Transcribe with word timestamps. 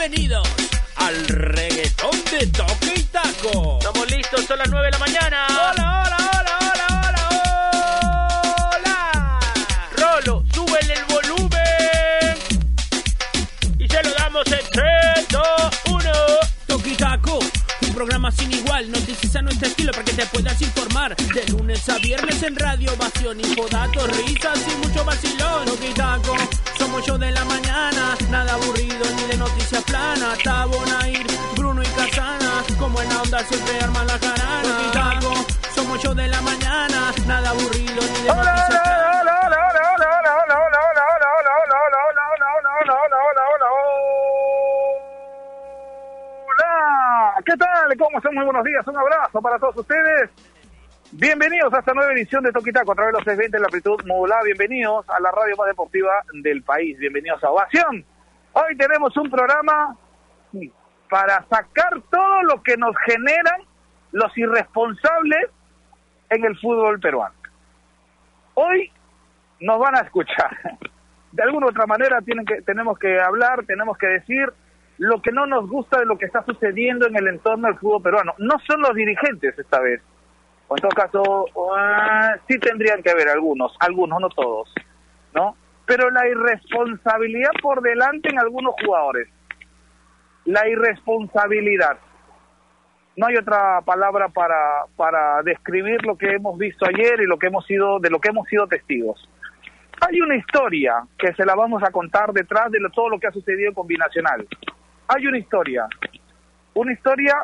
bienvenidos 0.00 0.48
al 0.96 1.28
reggaetón 1.28 2.24
de 2.30 2.46
toque 2.46 2.94
y 2.96 3.02
taco. 3.02 3.78
Estamos 3.80 4.10
listos, 4.10 4.46
son 4.46 4.58
las 4.58 4.70
9 4.70 4.86
de 4.86 4.92
la 4.92 4.98
mañana. 4.98 5.46
Hola, 5.50 6.04
hola, 6.06 6.16
hola, 6.32 6.56
hola, 6.60 7.28
hola, 7.28 8.20
hola. 8.76 9.40
Rolo, 9.98 10.44
súbele 10.54 10.94
el 10.94 11.04
volumen. 11.04 12.38
Y 13.78 13.88
se 13.88 14.02
lo 14.02 14.14
damos 14.14 14.46
en 14.46 14.70
3, 14.72 15.28
2, 15.28 15.44
1. 15.90 16.12
Toque 16.66 16.90
y 16.90 16.96
taco, 16.96 17.38
un 17.82 17.94
programa 17.94 18.30
sin 18.30 18.52
igual, 18.52 18.90
noticias 18.90 19.36
a 19.36 19.42
nuestro 19.42 19.68
estilo 19.68 19.92
para 19.92 20.04
que 20.04 20.12
te 20.14 20.24
puedas 20.26 20.62
informar. 20.62 21.14
De 21.16 21.46
lunes 21.48 21.86
a 21.90 21.98
viernes 21.98 22.42
en 22.42 22.56
Radio 22.56 22.94
Ovación, 22.94 23.38
infodatos, 23.38 24.16
risas 24.16 24.60
y 24.66 24.86
mucho 24.86 25.04
vacilón. 25.04 25.66
Toque 25.66 25.90
y 25.90 25.92
taco, 25.92 26.36
somos 26.78 27.04
yo 27.04 27.18
de 27.18 27.30
la 27.32 27.44
mañana, 27.44 28.16
nada 28.30 28.54
aburrido 28.54 28.79
onda 33.40 33.48
siempre 33.48 33.84
arman 33.84 34.06
la 34.06 34.18
jarana. 34.18 35.34
Somos 35.74 36.02
yo 36.02 36.14
de 36.14 36.28
la 36.28 36.40
mañana, 36.42 37.12
nada 37.26 37.50
aburrido 37.50 38.00
ni 38.12 38.24
de 38.24 38.30
Hola, 38.30 38.66
hola, 38.68 38.82
hola, 39.20 39.40
hola, 39.46 39.60
hola, 39.60 39.94
hola, 39.94 40.10
hola, 40.10 40.50
hola, 40.50 40.60
hola, 40.60 41.26
hola, 41.30 41.30
hola, 41.30 41.50
hola, 41.50 41.76
hola, 41.80 41.98
hola, 42.00 42.18
hola, 42.20 42.54
hola, 42.56 42.70
hola, 42.80 43.16
hola, 43.16 43.46
hola, 43.54 43.68
hola. 46.48 47.42
¿Qué 47.44 47.56
tal? 47.56 47.96
¿Cómo 47.98 48.18
están? 48.18 48.34
Muy 48.34 48.44
buenos 48.44 48.64
días. 48.64 48.86
Un 48.86 48.98
abrazo 48.98 49.40
para 49.40 49.58
todos 49.58 49.76
ustedes. 49.76 50.30
Bienvenidos 51.12 51.72
a 51.74 51.78
esta 51.80 51.92
nueva 51.92 52.12
edición 52.12 52.44
de 52.44 52.52
Toquitaco 52.52 52.92
a 52.92 52.94
través 52.94 53.12
de 53.12 53.18
los 53.18 53.24
620 53.24 53.56
en 53.56 53.62
la 53.62 53.66
amplitud 53.66 54.06
modulada. 54.06 54.42
Bienvenidos 54.44 55.08
a 55.08 55.18
la 55.20 55.30
radio 55.30 55.56
más 55.56 55.66
deportiva 55.66 56.12
del 56.32 56.62
país. 56.62 56.98
Bienvenidos 56.98 57.42
a 57.42 57.50
Ovación. 57.50 58.04
Hoy 58.52 58.76
tenemos 58.76 59.16
un 59.16 59.30
programa 59.30 59.96
para 61.10 61.44
sacar 61.50 62.00
todo 62.10 62.42
lo 62.44 62.62
que 62.62 62.76
nos 62.76 62.96
generan 63.04 63.62
los 64.12 64.36
irresponsables 64.38 65.50
en 66.30 66.44
el 66.44 66.56
fútbol 66.58 67.00
peruano. 67.00 67.34
Hoy 68.54 68.90
nos 69.60 69.78
van 69.78 69.96
a 69.96 70.00
escuchar. 70.00 70.56
De 71.32 71.42
alguna 71.42 71.66
u 71.66 71.68
otra 71.68 71.86
manera 71.86 72.20
tienen 72.22 72.44
que, 72.44 72.62
tenemos 72.62 72.98
que 72.98 73.20
hablar, 73.20 73.64
tenemos 73.64 73.96
que 73.98 74.06
decir 74.06 74.52
lo 74.98 75.22
que 75.22 75.30
no 75.32 75.46
nos 75.46 75.68
gusta 75.68 75.98
de 75.98 76.04
lo 76.04 76.18
que 76.18 76.26
está 76.26 76.44
sucediendo 76.44 77.06
en 77.06 77.16
el 77.16 77.28
entorno 77.28 77.68
del 77.68 77.78
fútbol 77.78 78.02
peruano. 78.02 78.34
No 78.38 78.56
son 78.66 78.82
los 78.82 78.94
dirigentes 78.94 79.58
esta 79.58 79.80
vez. 79.80 80.02
O 80.68 80.76
en 80.76 80.80
todo 80.82 80.90
caso, 80.90 81.46
ah, 81.74 82.34
sí 82.46 82.58
tendrían 82.58 83.02
que 83.02 83.10
haber 83.10 83.28
algunos, 83.28 83.74
algunos, 83.80 84.20
no 84.20 84.28
todos, 84.28 84.72
¿no? 85.34 85.56
Pero 85.86 86.10
la 86.10 86.28
irresponsabilidad 86.28 87.50
por 87.62 87.80
delante 87.80 88.28
en 88.28 88.40
algunos 88.40 88.74
jugadores. 88.84 89.28
La 90.44 90.68
irresponsabilidad. 90.68 91.98
No 93.16 93.26
hay 93.26 93.36
otra 93.36 93.80
palabra 93.82 94.28
para, 94.28 94.84
para 94.96 95.42
describir 95.42 96.04
lo 96.06 96.16
que 96.16 96.30
hemos 96.30 96.56
visto 96.58 96.86
ayer 96.86 97.20
y 97.20 97.26
lo 97.26 97.38
que 97.38 97.48
hemos 97.48 97.66
sido, 97.66 97.98
de 97.98 98.08
lo 98.10 98.18
que 98.20 98.30
hemos 98.30 98.48
sido 98.48 98.66
testigos. 98.66 99.28
Hay 100.00 100.20
una 100.22 100.36
historia 100.36 101.02
que 101.18 101.34
se 101.34 101.44
la 101.44 101.54
vamos 101.54 101.82
a 101.82 101.90
contar 101.90 102.32
detrás 102.32 102.70
de 102.70 102.80
lo- 102.80 102.88
todo 102.90 103.10
lo 103.10 103.18
que 103.20 103.26
ha 103.26 103.32
sucedido 103.32 103.74
con 103.74 103.86
Binacional. 103.86 104.46
Hay 105.08 105.26
una 105.26 105.38
historia. 105.38 105.86
Una 106.72 106.92
historia 106.92 107.34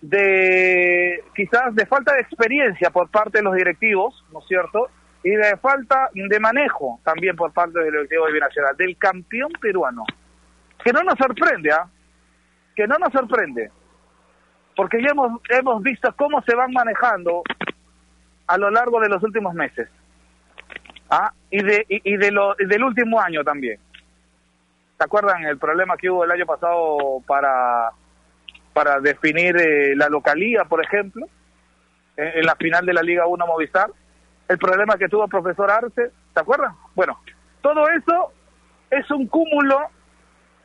de 0.00 1.22
quizás 1.34 1.74
de 1.74 1.86
falta 1.86 2.14
de 2.14 2.20
experiencia 2.20 2.90
por 2.90 3.10
parte 3.10 3.38
de 3.38 3.44
los 3.44 3.54
directivos, 3.54 4.24
¿no 4.32 4.40
es 4.40 4.46
cierto? 4.46 4.88
Y 5.22 5.30
de 5.30 5.56
falta 5.56 6.10
de 6.12 6.40
manejo 6.40 7.00
también 7.02 7.34
por 7.36 7.52
parte 7.52 7.78
del 7.80 7.90
directivo 7.92 8.26
de 8.26 8.32
Binacional, 8.32 8.76
del 8.76 8.96
campeón 8.96 9.50
peruano. 9.60 10.04
Que 10.84 10.92
no 10.92 11.02
nos 11.02 11.18
sorprende, 11.18 11.72
¿ah? 11.72 11.88
Que 12.76 12.86
no 12.86 12.98
nos 12.98 13.10
sorprende. 13.10 13.70
Porque 14.76 15.02
ya 15.02 15.12
hemos, 15.12 15.40
hemos 15.48 15.82
visto 15.82 16.14
cómo 16.14 16.42
se 16.42 16.54
van 16.54 16.72
manejando 16.72 17.42
a 18.46 18.58
lo 18.58 18.70
largo 18.70 19.00
de 19.00 19.08
los 19.08 19.22
últimos 19.22 19.54
meses. 19.54 19.88
¿Ah? 21.08 21.32
Y, 21.50 21.62
de, 21.62 21.86
y, 21.88 22.16
de 22.16 22.30
lo, 22.30 22.54
y 22.58 22.66
del 22.66 22.84
último 22.84 23.18
año 23.18 23.42
también. 23.42 23.78
¿Se 24.98 25.04
acuerdan 25.04 25.44
el 25.44 25.58
problema 25.58 25.96
que 25.96 26.10
hubo 26.10 26.24
el 26.24 26.30
año 26.30 26.44
pasado 26.44 27.22
para, 27.26 27.90
para 28.74 29.00
definir 29.00 29.56
eh, 29.56 29.96
la 29.96 30.08
localía, 30.08 30.64
por 30.64 30.84
ejemplo? 30.84 31.26
En, 32.16 32.38
en 32.38 32.44
la 32.44 32.56
final 32.56 32.84
de 32.84 32.92
la 32.92 33.02
Liga 33.02 33.26
1 33.26 33.46
Movistar. 33.46 33.90
El 34.48 34.58
problema 34.58 34.98
que 34.98 35.08
tuvo 35.08 35.24
el 35.24 35.30
profesor 35.30 35.70
Arce, 35.70 36.10
¿se 36.34 36.40
acuerdan? 36.40 36.74
Bueno, 36.94 37.18
todo 37.62 37.88
eso 37.88 38.32
es 38.90 39.10
un 39.10 39.26
cúmulo 39.28 39.88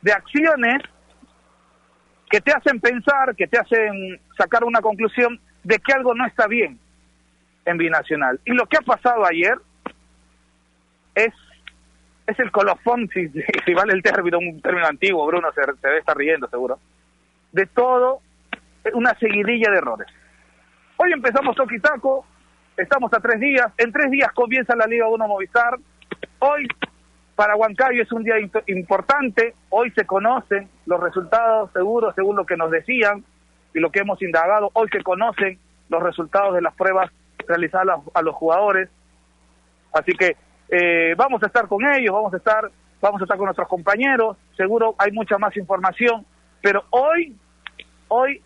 de 0.02 0.12
acciones 0.12 0.82
que 2.30 2.40
te 2.40 2.52
hacen 2.52 2.80
pensar, 2.80 3.34
que 3.34 3.46
te 3.46 3.58
hacen 3.58 4.20
sacar 4.36 4.64
una 4.64 4.80
conclusión 4.80 5.40
de 5.64 5.78
que 5.78 5.92
algo 5.92 6.14
no 6.14 6.26
está 6.26 6.46
bien 6.46 6.78
en 7.64 7.76
Binacional. 7.76 8.40
Y 8.44 8.52
lo 8.52 8.66
que 8.66 8.78
ha 8.78 8.82
pasado 8.82 9.26
ayer 9.26 9.54
es 11.14 11.32
es 12.30 12.38
el 12.38 12.50
colofón, 12.50 13.08
si, 13.12 13.28
si 13.64 13.74
vale 13.74 13.92
el 13.92 14.02
término, 14.02 14.38
un 14.38 14.60
término 14.60 14.86
antiguo, 14.86 15.26
Bruno 15.26 15.48
se, 15.52 15.62
se 15.64 15.86
debe 15.88 15.98
estar 15.98 16.16
riendo 16.16 16.48
seguro, 16.48 16.78
de 17.52 17.66
todo, 17.66 18.20
una 18.94 19.14
seguidilla 19.18 19.70
de 19.70 19.78
errores. 19.78 20.06
Hoy 20.96 21.12
empezamos 21.12 21.56
Toquitaco, 21.56 22.24
estamos 22.76 23.12
a 23.12 23.20
tres 23.20 23.40
días, 23.40 23.66
en 23.78 23.92
tres 23.92 24.10
días 24.10 24.30
comienza 24.32 24.76
la 24.76 24.86
Liga 24.86 25.08
1 25.08 25.28
Movistar, 25.28 25.76
hoy 26.38 26.68
para 27.40 27.56
Huancayo 27.56 28.02
es 28.02 28.12
un 28.12 28.22
día 28.22 28.34
importante, 28.66 29.54
hoy 29.70 29.90
se 29.92 30.04
conocen 30.04 30.68
los 30.84 31.00
resultados 31.00 31.70
seguros 31.72 32.14
según 32.14 32.36
lo 32.36 32.44
que 32.44 32.54
nos 32.54 32.70
decían 32.70 33.24
y 33.72 33.80
lo 33.80 33.90
que 33.90 34.00
hemos 34.00 34.20
indagado, 34.20 34.68
hoy 34.74 34.90
se 34.92 35.02
conocen 35.02 35.58
los 35.88 36.02
resultados 36.02 36.54
de 36.54 36.60
las 36.60 36.74
pruebas 36.74 37.10
realizadas 37.48 37.80
a 37.88 37.96
los- 37.96 38.04
a 38.16 38.20
los 38.22 38.34
jugadores, 38.34 38.90
Así 39.94 40.12
que 40.12 40.36
eh, 40.68 41.14
vamos 41.16 41.42
a 41.42 41.46
estar 41.46 41.66
con 41.66 41.82
ellos, 41.94 42.14
vamos 42.14 42.34
a 42.34 42.36
estar, 42.36 42.70
vamos 43.00 43.22
a 43.22 43.24
estar 43.24 43.38
con 43.38 43.46
nuestros 43.46 43.66
compañeros. 43.68 44.36
Seguro 44.56 44.94
hay 44.98 45.10
mucha 45.10 45.36
más 45.38 45.56
información, 45.56 46.24
pero 46.62 46.84
hoy, 46.90 47.34
hoy 48.08 48.40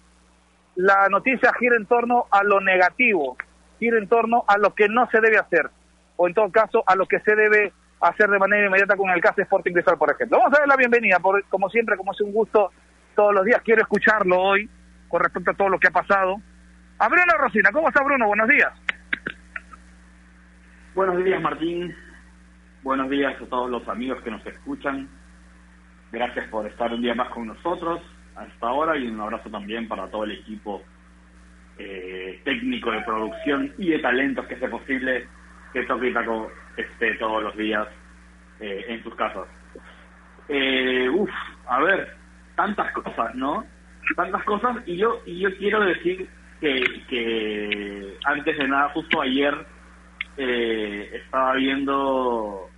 la 0.76 1.09
noticia 1.11 1.53
gira 1.59 1.75
en 1.76 1.84
torno 1.87 2.26
a 2.31 2.44
lo 2.44 2.61
negativo, 2.61 3.37
gira 3.81 3.99
en 3.99 4.09
torno 4.09 4.44
a 4.47 4.56
lo 4.56 4.72
que 4.72 4.88
no 4.88 5.06
se 5.11 5.21
debe 5.21 5.37
hacer, 5.38 5.69
o 6.16 6.28
en 6.28 6.32
todo 6.34 6.49
caso 6.53 6.84
a 6.87 6.94
lo 6.94 7.06
que 7.06 7.19
se 7.21 7.34
debe 7.34 7.72
hacer 8.00 8.28
de 8.28 8.38
manera 8.38 8.66
inmediata 8.66 8.97
con 8.97 9.10
el 9.10 9.21
caso 9.21 9.41
Sporting 9.43 9.72
Cristal, 9.72 9.99
por 9.99 10.10
ejemplo. 10.10 10.38
Vamos 10.38 10.55
a 10.55 10.60
dar 10.60 10.69
la 10.69 10.77
bienvenida, 10.77 11.19
por, 11.19 11.43
como 11.44 11.69
siempre, 11.71 11.97
como 11.97 12.12
es 12.12 12.21
un 12.21 12.32
gusto 12.32 12.71
todos 13.15 13.34
los 13.34 13.44
días. 13.44 13.62
Quiero 13.62 13.82
escucharlo 13.82 14.41
hoy 14.41 14.69
con 15.09 15.22
respecto 15.22 15.53
a 15.53 15.55
todo 15.55 15.69
lo 15.69 15.78
que 15.78 15.88
ha 15.88 15.93
pasado. 15.93 16.37
A 16.99 17.09
Bruno 17.09 17.32
Rosina, 17.38 17.71
¿cómo 17.72 17.88
está 17.88 18.03
Bruno? 18.03 18.27
Buenos 18.27 18.49
días. 18.49 18.72
Buenos 20.94 21.25
días, 21.25 21.41
Martín. 21.41 21.94
Buenos 22.82 23.10
días 23.10 23.34
a 23.41 23.47
todos 23.47 23.71
los 23.71 23.88
amigos 23.88 24.22
que 24.22 24.31
nos 24.31 24.44
escuchan. 24.47 25.09
Gracias 26.12 26.47
por 26.49 26.66
estar 26.66 26.93
un 26.93 27.03
día 27.03 27.15
más 27.15 27.31
con 27.31 27.47
nosotros 27.47 28.00
a 28.37 28.44
esta 28.44 28.71
hora 28.71 28.97
y 28.97 29.09
un 29.09 29.21
abrazo 29.21 29.50
también 29.50 29.88
para 29.88 30.09
todo 30.09 30.25
el 30.25 30.32
equipo 30.32 30.82
eh, 31.78 32.41
técnico 32.44 32.93
de 32.93 33.00
producción 33.00 33.72
y 33.78 33.91
de 33.91 33.99
talentos 33.99 34.47
que 34.47 34.55
hace 34.55 34.69
posible 34.69 35.26
que 35.75 36.09
y 36.09 36.12
Taco 36.12 36.51
esté 36.77 37.15
todos 37.17 37.43
los 37.43 37.57
días 37.57 37.87
eh, 38.61 38.85
en 38.89 39.03
sus 39.03 39.15
casas. 39.17 39.47
Eh, 40.49 41.09
uf, 41.12 41.31
a 41.67 41.81
ver, 41.81 42.15
tantas 42.55 42.93
cosas, 42.93 43.35
¿no? 43.35 43.65
Tantas 44.15 44.45
cosas 44.45 44.77
y 44.87 44.97
yo 44.97 45.21
y 45.27 45.41
yo 45.41 45.55
quiero 45.57 45.81
decir 45.85 46.29
que, 46.61 46.85
que 47.09 48.17
antes 48.25 48.57
de 48.57 48.69
nada, 48.69 48.91
justo 48.91 49.21
ayer 49.21 49.55
eh, 50.37 51.11
estaba 51.25 51.55
viendo, 51.55 52.71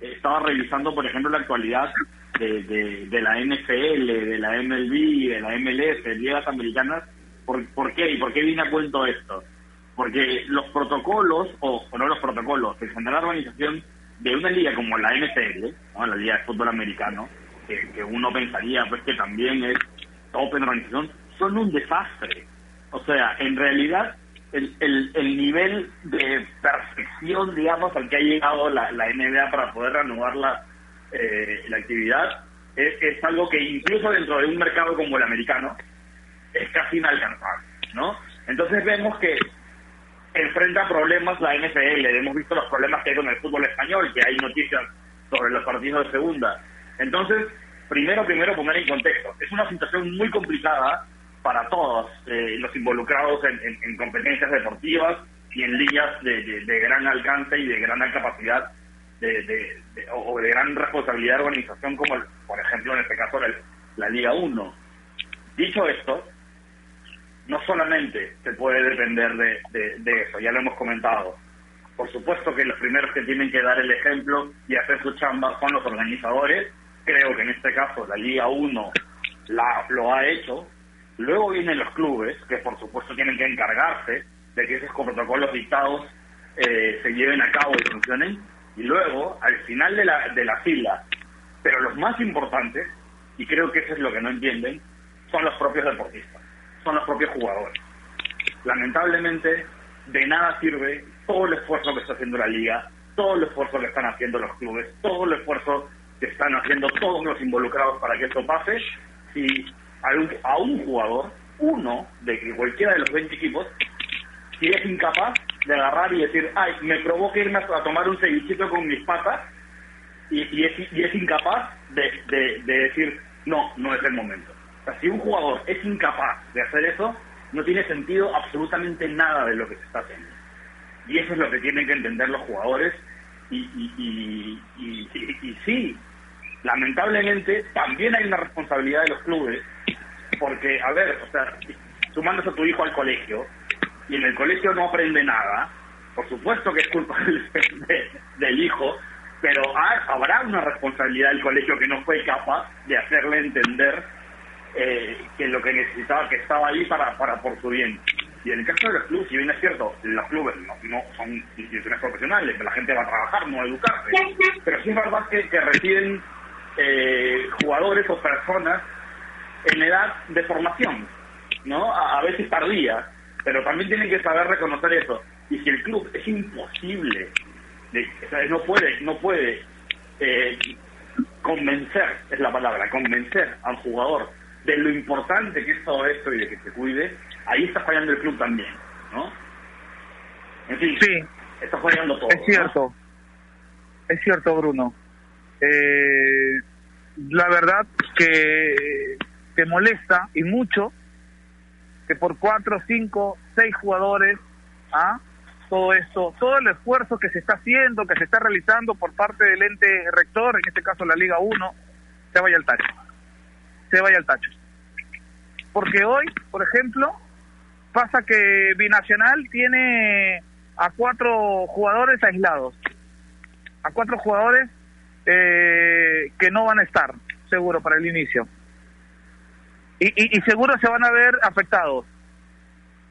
estaba 0.00 0.40
revisando, 0.40 0.94
por 0.94 1.06
ejemplo, 1.06 1.30
la 1.30 1.38
actualidad 1.38 1.90
de, 2.38 2.62
de, 2.64 3.06
de 3.06 3.22
la 3.22 3.40
NFL, 3.40 4.06
de 4.06 4.38
la 4.38 4.62
MLB, 4.62 5.28
de 5.30 5.40
la 5.40 5.58
MLS, 5.58 6.04
de 6.04 6.14
ligas 6.16 6.46
americanas. 6.46 7.04
¿Por, 7.46 7.66
¿Por 7.74 7.94
qué? 7.94 8.10
¿Y 8.10 8.18
por 8.18 8.32
qué 8.32 8.42
viene 8.42 8.62
a 8.62 8.70
cuento 8.70 9.06
esto? 9.06 9.42
Porque 9.94 10.44
los 10.48 10.66
protocolos, 10.70 11.48
o, 11.60 11.84
no 11.96 12.06
los 12.06 12.18
protocolos, 12.18 12.80
en 12.80 12.90
general 12.90 13.22
la 13.22 13.28
organización 13.28 13.84
de 14.20 14.36
una 14.36 14.50
liga 14.50 14.74
como 14.74 14.96
la 14.98 15.10
NFL, 15.14 15.66
¿no? 15.94 16.06
la 16.06 16.16
Liga 16.16 16.38
de 16.38 16.44
Fútbol 16.44 16.68
Americano, 16.68 17.28
que, 17.66 17.90
que 17.92 18.02
uno 18.02 18.32
pensaría 18.32 18.84
pues 18.88 19.02
que 19.02 19.14
también 19.14 19.64
es 19.64 19.78
top 20.32 20.54
en 20.56 20.62
organización, 20.62 21.10
son 21.38 21.58
un 21.58 21.72
desastre. 21.72 22.46
O 22.90 23.04
sea, 23.04 23.36
en 23.38 23.56
realidad 23.56 24.16
el, 24.52 24.74
el, 24.80 25.10
el 25.14 25.36
nivel 25.36 25.90
de 26.04 26.46
perfección, 26.60 27.54
digamos, 27.54 27.94
al 27.96 28.08
que 28.08 28.16
ha 28.16 28.20
llegado 28.20 28.70
la, 28.70 28.92
la 28.92 29.06
NBA 29.12 29.50
para 29.50 29.72
poder 29.72 29.92
reanudar 29.94 30.36
la, 30.36 30.64
eh, 31.12 31.64
la 31.68 31.78
actividad 31.78 32.44
es, 32.76 32.94
es 33.02 33.24
algo 33.24 33.48
que 33.48 33.60
incluso 33.60 34.10
dentro 34.10 34.38
de 34.38 34.46
un 34.46 34.56
mercado 34.56 34.94
como 34.94 35.16
el 35.16 35.22
americano 35.22 35.76
es 36.54 36.68
casi 36.70 36.98
inalcanzable, 36.98 37.66
¿no? 37.94 38.16
Entonces 38.46 38.84
vemos 38.84 39.18
que 39.18 39.38
enfrenta 40.34 40.88
problemas 40.88 41.40
la 41.40 41.54
NFL, 41.54 42.06
hemos 42.06 42.34
visto 42.34 42.54
los 42.54 42.66
problemas 42.66 43.02
que 43.04 43.10
hay 43.10 43.16
con 43.16 43.28
el 43.28 43.36
fútbol 43.36 43.64
español, 43.64 44.12
que 44.14 44.20
hay 44.26 44.36
noticias 44.36 44.82
sobre 45.30 45.52
los 45.52 45.64
partidos 45.64 46.06
de 46.06 46.12
segunda. 46.12 46.60
Entonces, 46.98 47.46
primero, 47.88 48.24
primero 48.24 48.54
poner 48.56 48.76
en 48.76 48.88
contexto. 48.88 49.34
Es 49.40 49.50
una 49.52 49.68
situación 49.68 50.16
muy 50.16 50.30
complicada 50.30 51.06
para 51.42 51.68
todos 51.68 52.10
eh, 52.26 52.56
los 52.58 52.74
involucrados 52.76 53.40
en, 53.44 53.96
competencias 53.96 54.50
deportivas 54.50 55.18
y 55.50 55.64
en 55.64 55.76
líneas 55.76 56.22
de, 56.22 56.80
gran 56.80 57.06
alcance 57.06 57.58
y 57.58 57.66
de 57.66 57.80
gran 57.80 57.98
capacidad 58.12 58.70
de, 59.20 59.82
o 60.12 60.40
de 60.40 60.48
gran 60.48 60.74
responsabilidad 60.74 61.38
de 61.38 61.44
organización, 61.44 61.96
como 61.96 62.22
por 62.46 62.58
ejemplo 62.58 62.94
en 62.94 63.00
este 63.00 63.16
caso 63.16 63.40
la, 63.40 63.48
la 63.96 64.08
Liga 64.08 64.32
1. 64.32 64.74
Dicho 65.56 65.86
esto, 65.88 66.26
no 67.48 67.60
solamente 67.66 68.36
se 68.42 68.52
puede 68.54 68.82
depender 68.82 69.34
de, 69.36 70.22
eso, 70.22 70.38
ya 70.38 70.52
lo 70.52 70.60
hemos 70.60 70.74
comentado. 70.74 71.36
Por 71.96 72.10
supuesto 72.10 72.54
que 72.54 72.64
los 72.64 72.78
primeros 72.78 73.12
que 73.12 73.22
tienen 73.22 73.50
que 73.50 73.62
dar 73.62 73.78
el 73.78 73.90
ejemplo 73.90 74.52
y 74.68 74.76
hacer 74.76 75.02
su 75.02 75.12
chamba 75.16 75.58
son 75.60 75.72
los 75.72 75.84
organizadores. 75.84 76.72
Creo 77.04 77.34
que 77.34 77.42
en 77.42 77.50
este 77.50 77.74
caso 77.74 78.06
la 78.06 78.16
Liga 78.16 78.48
1 78.48 78.92
la, 79.48 79.86
lo 79.88 80.14
ha 80.14 80.26
hecho. 80.26 80.66
Luego 81.18 81.50
vienen 81.50 81.78
los 81.78 81.92
clubes, 81.94 82.36
que 82.48 82.58
por 82.58 82.78
supuesto 82.78 83.14
tienen 83.14 83.36
que 83.36 83.44
encargarse 83.44 84.24
de 84.54 84.66
que 84.66 84.76
esos 84.76 84.90
protocolos 84.90 85.52
dictados 85.52 86.06
eh, 86.56 87.00
se 87.02 87.10
lleven 87.10 87.42
a 87.42 87.50
cabo 87.50 87.74
y 87.74 87.90
funcionen. 87.90 88.40
Y 88.76 88.84
luego, 88.84 89.38
al 89.42 89.56
final 89.64 89.94
de 89.94 90.04
la, 90.04 90.28
de 90.28 90.44
la 90.44 90.56
fila, 90.60 91.04
pero 91.62 91.80
los 91.80 91.96
más 91.96 92.18
importantes, 92.20 92.88
y 93.36 93.46
creo 93.46 93.70
que 93.70 93.80
eso 93.80 93.92
es 93.92 93.98
lo 93.98 94.12
que 94.12 94.22
no 94.22 94.30
entienden, 94.30 94.80
son 95.30 95.44
los 95.44 95.54
propios 95.56 95.84
deportistas 95.84 96.41
son 96.84 96.96
los 96.96 97.04
propios 97.04 97.30
jugadores. 97.30 97.80
Lamentablemente, 98.64 99.66
de 100.06 100.26
nada 100.26 100.58
sirve 100.60 101.04
todo 101.26 101.46
el 101.46 101.54
esfuerzo 101.54 101.94
que 101.94 102.00
está 102.00 102.14
haciendo 102.14 102.38
la 102.38 102.46
liga, 102.46 102.88
todo 103.14 103.34
el 103.36 103.44
esfuerzo 103.44 103.78
que 103.78 103.86
están 103.86 104.06
haciendo 104.06 104.38
los 104.38 104.54
clubes, 104.56 104.86
todo 105.02 105.24
el 105.24 105.34
esfuerzo 105.34 105.88
que 106.20 106.26
están 106.26 106.54
haciendo 106.54 106.88
todos 107.00 107.24
los 107.24 107.40
involucrados 107.40 108.00
para 108.00 108.16
que 108.18 108.24
esto 108.24 108.44
pase, 108.46 108.78
si 109.34 109.66
a 110.42 110.56
un, 110.58 110.84
jugador, 110.84 111.30
uno 111.58 112.06
de 112.22 112.54
cualquiera 112.56 112.94
de 112.94 113.00
los 113.00 113.12
20 113.12 113.34
equipos, 113.34 113.66
si 114.58 114.68
es 114.68 114.84
incapaz 114.84 115.34
de 115.66 115.74
agarrar 115.74 116.12
y 116.12 116.22
decir, 116.22 116.50
ay, 116.54 116.72
me 116.82 116.98
provoca 117.00 117.38
irme 117.38 117.58
a 117.58 117.82
tomar 117.82 118.08
un 118.08 118.18
cevichito 118.18 118.68
con 118.68 118.86
mis 118.86 119.04
patas, 119.04 119.40
y, 120.30 120.64
es, 120.64 120.92
y 120.92 121.02
es 121.02 121.14
incapaz 121.14 121.70
de 121.90 122.62
decir, 122.64 123.20
no, 123.44 123.72
no 123.76 123.94
es 123.94 124.02
el 124.02 124.12
momento 124.12 124.51
si 125.00 125.08
un 125.08 125.18
jugador 125.18 125.62
es 125.66 125.84
incapaz 125.84 126.38
de 126.54 126.62
hacer 126.62 126.84
eso, 126.86 127.16
no 127.52 127.64
tiene 127.64 127.84
sentido 127.84 128.34
absolutamente 128.34 129.06
nada 129.08 129.44
de 129.46 129.56
lo 129.56 129.68
que 129.68 129.76
se 129.76 129.84
está 129.84 130.00
haciendo. 130.00 130.28
Y 131.06 131.18
eso 131.18 131.32
es 131.32 131.38
lo 131.38 131.50
que 131.50 131.58
tienen 131.58 131.86
que 131.86 131.92
entender 131.92 132.28
los 132.28 132.42
jugadores. 132.42 132.94
Y, 133.50 133.58
y, 133.58 134.60
y, 134.78 135.10
y, 135.42 135.58
sí, 135.64 135.98
lamentablemente 136.62 137.64
también 137.74 138.14
hay 138.16 138.26
una 138.26 138.38
responsabilidad 138.38 139.02
de 139.02 139.08
los 139.10 139.22
clubes, 139.24 139.62
porque, 140.38 140.80
a 140.80 140.92
ver, 140.92 141.18
o 141.22 141.30
sea, 141.30 141.52
tú 142.14 142.22
mandas 142.22 142.46
a 142.46 142.54
tu 142.54 142.64
hijo 142.64 142.82
al 142.82 142.92
colegio 142.94 143.46
y 144.08 144.16
en 144.16 144.22
el 144.22 144.34
colegio 144.34 144.72
no 144.72 144.88
aprende 144.88 145.22
nada, 145.22 145.68
por 146.14 146.26
supuesto 146.30 146.72
que 146.72 146.80
es 146.80 146.88
culpa 146.88 147.14
del 148.38 148.60
hijo, 148.60 148.96
pero 149.42 149.62
habrá 150.08 150.42
una 150.42 150.62
responsabilidad 150.62 151.30
del 151.30 151.42
colegio 151.42 151.78
que 151.78 151.88
no 151.88 152.02
fue 152.04 152.24
capaz 152.24 152.70
de 152.86 152.96
hacerle 152.96 153.38
entender 153.38 154.02
eh, 154.74 155.18
que 155.36 155.48
lo 155.48 155.60
que 155.60 155.72
necesitaba, 155.72 156.28
que 156.28 156.36
estaba 156.36 156.68
ahí 156.68 156.84
para, 156.86 157.16
para 157.18 157.40
por 157.42 157.60
su 157.60 157.68
bien. 157.68 158.00
Y 158.44 158.50
en 158.50 158.60
el 158.60 158.66
caso 158.66 158.88
de 158.88 158.94
los 158.94 159.04
clubes, 159.04 159.28
si 159.28 159.36
bien 159.36 159.50
es 159.50 159.60
cierto, 159.60 159.94
los 160.02 160.28
clubes 160.28 160.56
no, 160.84 161.02
son 161.16 161.32
instituciones 161.56 162.00
profesionales, 162.00 162.58
la 162.58 162.72
gente 162.72 162.92
va 162.92 163.02
a 163.02 163.06
trabajar, 163.08 163.48
no 163.48 163.60
a 163.60 163.66
educarse, 163.66 164.10
pero 164.64 164.82
sí 164.82 164.90
es 164.90 164.96
verdad 164.96 165.28
que, 165.30 165.48
que 165.48 165.60
reciben 165.60 166.22
eh, 166.76 167.48
jugadores 167.62 168.08
o 168.08 168.20
personas 168.20 168.82
en 169.72 169.82
edad 169.82 170.14
de 170.28 170.42
formación, 170.44 171.06
¿no? 171.64 171.94
A, 171.94 172.22
veces 172.22 172.48
tardía, 172.50 173.06
pero 173.44 173.62
también 173.62 173.88
tienen 173.88 174.08
que 174.08 174.22
saber 174.22 174.46
reconocer 174.48 174.92
eso. 174.94 175.22
Y 175.50 175.58
si 175.60 175.68
el 175.68 175.82
club 175.84 176.10
es 176.12 176.26
imposible, 176.26 177.28
de, 177.92 178.08
no 178.48 178.60
puede, 178.62 179.00
no 179.02 179.18
puede 179.18 179.62
eh, 180.18 180.58
convencer, 181.42 182.16
es 182.30 182.40
la 182.40 182.50
palabra, 182.50 182.90
convencer 182.90 183.54
al 183.62 183.76
jugador 183.76 184.30
de 184.64 184.76
lo 184.76 184.90
importante 184.90 185.64
que 185.64 185.72
es 185.72 185.84
todo 185.84 186.06
esto 186.06 186.32
y 186.32 186.38
de 186.38 186.48
que 186.48 186.58
se 186.58 186.70
cuide, 186.72 187.16
ahí 187.46 187.64
está 187.64 187.80
fallando 187.80 188.12
el 188.12 188.18
club 188.20 188.38
también, 188.38 188.72
¿no? 189.12 189.32
En 190.68 190.78
fin, 190.78 190.96
sí. 191.00 191.24
está 191.60 191.78
fallando 191.78 192.18
todo. 192.18 192.28
Es 192.30 192.44
cierto, 192.46 192.94
es 194.08 194.20
cierto, 194.22 194.56
Bruno. 194.56 194.94
Eh, 195.60 196.60
la 197.30 197.48
verdad 197.48 197.86
que 198.16 199.16
te 199.54 199.66
molesta 199.66 200.28
y 200.34 200.42
mucho 200.44 200.92
que 202.06 202.14
por 202.14 202.38
cuatro, 202.38 202.80
cinco, 202.86 203.38
seis 203.54 203.74
jugadores, 203.76 204.38
¿ah? 204.92 205.20
todo 205.68 205.92
esto, 205.92 206.34
todo 206.38 206.58
el 206.58 206.68
esfuerzo 206.68 207.18
que 207.18 207.30
se 207.30 207.38
está 207.38 207.54
haciendo, 207.54 208.06
que 208.06 208.16
se 208.16 208.24
está 208.24 208.38
realizando 208.38 208.94
por 208.94 209.14
parte 209.14 209.44
del 209.44 209.62
ente 209.62 209.86
rector, 210.12 210.54
en 210.56 210.68
este 210.68 210.82
caso 210.82 211.04
la 211.04 211.14
Liga 211.14 211.38
1, 211.38 211.74
se 212.32 212.40
vaya 212.40 212.56
al 212.56 212.64
tacho 212.64 213.11
se 213.92 214.00
vaya 214.00 214.16
al 214.16 214.26
tacho. 214.26 214.50
Porque 215.72 216.04
hoy, 216.04 216.24
por 216.50 216.62
ejemplo, 216.62 217.12
pasa 217.92 218.22
que 218.26 218.72
Binacional 218.76 219.48
tiene 219.50 220.42
a 220.76 220.90
cuatro 220.90 221.66
jugadores 221.68 222.22
aislados, 222.24 222.74
a 223.82 223.90
cuatro 223.90 224.18
jugadores 224.18 224.70
eh, 225.26 226.32
que 226.38 226.50
no 226.50 226.64
van 226.64 226.80
a 226.80 226.82
estar, 226.82 227.14
seguro, 227.50 227.80
para 227.82 227.98
el 227.98 228.06
inicio. 228.06 228.48
Y, 229.98 230.36
y, 230.36 230.40
seguro 230.42 230.74
se 230.80 230.90
van 230.90 231.04
a 231.04 231.12
ver 231.12 231.38
afectados. 231.42 232.06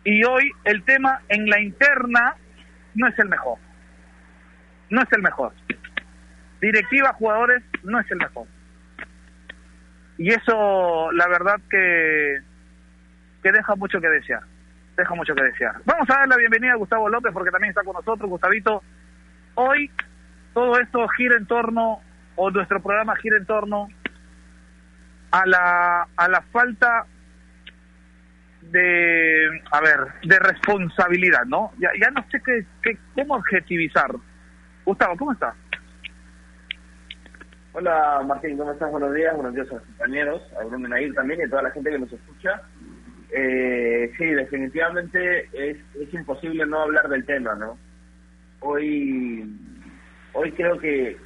Y 0.03 0.23
hoy 0.25 0.51
el 0.65 0.83
tema 0.83 1.21
en 1.29 1.45
la 1.45 1.61
interna 1.61 2.35
no 2.95 3.07
es 3.07 3.17
el 3.19 3.29
mejor. 3.29 3.59
No 4.89 5.01
es 5.01 5.07
el 5.13 5.21
mejor. 5.21 5.53
Directiva, 6.59 7.13
jugadores, 7.13 7.63
no 7.83 7.99
es 7.99 8.11
el 8.11 8.17
mejor 8.17 8.47
y 10.21 10.29
eso 10.29 11.11
la 11.13 11.27
verdad 11.27 11.59
que, 11.67 12.37
que 13.41 13.51
deja 13.51 13.75
mucho 13.75 13.99
que 13.99 14.07
desear, 14.07 14.43
deja 14.95 15.15
mucho 15.15 15.33
que 15.33 15.43
desear. 15.43 15.77
Vamos 15.83 16.07
a 16.11 16.19
dar 16.19 16.27
la 16.27 16.37
bienvenida 16.37 16.73
a 16.73 16.75
Gustavo 16.75 17.09
López 17.09 17.33
porque 17.33 17.49
también 17.49 17.71
está 17.71 17.83
con 17.83 17.95
nosotros, 17.95 18.29
Gustavito. 18.29 18.83
Hoy 19.55 19.89
todo 20.53 20.79
esto 20.79 21.07
gira 21.17 21.37
en 21.37 21.47
torno, 21.47 22.01
o 22.35 22.51
nuestro 22.51 22.79
programa 22.83 23.15
gira 23.15 23.35
en 23.35 23.47
torno 23.47 23.87
a 25.31 25.43
la, 25.47 26.07
a 26.15 26.27
la 26.27 26.41
falta 26.51 27.07
de, 28.61 29.63
a 29.71 29.81
ver, 29.81 30.07
de 30.23 30.37
responsabilidad, 30.37 31.45
¿no? 31.45 31.71
Ya, 31.79 31.89
ya 31.99 32.11
no 32.11 32.23
sé 32.29 32.39
qué, 32.45 32.63
qué, 32.83 32.95
cómo 33.15 33.37
objetivizar. 33.37 34.11
Gustavo, 34.85 35.17
¿cómo 35.17 35.31
estás? 35.31 35.55
Hola 37.73 38.21
Martín, 38.27 38.57
¿cómo 38.57 38.73
estás? 38.73 38.91
Buenos 38.91 39.13
días, 39.13 39.33
buenos 39.33 39.55
días 39.55 39.71
a 39.71 39.75
los 39.75 39.83
compañeros, 39.83 40.41
a 40.59 40.65
Bruno 40.65 40.89
Nair 40.89 41.13
también 41.13 41.39
y 41.39 41.43
a 41.43 41.49
toda 41.49 41.61
la 41.61 41.71
gente 41.71 41.89
que 41.89 41.99
nos 41.99 42.11
escucha. 42.11 42.63
Eh, 43.29 44.11
sí, 44.17 44.25
definitivamente 44.25 45.47
es, 45.53 45.77
imposible 46.13 46.65
no 46.65 46.81
hablar 46.81 47.07
del 47.07 47.25
tema, 47.25 47.55
¿no? 47.55 47.77
Hoy, 48.59 49.57
hoy 50.33 50.51
creo 50.51 50.77
que, 50.79 51.17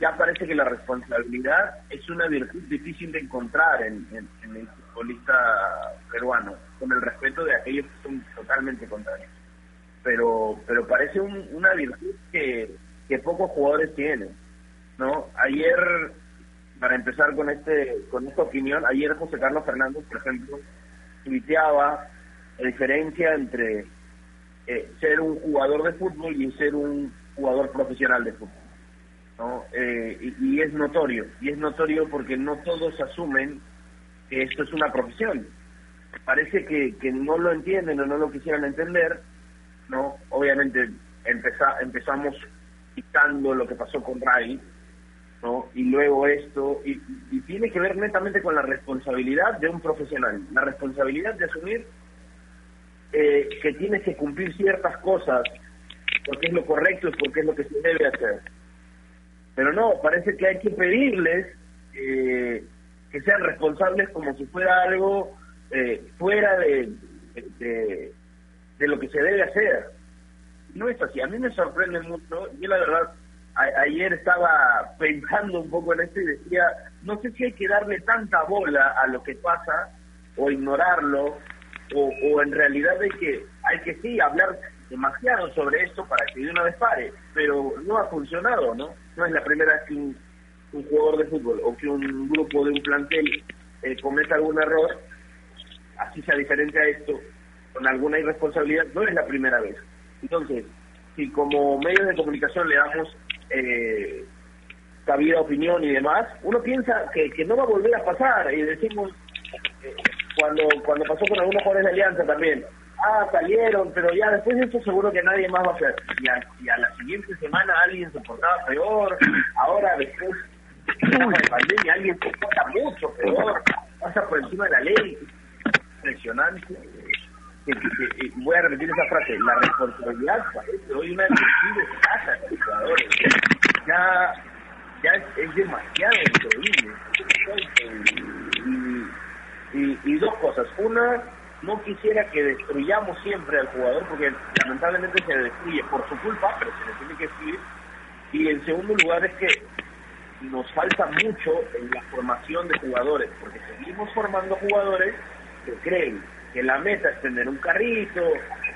ya 0.00 0.16
parece 0.16 0.46
que 0.46 0.54
la 0.54 0.64
responsabilidad 0.64 1.74
es 1.90 2.08
una 2.08 2.26
virtud 2.26 2.62
difícil 2.70 3.12
de 3.12 3.20
encontrar 3.20 3.82
en, 3.82 4.06
el 4.12 4.68
futbolista 4.94 5.34
peruano, 6.10 6.54
con 6.78 6.90
el 6.90 7.02
respeto 7.02 7.44
de 7.44 7.54
aquellos 7.54 7.84
que 7.84 8.02
son 8.02 8.24
totalmente 8.34 8.86
contrarios. 8.86 9.28
Pero, 10.02 10.58
pero 10.66 10.86
parece 10.88 11.20
una 11.20 11.74
virtud 11.74 12.14
que 12.32 13.18
pocos 13.22 13.50
jugadores 13.50 13.94
tienen 13.94 14.30
¿no? 14.98 15.26
Ayer, 15.36 16.12
para 16.80 16.94
empezar 16.94 17.34
con 17.34 17.50
este 17.50 17.96
con 18.10 18.26
esta 18.26 18.42
opinión, 18.42 18.84
ayer 18.86 19.14
José 19.14 19.38
Carlos 19.38 19.64
Fernández, 19.64 20.04
por 20.06 20.18
ejemplo, 20.18 20.58
tuiteaba 21.24 22.08
la 22.58 22.66
diferencia 22.66 23.34
entre 23.34 23.86
eh, 24.66 24.90
ser 25.00 25.20
un 25.20 25.38
jugador 25.40 25.82
de 25.84 25.92
fútbol 25.98 26.34
y 26.34 26.50
ser 26.52 26.74
un 26.74 27.12
jugador 27.34 27.70
profesional 27.72 28.24
de 28.24 28.32
fútbol. 28.32 28.66
¿no? 29.38 29.64
Eh, 29.72 30.34
y, 30.40 30.60
es 30.60 30.72
notorio, 30.72 31.26
y 31.40 31.50
es 31.50 31.58
notorio 31.58 32.08
porque 32.08 32.36
no 32.36 32.56
todos 32.58 32.98
asumen 33.00 33.60
que 34.30 34.42
esto 34.42 34.62
es 34.62 34.72
una 34.72 34.90
profesión. 34.90 35.46
Parece 36.24 36.64
que, 36.64 36.96
que 36.96 37.12
no 37.12 37.36
lo 37.36 37.52
entienden 37.52 38.00
o 38.00 38.06
no 38.06 38.16
lo 38.16 38.30
quisieran 38.30 38.64
entender, 38.64 39.20
¿no? 39.88 40.16
Obviamente 40.30 40.90
empeza, 41.24 41.76
empezamos 41.82 42.34
citando 42.94 43.54
lo 43.54 43.68
que 43.68 43.74
pasó 43.74 44.02
con 44.02 44.20
Ray, 44.20 44.60
y 45.74 45.84
luego 45.84 46.26
esto, 46.26 46.80
y, 46.84 47.00
tiene 47.42 47.70
que 47.70 47.80
ver 47.80 47.96
netamente 47.96 48.42
con 48.42 48.54
la 48.54 48.62
responsabilidad 48.62 49.58
de 49.58 49.68
un 49.68 49.80
profesional, 49.80 50.42
la 50.52 50.62
responsabilidad 50.62 51.34
de 51.34 51.44
asumir 51.44 51.86
eh, 53.12 53.48
que 53.62 53.72
tienes 53.74 54.02
que 54.02 54.16
cumplir 54.16 54.54
ciertas 54.56 54.96
cosas 54.98 55.42
porque 56.26 56.48
es 56.48 56.52
lo 56.52 56.64
correcto 56.66 57.08
y 57.08 57.12
porque 57.12 57.40
es 57.40 57.46
lo 57.46 57.54
que 57.54 57.64
se 57.64 57.80
debe 57.80 58.06
hacer. 58.06 58.40
Pero 59.54 59.72
no, 59.72 59.94
parece 60.02 60.36
que 60.36 60.46
hay 60.46 60.58
que 60.58 60.70
pedirles 60.70 61.46
eh, 61.94 62.64
que 63.10 63.20
sean 63.22 63.42
responsables 63.42 64.08
como 64.10 64.36
si 64.36 64.44
fuera 64.46 64.82
algo 64.82 65.36
eh, 65.70 66.02
fuera 66.18 66.58
de, 66.58 66.92
de, 67.58 68.12
de, 68.78 68.88
lo 68.88 68.98
que 68.98 69.08
se 69.08 69.22
debe 69.22 69.42
hacer. 69.42 69.86
No 70.74 70.88
es 70.88 71.00
así. 71.00 71.20
A 71.20 71.26
mí 71.26 71.38
me 71.38 71.50
sorprende 71.52 72.00
mucho. 72.00 72.52
Yo 72.60 72.68
la 72.68 72.78
verdad, 72.78 73.12
ayer 73.56 74.12
estaba 74.12 74.94
pensando 74.98 75.60
un 75.60 75.70
poco 75.70 75.94
en 75.94 76.00
esto 76.00 76.20
y 76.20 76.26
decía, 76.26 76.62
no 77.02 77.18
sé 77.20 77.30
si 77.32 77.44
hay 77.44 77.52
que 77.52 77.68
darle 77.68 78.00
tanta 78.00 78.42
bola 78.44 78.94
a 79.02 79.06
lo 79.08 79.22
que 79.22 79.34
pasa 79.36 79.90
o 80.36 80.50
ignorarlo 80.50 81.38
o, 81.94 82.10
o 82.24 82.42
en 82.42 82.52
realidad 82.52 83.00
hay 83.00 83.10
que 83.10 83.46
hay 83.64 83.80
que 83.80 83.94
sí 84.02 84.20
hablar 84.20 84.58
demasiado 84.90 85.52
sobre 85.54 85.82
esto 85.82 86.04
para 86.06 86.24
que 86.26 86.40
de 86.40 86.50
una 86.50 86.62
vez 86.64 86.76
pare, 86.76 87.12
pero 87.34 87.74
no 87.84 87.98
ha 87.98 88.08
funcionado, 88.08 88.74
¿no? 88.74 88.94
No 89.16 89.26
es 89.26 89.32
la 89.32 89.42
primera 89.42 89.72
vez 89.72 89.82
que 89.88 89.94
un, 89.94 90.16
jugador 90.72 91.18
de 91.18 91.24
fútbol 91.26 91.60
o 91.64 91.76
que 91.76 91.88
un 91.88 92.28
grupo 92.28 92.64
de 92.64 92.72
un 92.72 92.82
plantel 92.82 93.42
eh, 93.82 93.96
cometa 94.02 94.34
algún 94.34 94.60
error, 94.60 95.00
así 95.98 96.20
sea 96.22 96.36
diferente 96.36 96.78
a 96.78 96.84
esto, 96.84 97.18
con 97.72 97.86
alguna 97.86 98.18
irresponsabilidad, 98.18 98.84
no 98.94 99.02
es 99.02 99.14
la 99.14 99.26
primera 99.26 99.58
vez. 99.60 99.76
Entonces, 100.20 100.66
si 101.14 101.30
como 101.30 101.78
medios 101.78 102.06
de 102.08 102.14
comunicación 102.14 102.68
le 102.68 102.76
damos 102.76 103.16
eh, 103.50 104.24
cabida 105.04 105.40
opinión 105.40 105.82
y 105.84 105.92
demás, 105.92 106.26
uno 106.42 106.62
piensa 106.62 107.10
que, 107.12 107.30
que 107.30 107.44
no 107.44 107.56
va 107.56 107.62
a 107.62 107.66
volver 107.66 107.94
a 107.94 108.04
pasar 108.04 108.52
y 108.52 108.62
decimos, 108.62 109.12
eh, 109.82 109.94
cuando 110.38 110.68
cuando 110.84 111.04
pasó 111.04 111.24
con 111.28 111.38
algunos 111.38 111.62
jugadores 111.62 111.86
de 111.86 111.92
Alianza 111.92 112.24
también, 112.24 112.64
ah, 112.98 113.26
salieron, 113.32 113.92
pero 113.92 114.12
ya 114.12 114.30
después 114.32 114.56
de 114.56 114.64
eso 114.64 114.80
seguro 114.82 115.12
que 115.12 115.22
nadie 115.22 115.48
más 115.48 115.66
va 115.66 115.72
a 115.72 115.74
hacer. 115.74 115.94
Y 116.20 116.28
a, 116.28 116.40
y 116.60 116.68
a 116.68 116.76
la 116.78 116.94
siguiente 116.96 117.34
semana 117.36 117.72
alguien 117.84 118.12
se 118.12 118.20
portaba 118.20 118.64
peor, 118.66 119.16
ahora 119.62 119.96
después 119.98 120.32
de 120.86 121.48
pandemia 121.48 121.92
alguien 121.94 122.18
se 122.18 122.30
porta 122.38 122.66
mucho 122.68 123.14
peor, 123.14 123.62
pasa 124.00 124.28
por 124.28 124.38
encima 124.40 124.64
de 124.64 124.70
la 124.70 124.80
ley. 124.80 125.18
Impresionante. 125.96 126.95
Voy 128.36 128.56
a 128.56 128.62
repetir 128.62 128.90
esa 128.90 129.04
frase, 129.08 129.38
la 129.38 129.54
responsabilidad 129.56 130.44
parece 130.54 130.94
hoy 130.94 131.12
una 131.12 131.24
decisión 131.24 131.88
escasa 131.92 132.32
de 132.32 132.50
los 132.50 132.64
jugadores. 132.64 133.08
Ya, 133.86 134.32
ya 135.02 135.10
es, 135.36 135.54
demasiado 135.54 136.16
increíble. 136.28 136.94
Y, 140.04 140.18
dos 140.18 140.34
cosas. 140.36 140.66
Una, 140.78 141.22
no 141.62 141.82
quisiera 141.82 142.30
que 142.30 142.42
destruyamos 142.42 143.18
siempre 143.22 143.58
al 143.58 143.66
jugador, 143.68 144.06
porque 144.08 144.32
lamentablemente 144.64 145.22
se 145.24 145.36
destruye 145.36 145.84
por 145.84 146.08
su 146.08 146.16
culpa, 146.20 146.56
pero 146.58 146.70
se 146.70 146.86
le 146.86 146.98
tiene 146.98 147.16
que 147.16 147.26
destruir. 147.26 147.58
Y 148.32 148.48
en 148.48 148.64
segundo 148.64 148.94
lugar 149.02 149.24
es 149.24 149.32
que 149.34 149.48
nos 150.42 150.70
falta 150.72 151.06
mucho 151.06 151.64
en 151.78 151.90
la 151.90 152.00
formación 152.10 152.68
de 152.68 152.78
jugadores, 152.78 153.30
porque 153.40 153.60
seguimos 153.76 154.12
formando 154.14 154.56
jugadores 154.56 155.14
que 155.64 155.72
creen 155.82 156.22
que 156.56 156.62
la 156.62 156.78
meta 156.78 157.10
es 157.10 157.20
tener 157.20 157.46
un 157.46 157.58
carrito, 157.58 158.32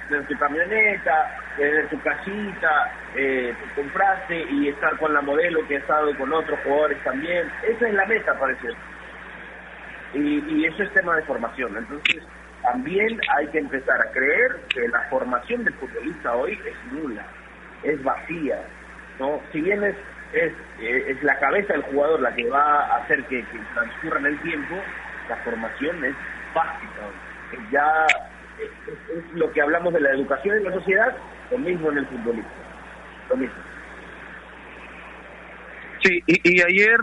tener 0.06 0.26
tu 0.26 0.36
camioneta, 0.36 1.34
tener 1.56 1.88
tu 1.88 1.98
casita, 2.02 2.92
eh, 3.16 3.54
comprarse 3.74 4.36
y 4.50 4.68
estar 4.68 4.98
con 4.98 5.14
la 5.14 5.22
modelo 5.22 5.66
que 5.66 5.76
ha 5.76 5.78
estado 5.78 6.14
con 6.18 6.30
otros 6.30 6.60
jugadores 6.62 7.02
también. 7.02 7.50
Esa 7.66 7.88
es 7.88 7.94
la 7.94 8.04
meta, 8.04 8.38
parece. 8.38 8.68
Y, 10.12 10.66
eso 10.66 10.82
es 10.82 10.92
tema 10.92 11.16
de 11.16 11.22
formación. 11.22 11.74
Entonces, 11.74 12.22
también 12.62 13.18
hay 13.38 13.46
que 13.46 13.60
empezar 13.60 13.98
a 13.98 14.12
creer 14.12 14.60
que 14.68 14.86
la 14.86 15.00
formación 15.08 15.64
del 15.64 15.72
futbolista 15.72 16.34
hoy 16.34 16.60
es 16.62 16.92
nula, 16.92 17.24
es 17.82 18.02
vacía. 18.02 18.60
¿no? 19.18 19.40
Si 19.52 19.60
bien 19.62 19.82
es, 19.84 19.96
es, 20.34 20.52
eh, 20.80 21.04
es 21.08 21.22
la 21.22 21.38
cabeza 21.38 21.72
del 21.72 21.82
jugador 21.84 22.20
la 22.20 22.34
que 22.34 22.46
va 22.46 22.84
a 22.84 22.96
hacer 22.96 23.24
que, 23.24 23.42
transcurra 23.72 24.18
en 24.18 24.26
el 24.26 24.38
tiempo, 24.42 24.74
la 25.30 25.36
formación 25.36 26.04
es 26.04 26.14
básica. 26.54 27.29
Ya 27.70 28.06
es, 28.58 29.34
lo 29.34 29.50
que 29.52 29.62
hablamos 29.62 29.92
de 29.92 30.00
la 30.00 30.10
educación 30.10 30.58
en 30.58 30.64
la 30.64 30.72
sociedad, 30.72 31.16
lo 31.50 31.58
mismo 31.58 31.90
en 31.90 31.98
el 31.98 32.06
futbolista. 32.06 32.50
Lo 33.28 33.36
mismo. 33.36 33.54
Sí, 36.02 36.22
y, 36.26 36.56
y 36.56 36.62
ayer, 36.62 37.00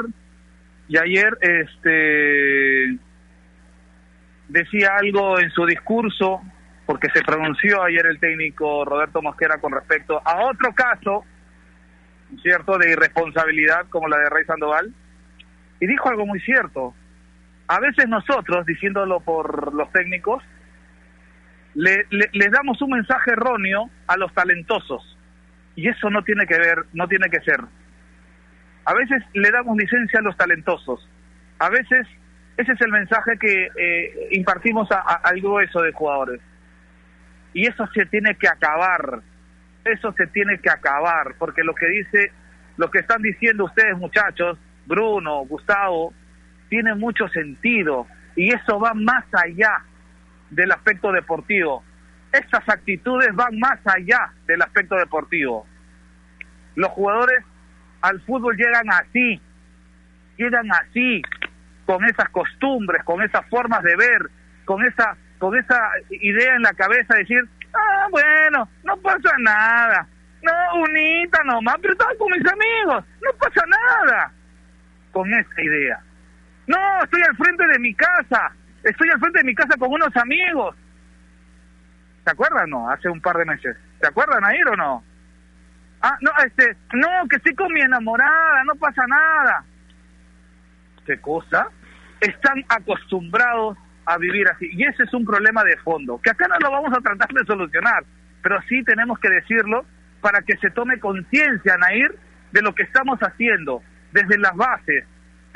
y 0.87 0.97
ayer, 0.97 1.37
este 1.41 2.97
decía 4.47 4.95
algo 4.97 5.39
en 5.39 5.49
su 5.51 5.65
discurso, 5.65 6.41
porque 6.85 7.09
se 7.13 7.21
pronunció 7.21 7.83
ayer 7.83 8.05
el 8.05 8.19
técnico 8.19 8.85
Roberto 8.85 9.21
Mosquera 9.21 9.59
con 9.59 9.73
respecto 9.73 10.21
a 10.23 10.45
otro 10.45 10.73
caso, 10.73 11.25
¿cierto?, 12.41 12.77
de 12.77 12.91
irresponsabilidad 12.91 13.87
como 13.89 14.07
la 14.07 14.17
de 14.17 14.29
Rey 14.29 14.45
Sandoval, 14.45 14.93
y 15.79 15.87
dijo 15.87 16.09
algo 16.09 16.25
muy 16.25 16.39
cierto. 16.39 16.93
A 17.67 17.79
veces 17.79 18.07
nosotros, 18.07 18.65
diciéndolo 18.65 19.19
por 19.19 19.73
los 19.73 19.91
técnicos, 19.91 20.43
le, 21.73 22.05
les 22.09 22.51
damos 22.51 22.81
un 22.81 22.91
mensaje 22.91 23.31
erróneo 23.31 23.89
a 24.07 24.17
los 24.17 24.33
talentosos, 24.33 25.17
y 25.75 25.87
eso 25.87 26.09
no 26.09 26.23
tiene 26.23 26.45
que 26.47 26.57
ver, 26.57 26.85
no 26.93 27.07
tiene 27.07 27.29
que 27.29 27.41
ser. 27.41 27.59
A 28.85 28.93
veces 28.93 29.21
le 29.33 29.51
damos 29.51 29.77
licencia 29.77 30.19
a 30.19 30.23
los 30.23 30.37
talentosos, 30.37 31.07
a 31.59 31.69
veces 31.69 32.07
ese 32.57 32.71
es 32.71 32.81
el 32.81 32.91
mensaje 32.91 33.37
que 33.37 33.69
eh, 33.77 34.29
impartimos 34.31 34.91
a, 34.91 34.99
al 34.99 35.39
grueso 35.39 35.81
de 35.81 35.93
jugadores. 35.93 36.41
Y 37.53 37.67
eso 37.67 37.87
se 37.93 38.05
tiene 38.07 38.35
que 38.35 38.47
acabar. 38.47 39.21
Eso 39.85 40.11
se 40.13 40.27
tiene 40.27 40.59
que 40.59 40.69
acabar, 40.69 41.35
porque 41.37 41.63
lo 41.63 41.73
que 41.75 41.87
dice, 41.87 42.31
lo 42.77 42.89
que 42.89 42.99
están 42.99 43.21
diciendo 43.21 43.65
ustedes 43.65 43.95
muchachos, 43.97 44.57
Bruno, 44.85 45.45
Gustavo, 45.45 46.13
tiene 46.69 46.95
mucho 46.95 47.27
sentido 47.29 48.07
y 48.35 48.53
eso 48.53 48.79
va 48.79 48.93
más 48.93 49.25
allá 49.33 49.83
del 50.49 50.71
aspecto 50.71 51.11
deportivo. 51.11 51.83
Estas 52.31 52.67
actitudes 52.69 53.33
van 53.33 53.57
más 53.59 53.79
allá 53.85 54.31
del 54.45 54.61
aspecto 54.61 54.95
deportivo. 54.95 55.65
Los 56.75 56.91
jugadores 56.91 57.43
al 58.01 58.21
fútbol 58.21 58.55
llegan 58.55 58.89
así, 58.91 59.41
llegan 60.37 60.71
así, 60.71 61.21
con 61.85 62.03
esas 62.05 62.29
costumbres, 62.29 63.03
con 63.03 63.21
esas 63.21 63.45
formas 63.49 63.81
de 63.81 63.95
ver, 63.95 64.29
con 64.65 64.85
esa, 64.85 65.15
con 65.39 65.57
esa 65.57 65.79
idea 66.09 66.55
en 66.55 66.61
la 66.61 66.73
cabeza 66.73 67.15
de 67.15 67.21
decir, 67.21 67.49
ah, 67.73 68.07
bueno, 68.11 68.69
no 68.83 68.97
pasa 68.97 69.31
nada, 69.39 70.07
no, 70.41 70.81
unita 70.81 71.41
nomás, 71.45 71.77
pero 71.81 71.93
estaba 71.93 72.11
con 72.19 72.31
mis 72.31 72.51
amigos, 72.51 73.05
no 73.23 73.31
pasa 73.39 73.65
nada, 73.65 74.31
con 75.11 75.33
esa 75.33 75.61
idea. 75.61 75.99
No, 76.67 77.03
estoy 77.03 77.21
al 77.21 77.35
frente 77.35 77.65
de 77.67 77.79
mi 77.79 77.93
casa, 77.95 78.51
estoy 78.83 79.09
al 79.09 79.19
frente 79.19 79.39
de 79.39 79.45
mi 79.45 79.55
casa 79.55 79.77
con 79.77 79.91
unos 79.91 80.15
amigos. 80.15 80.75
¿Se 82.23 82.31
acuerdan 82.31 82.69
no? 82.69 82.89
Hace 82.89 83.09
un 83.09 83.21
par 83.21 83.37
de 83.37 83.45
meses. 83.45 83.77
¿Se 84.01 84.07
acuerdan 84.07 84.43
ahí 84.45 84.59
o 84.69 84.75
no? 84.75 85.03
Ah, 86.01 86.17
no, 86.21 86.31
este, 86.45 86.75
no, 86.93 87.27
que 87.29 87.37
estoy 87.37 87.55
con 87.55 87.73
mi 87.73 87.81
enamorada, 87.81 88.63
no 88.65 88.75
pasa 88.75 89.05
nada. 89.07 89.63
¿Qué 91.05 91.19
cosa? 91.19 91.69
están 92.21 92.63
acostumbrados 92.69 93.77
a 94.05 94.17
vivir 94.17 94.47
así. 94.47 94.69
Y 94.71 94.83
ese 94.83 95.03
es 95.03 95.13
un 95.13 95.25
problema 95.25 95.63
de 95.63 95.77
fondo, 95.77 96.19
que 96.21 96.29
acá 96.29 96.47
no 96.47 96.57
lo 96.59 96.71
vamos 96.71 96.97
a 96.97 97.01
tratar 97.01 97.29
de 97.29 97.45
solucionar, 97.45 98.03
pero 98.41 98.61
sí 98.67 98.83
tenemos 98.83 99.19
que 99.19 99.29
decirlo 99.29 99.85
para 100.21 100.41
que 100.41 100.57
se 100.57 100.69
tome 100.71 100.99
conciencia, 100.99 101.77
Nair, 101.77 102.15
de 102.51 102.61
lo 102.61 102.73
que 102.73 102.83
estamos 102.83 103.19
haciendo 103.19 103.81
desde 104.11 104.37
las 104.37 104.55
bases, 104.55 105.05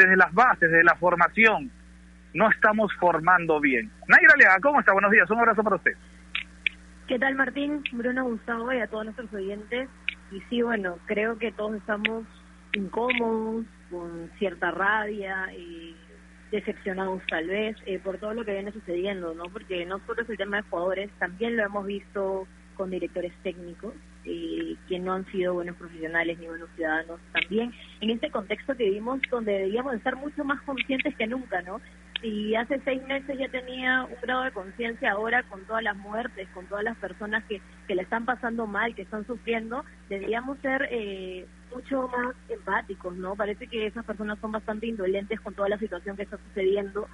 desde 0.02 0.18
las 0.18 0.34
bases, 0.34 0.72
de 0.72 0.84
la 0.84 0.96
formación. 0.96 1.72
No 2.34 2.50
estamos 2.50 2.92
formando 3.00 3.60
bien. 3.60 3.92
Nair 4.08 4.30
Alea, 4.34 4.58
¿cómo 4.62 4.80
está? 4.80 4.94
Buenos 4.94 5.12
días, 5.12 5.30
un 5.30 5.40
abrazo 5.40 5.64
para 5.64 5.76
usted. 5.76 5.94
¿Qué 7.08 7.20
tal, 7.20 7.36
Martín? 7.36 7.84
Bruno, 7.92 8.26
Gustavo 8.26 8.72
y 8.72 8.80
a 8.80 8.88
todos 8.88 9.06
nuestros 9.06 9.34
oyentes. 9.34 9.90
Y 10.32 10.40
sí, 10.50 10.62
bueno, 10.62 10.98
creo 11.06 11.38
que 11.38 11.52
todos 11.52 11.76
estamos 11.76 12.24
incómodos, 12.74 13.66
con 13.90 14.32
cierta 14.40 14.72
rabia 14.72 15.52
y 15.54 15.96
decepcionados 16.52 17.22
tal 17.30 17.48
vez 17.48 17.76
eh, 17.86 18.00
por 18.00 18.18
todo 18.18 18.34
lo 18.34 18.46
que 18.46 18.54
viene 18.54 18.72
sucediendo, 18.72 19.34
¿no? 19.34 19.44
Porque 19.46 19.86
no 19.86 20.00
solo 20.06 20.22
es 20.22 20.30
el 20.30 20.38
tema 20.38 20.58
de 20.58 20.64
jugadores, 20.64 21.10
también 21.20 21.58
lo 21.58 21.64
hemos 21.64 21.86
visto 21.86 22.48
con 22.76 22.90
directores 22.90 23.34
técnicos 23.44 23.94
eh, 24.26 24.76
que 24.88 25.00
no 25.00 25.14
han 25.14 25.26
sido 25.32 25.56
buenos 25.56 25.76
profesionales 25.78 26.38
ni 26.40 26.48
buenos 26.48 26.70
ciudadanos 26.76 27.20
también 27.34 27.74
en 28.02 28.10
este 28.12 28.30
contexto 28.30 28.76
que 28.76 28.86
vivimos 28.86 29.20
donde 29.30 29.52
deberíamos 29.54 29.96
estar 29.96 30.16
mucho 30.16 30.44
más 30.44 30.62
conscientes 30.62 31.16
que 31.16 31.28
nunca, 31.28 31.62
¿no? 31.62 31.82
Si 32.22 32.56
hace 32.56 32.80
seis 32.86 33.02
meses 33.08 33.36
ya 33.40 33.50
tenía 33.50 34.04
un 34.04 34.22
grado 34.22 34.44
de 34.44 34.52
conciencia, 34.52 35.14
ahora 35.14 35.42
con 35.44 35.66
todas 35.66 35.82
las 35.82 35.98
muertes, 35.98 36.48
con 36.54 36.68
todas 36.68 36.84
las 36.84 36.96
personas 36.98 37.44
que, 37.46 37.60
que 37.88 37.96
le 37.96 38.04
están 38.04 38.26
pasando 38.26 38.68
mal, 38.68 38.94
que 38.94 39.02
están 39.02 39.26
sufriendo, 39.26 39.84
deberíamos 40.08 40.60
ser 40.60 40.88
eh, 40.92 41.48
mucho 41.74 42.08
más 42.10 42.36
empáticos, 42.48 43.16
¿no? 43.16 43.36
Parece 43.36 43.66
que 43.66 43.88
esas 43.88 44.06
personas 44.06 44.38
son 44.40 44.52
bastante 44.52 44.86
indolentes 44.86 45.40
con 45.42 45.56
toda 45.56 45.70
la 45.70 45.80
situación 45.80 46.16
que 46.16 46.24
está 46.24 46.38
sucediendo. 46.38 47.08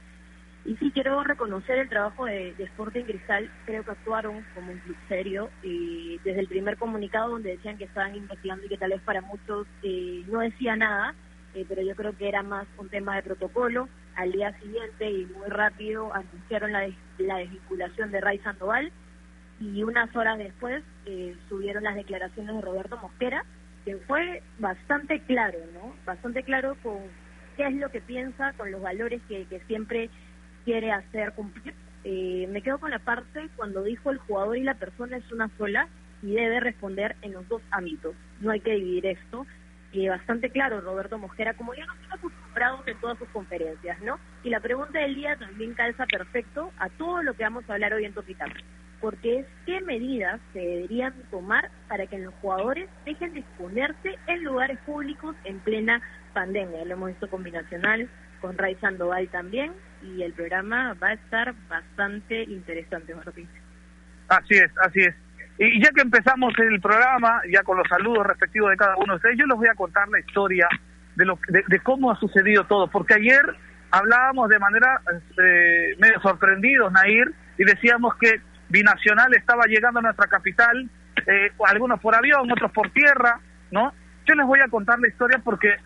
Y 0.67 0.75
sí 0.75 0.91
quiero 0.91 1.23
reconocer 1.23 1.79
el 1.79 1.87
trabajo 1.87 2.25
de, 2.25 2.53
Sporting 2.59 3.05
Cristal, 3.05 3.49
creo 3.65 3.85
que 3.85 3.91
actuaron 3.91 4.43
como 4.53 4.73
un 4.73 4.79
club 4.79 4.97
serio, 5.07 5.49
y 5.63 6.19
desde 6.25 6.41
el 6.41 6.47
primer 6.47 6.75
comunicado 6.75 7.29
donde 7.29 7.51
decían 7.51 7.77
que 7.77 7.85
estaban 7.85 8.15
investigando 8.15 8.65
y 8.65 8.69
que 8.69 8.77
tal 8.77 8.89
vez 8.89 9.01
para 9.03 9.21
muchos 9.21 9.65
eh, 9.81 10.25
no 10.27 10.39
decía 10.39 10.75
nada, 10.75 11.15
eh, 11.55 11.65
pero 11.69 11.81
yo 11.81 11.95
creo 11.95 12.17
que 12.17 12.27
era 12.27 12.43
más 12.43 12.67
un 12.77 12.89
tema 12.89 13.15
de 13.15 13.23
protocolo. 13.23 13.87
al 14.15 14.33
día 14.33 14.51
siguiente 14.59 15.09
y 15.09 15.25
muy 15.27 15.47
rápido 15.47 16.13
anunciaron 16.13 16.73
la, 16.73 16.89
la 17.17 17.37
desvinculación 17.37 18.11
de 18.11 18.19
Ray 18.19 18.39
Sandoval 18.39 18.91
y 19.61 19.83
unas 19.83 20.13
horas 20.17 20.37
después 20.37 20.83
eh, 21.05 21.33
subieron 21.47 21.83
las 21.83 21.95
declaraciones 21.95 22.53
de 22.53 22.61
Roberto 22.61 22.97
Mosquera, 22.97 23.45
que 23.85 23.95
fue 24.05 24.43
bastante 24.59 25.21
claro, 25.21 25.59
¿no? 25.73 25.95
Bastante 26.05 26.43
claro 26.43 26.75
con 26.83 26.97
qué 27.55 27.67
es 27.67 27.75
lo 27.75 27.89
que 27.89 28.01
piensa, 28.01 28.51
con 28.53 28.69
los 28.69 28.81
valores 28.81 29.21
que, 29.29 29.45
que 29.45 29.61
siempre 29.61 30.09
quiere 30.67 30.91
hacer 30.91 31.31
cumplir. 31.31 31.73
Eh, 32.03 32.45
me 32.51 32.61
quedo 32.61 32.77
con 32.77 32.91
la 32.91 32.99
parte 32.99 33.47
cuando 33.55 33.83
dijo 33.83 34.11
el 34.11 34.17
jugador 34.17 34.57
y 34.57 34.63
la 34.63 34.73
persona 34.73 35.15
es 35.15 35.31
una 35.31 35.49
sola 35.57 35.87
y 36.21 36.33
debe 36.33 36.59
responder 36.59 37.15
en 37.21 37.31
los 37.31 37.47
dos 37.47 37.61
ámbitos. 37.71 38.13
No 38.41 38.51
hay 38.51 38.59
que 38.59 38.73
dividir 38.73 39.05
esto. 39.05 39.47
Y 39.93 40.09
bastante 40.09 40.49
claro, 40.49 40.81
Roberto 40.81 41.17
Mosquera, 41.17 41.53
como 41.53 41.73
ya 41.73 41.85
nos 41.85 41.97
tiene 41.99 42.15
acostumbrados 42.15 42.85
en 42.85 42.99
todas 42.99 43.17
sus 43.17 43.29
conferencias, 43.29 44.01
¿no? 44.01 44.19
Y 44.43 44.49
la 44.49 44.59
pregunta 44.59 44.99
del 44.99 45.15
día 45.15 45.37
también 45.37 45.73
calza 45.73 46.05
perfecto 46.05 46.73
a 46.79 46.89
todo 46.89 47.23
lo 47.23 47.33
que 47.33 47.43
vamos 47.43 47.63
a 47.69 47.73
hablar 47.73 47.93
hoy 47.93 48.03
en 48.03 48.13
Topitap 48.13 48.49
porque 48.99 49.39
es 49.39 49.45
qué 49.67 49.79
medidas 49.81 50.41
se 50.53 50.59
deberían 50.59 51.13
tomar 51.29 51.69
para 51.87 52.07
que 52.07 52.17
los 52.17 52.33
jugadores 52.41 52.89
dejen 53.05 53.33
de 53.33 53.41
exponerse 53.41 54.17
en 54.25 54.43
lugares 54.43 54.79
públicos 54.79 55.35
en 55.43 55.59
plena 55.59 56.01
pandemia. 56.33 56.83
Lo 56.85 56.93
hemos 56.93 57.09
visto 57.09 57.29
combinacional 57.29 58.09
con 58.41 58.57
Ray 58.57 58.75
Sandoval 58.75 59.27
también 59.29 59.71
y 60.03 60.21
el 60.21 60.33
programa 60.33 60.93
va 61.01 61.09
a 61.09 61.13
estar 61.13 61.53
bastante 61.67 62.43
interesante, 62.43 63.15
Martín. 63.15 63.47
Así 64.27 64.55
es, 64.55 64.71
así 64.81 65.01
es. 65.01 65.15
Y 65.59 65.83
ya 65.83 65.89
que 65.91 66.01
empezamos 66.01 66.53
el 66.59 66.79
programa, 66.79 67.41
ya 67.51 67.63
con 67.63 67.77
los 67.77 67.87
saludos 67.87 68.27
respectivos 68.27 68.69
de 68.69 68.77
cada 68.77 68.95
uno 68.97 69.13
de 69.13 69.15
ustedes, 69.17 69.37
yo 69.37 69.45
les 69.47 69.57
voy 69.57 69.67
a 69.67 69.75
contar 69.75 70.07
la 70.09 70.19
historia 70.19 70.67
de, 71.15 71.25
lo, 71.25 71.39
de, 71.47 71.79
cómo 71.79 72.11
ha 72.11 72.19
sucedido 72.19 72.63
todo, 72.65 72.87
porque 72.87 73.15
ayer 73.15 73.41
hablábamos 73.89 74.49
de 74.49 74.59
manera 74.59 75.01
eh, 75.43 75.95
medio 75.97 76.19
sorprendidos, 76.21 76.91
Nair, 76.91 77.31
y 77.57 77.63
decíamos 77.63 78.15
que 78.17 78.39
binacional 78.69 79.33
estaba 79.33 79.65
llegando 79.65 79.99
a 79.99 80.03
nuestra 80.03 80.27
capital, 80.27 80.87
eh, 81.25 81.51
algunos 81.65 81.99
por 81.99 82.13
avión, 82.13 82.51
otros 82.51 82.71
por 82.71 82.91
tierra, 82.91 83.39
¿no? 83.71 83.93
Yo 84.27 84.35
les 84.35 84.45
voy 84.45 84.59
a 84.59 84.67
contar 84.67 84.99
la 84.99 85.07
historia 85.07 85.41
porque 85.43 85.77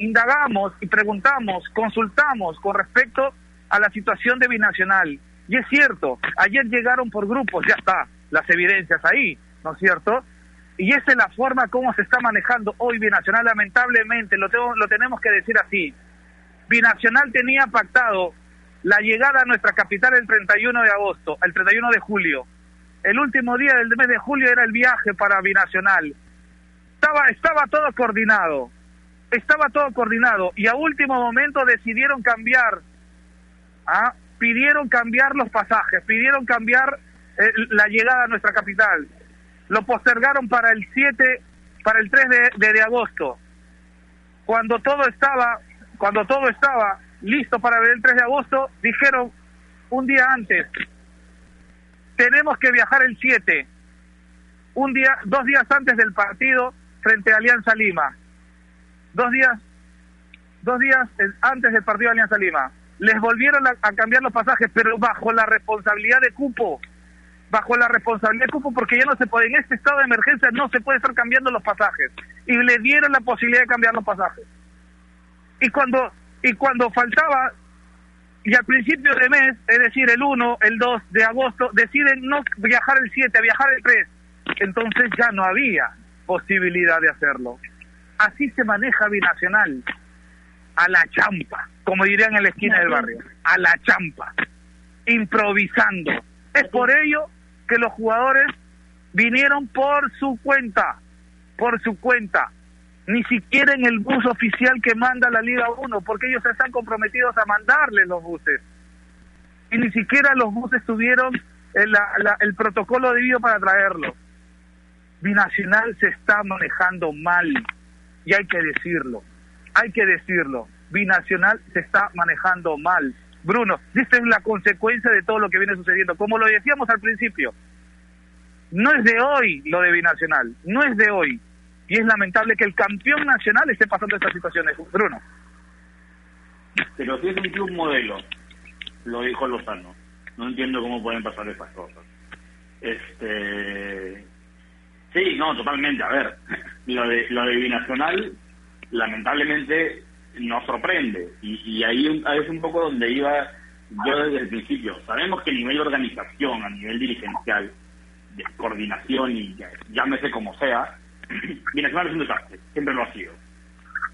indagamos 0.00 0.72
y 0.80 0.86
preguntamos, 0.86 1.64
consultamos 1.74 2.58
con 2.60 2.74
respecto 2.74 3.32
a 3.68 3.78
la 3.78 3.90
situación 3.90 4.38
de 4.38 4.48
binacional. 4.48 5.18
Y 5.48 5.56
es 5.56 5.66
cierto, 5.68 6.18
ayer 6.36 6.64
llegaron 6.66 7.10
por 7.10 7.28
grupos, 7.28 7.64
ya 7.68 7.74
está, 7.76 8.06
las 8.30 8.48
evidencias 8.48 9.00
ahí, 9.04 9.38
¿no 9.62 9.72
es 9.72 9.78
cierto? 9.78 10.24
Y 10.78 10.90
esa 10.90 11.12
es 11.12 11.16
la 11.16 11.28
forma 11.36 11.68
como 11.68 11.92
se 11.94 12.02
está 12.02 12.18
manejando 12.20 12.74
hoy 12.78 12.98
Binacional, 12.98 13.44
lamentablemente, 13.44 14.38
lo, 14.38 14.48
tengo, 14.48 14.74
lo 14.76 14.88
tenemos 14.88 15.20
que 15.20 15.30
decir 15.30 15.54
así. 15.62 15.94
Binacional 16.68 17.30
tenía 17.32 17.66
pactado 17.66 18.32
la 18.82 18.96
llegada 19.00 19.42
a 19.42 19.44
nuestra 19.44 19.72
capital 19.72 20.14
el 20.16 20.26
31 20.26 20.82
de 20.82 20.90
agosto, 20.90 21.36
el 21.42 21.52
31 21.52 21.90
de 21.90 21.98
julio. 22.00 22.46
El 23.02 23.18
último 23.18 23.58
día 23.58 23.74
del 23.74 23.88
mes 23.96 24.08
de 24.08 24.18
julio 24.18 24.50
era 24.50 24.64
el 24.64 24.72
viaje 24.72 25.12
para 25.12 25.42
Binacional. 25.42 26.14
Estaba, 26.94 27.26
estaba 27.28 27.66
todo 27.66 27.92
coordinado, 27.94 28.70
estaba 29.30 29.68
todo 29.68 29.92
coordinado 29.92 30.52
y 30.56 30.66
a 30.66 30.74
último 30.74 31.14
momento 31.14 31.64
decidieron 31.64 32.22
cambiar, 32.22 32.80
¿ah? 33.86 34.14
pidieron 34.38 34.88
cambiar 34.88 35.34
los 35.36 35.48
pasajes, 35.50 36.02
pidieron 36.04 36.44
cambiar 36.44 36.98
eh, 37.38 37.52
la 37.70 37.86
llegada 37.86 38.24
a 38.24 38.28
nuestra 38.28 38.52
capital. 38.52 39.06
Lo 39.68 39.82
postergaron 39.82 40.48
para 40.48 40.72
el 40.72 40.86
7, 40.92 41.42
para 41.84 42.00
el 42.00 42.10
3 42.10 42.26
de, 42.56 42.82
agosto. 42.82 43.38
Cuando 44.44 44.80
todo 44.80 45.06
estaba, 45.06 45.60
cuando 45.96 46.26
todo 46.26 46.48
estaba 46.48 46.98
listo 47.22 47.60
para 47.60 47.78
ver 47.80 47.90
el 47.90 48.02
3 48.02 48.16
de 48.16 48.22
agosto, 48.22 48.70
dijeron 48.82 49.30
un 49.90 50.06
día 50.06 50.26
antes, 50.30 50.66
tenemos 52.16 52.58
que 52.58 52.72
viajar 52.72 53.02
el 53.04 53.16
7, 53.20 53.66
un 54.74 54.92
día, 54.92 55.18
dos 55.24 55.44
días 55.44 55.64
antes 55.70 55.96
del 55.96 56.12
partido 56.12 56.74
frente 57.02 57.32
a 57.32 57.36
Alianza 57.36 57.74
Lima, 57.74 58.16
dos 59.14 59.30
días, 59.30 59.58
dos 60.62 60.78
días 60.78 61.08
antes 61.40 61.72
del 61.72 61.84
partido 61.84 62.08
de 62.08 62.12
Alianza 62.12 62.38
Lima. 62.38 62.72
Les 62.98 63.18
volvieron 63.18 63.66
a, 63.66 63.74
cambiar 63.94 64.22
los 64.22 64.32
pasajes, 64.32 64.70
pero 64.74 64.98
bajo 64.98 65.32
la 65.32 65.46
responsabilidad 65.46 66.20
de 66.20 66.32
cupo, 66.32 66.80
bajo 67.50 67.76
la 67.76 67.88
responsabilidad 67.88 68.46
de 68.46 68.52
cupo, 68.52 68.72
porque 68.72 68.98
ya 68.98 69.06
no 69.06 69.16
se 69.16 69.26
puede, 69.26 69.46
en 69.46 69.56
este 69.56 69.74
estado 69.74 69.98
de 69.98 70.04
emergencia 70.04 70.50
no 70.52 70.68
se 70.68 70.80
puede 70.80 70.98
estar 70.98 71.14
cambiando 71.14 71.50
los 71.50 71.62
pasajes. 71.62 72.12
Y 72.46 72.56
le 72.56 72.78
dieron 72.78 73.10
la 73.12 73.20
posibilidad 73.20 73.62
de 73.62 73.68
cambiar 73.68 73.94
los 73.94 74.04
pasajes. 74.04 74.44
Y 75.60 75.68
cuando 75.70 76.12
y 76.42 76.52
cuando 76.54 76.90
faltaba, 76.90 77.52
y 78.44 78.54
al 78.54 78.64
principio 78.64 79.14
de 79.14 79.28
mes, 79.28 79.56
es 79.68 79.78
decir, 79.78 80.08
el 80.10 80.22
1, 80.22 80.58
el 80.62 80.78
2 80.78 81.02
de 81.10 81.24
agosto, 81.24 81.70
deciden 81.74 82.22
no 82.22 82.42
viajar 82.56 82.98
el 83.02 83.10
7, 83.12 83.38
a 83.38 83.42
viajar 83.42 83.66
el 83.76 83.82
3. 83.82 84.08
Entonces 84.60 85.10
ya 85.18 85.30
no 85.32 85.44
había 85.44 85.90
posibilidad 86.26 87.00
de 87.00 87.10
hacerlo. 87.10 87.58
Así 88.20 88.50
se 88.50 88.64
maneja 88.64 89.08
Binacional, 89.08 89.82
a 90.76 90.88
la 90.90 91.02
champa, 91.10 91.70
como 91.84 92.04
dirían 92.04 92.36
en 92.36 92.42
la 92.42 92.50
esquina 92.50 92.78
del 92.78 92.90
barrio, 92.90 93.18
a 93.44 93.56
la 93.56 93.74
champa, 93.82 94.34
improvisando. 95.06 96.12
Es 96.52 96.68
por 96.68 96.90
ello 96.90 97.30
que 97.66 97.78
los 97.78 97.90
jugadores 97.92 98.46
vinieron 99.14 99.68
por 99.68 100.12
su 100.18 100.38
cuenta, 100.42 100.96
por 101.56 101.80
su 101.80 101.98
cuenta, 101.98 102.50
ni 103.06 103.24
siquiera 103.24 103.72
en 103.72 103.86
el 103.86 104.00
bus 104.00 104.26
oficial 104.26 104.82
que 104.82 104.94
manda 104.94 105.30
la 105.30 105.40
Liga 105.40 105.70
1, 105.78 106.00
porque 106.02 106.28
ellos 106.28 106.44
están 106.44 106.70
comprometidos 106.72 107.34
a 107.38 107.46
mandarle 107.46 108.04
los 108.04 108.22
buses. 108.22 108.60
Y 109.70 109.78
ni 109.78 109.90
siquiera 109.92 110.34
los 110.34 110.52
buses 110.52 110.84
tuvieron 110.84 111.40
el, 111.72 111.94
el 112.40 112.54
protocolo 112.54 113.14
debido 113.14 113.40
para 113.40 113.58
traerlo. 113.58 114.14
Binacional 115.22 115.96
se 115.98 116.08
está 116.08 116.42
manejando 116.42 117.14
mal, 117.14 117.50
y 118.24 118.34
hay 118.34 118.46
que 118.46 118.58
decirlo, 118.58 119.22
hay 119.74 119.90
que 119.92 120.04
decirlo. 120.04 120.68
Binacional 120.90 121.60
se 121.72 121.80
está 121.80 122.10
manejando 122.14 122.76
mal. 122.76 123.14
Bruno, 123.42 123.80
esta 123.94 124.16
es 124.16 124.24
la 124.24 124.40
consecuencia 124.40 125.10
de 125.10 125.22
todo 125.22 125.38
lo 125.38 125.48
que 125.48 125.58
viene 125.58 125.76
sucediendo. 125.76 126.16
Como 126.16 126.36
lo 126.36 126.46
decíamos 126.46 126.88
al 126.90 127.00
principio, 127.00 127.54
no 128.72 128.92
es 128.92 129.04
de 129.04 129.20
hoy 129.20 129.62
lo 129.66 129.80
de 129.80 129.92
Binacional, 129.92 130.54
no 130.64 130.82
es 130.82 130.96
de 130.96 131.10
hoy 131.10 131.40
y 131.88 131.94
es 131.94 132.06
lamentable 132.06 132.54
que 132.56 132.64
el 132.64 132.74
campeón 132.74 133.26
nacional 133.26 133.68
esté 133.68 133.86
pasando 133.86 134.14
estas 134.14 134.32
situaciones. 134.32 134.76
Bruno. 134.92 135.20
Pero 136.96 137.20
si 137.20 137.28
es 137.28 137.60
un 137.60 137.74
modelo, 137.74 138.18
lo 139.04 139.22
dijo 139.22 139.48
Lozano. 139.48 139.94
No 140.36 140.48
entiendo 140.48 140.80
cómo 140.80 141.02
pueden 141.02 141.22
pasar 141.22 141.48
estas 141.48 141.68
cosas. 141.70 142.04
Este. 142.80 144.24
Sí, 145.12 145.34
no, 145.36 145.56
totalmente. 145.56 146.02
A 146.02 146.08
ver, 146.08 146.34
lo 146.86 147.08
de, 147.08 147.26
lo 147.30 147.44
de 147.44 147.56
binacional, 147.56 148.32
lamentablemente, 148.90 150.02
nos 150.38 150.64
sorprende. 150.66 151.28
Y, 151.42 151.78
y 151.78 151.84
ahí 151.84 152.22
es 152.24 152.48
un 152.48 152.60
poco 152.60 152.82
donde 152.82 153.10
iba 153.10 153.48
yo 154.06 154.18
desde 154.24 154.38
el 154.38 154.48
principio. 154.48 154.96
Sabemos 155.06 155.42
que 155.42 155.50
a 155.50 155.54
nivel 155.54 155.76
de 155.76 155.82
organización, 155.82 156.62
a 156.62 156.70
nivel 156.70 156.98
dirigencial, 156.98 157.72
de 158.36 158.44
coordinación 158.56 159.36
y 159.36 159.56
llámese 159.90 160.30
como 160.30 160.56
sea, 160.58 160.96
Binacional 161.74 162.08
es 162.08 162.12
un 162.12 162.18
desastre, 162.20 162.58
siempre 162.72 162.94
lo 162.94 163.02
ha 163.02 163.12
sido. 163.12 163.32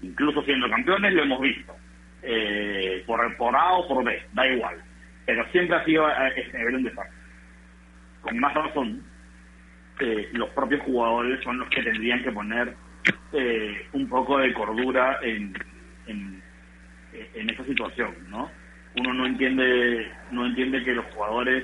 Incluso 0.01 0.43
siendo 0.43 0.69
campeones 0.69 1.13
lo 1.13 1.23
hemos 1.23 1.41
visto. 1.41 1.75
Eh, 2.23 3.03
por, 3.05 3.37
por 3.37 3.55
A 3.55 3.73
o 3.73 3.87
por 3.87 4.03
B, 4.03 4.21
da 4.33 4.47
igual. 4.47 4.77
Pero 5.25 5.45
siempre 5.51 5.77
ha 5.77 5.85
sido 5.85 6.05
a 6.05 6.27
ese 6.29 6.57
nivel 6.57 6.75
un 6.75 6.83
desastre. 6.83 7.17
Con 8.21 8.39
más 8.39 8.53
razón, 8.53 9.03
eh, 9.99 10.29
los 10.33 10.49
propios 10.49 10.81
jugadores 10.83 11.43
son 11.43 11.59
los 11.59 11.69
que 11.69 11.83
tendrían 11.83 12.23
que 12.23 12.31
poner 12.31 12.73
eh, 13.33 13.87
un 13.93 14.07
poco 14.07 14.37
de 14.39 14.53
cordura 14.53 15.19
en, 15.21 15.53
en, 16.07 16.41
esa 17.49 17.63
situación, 17.65 18.13
¿no? 18.29 18.51
Uno 18.97 19.13
no 19.13 19.25
entiende, 19.25 20.11
no 20.31 20.45
entiende 20.45 20.83
que 20.83 20.93
los 20.93 21.05
jugadores 21.13 21.63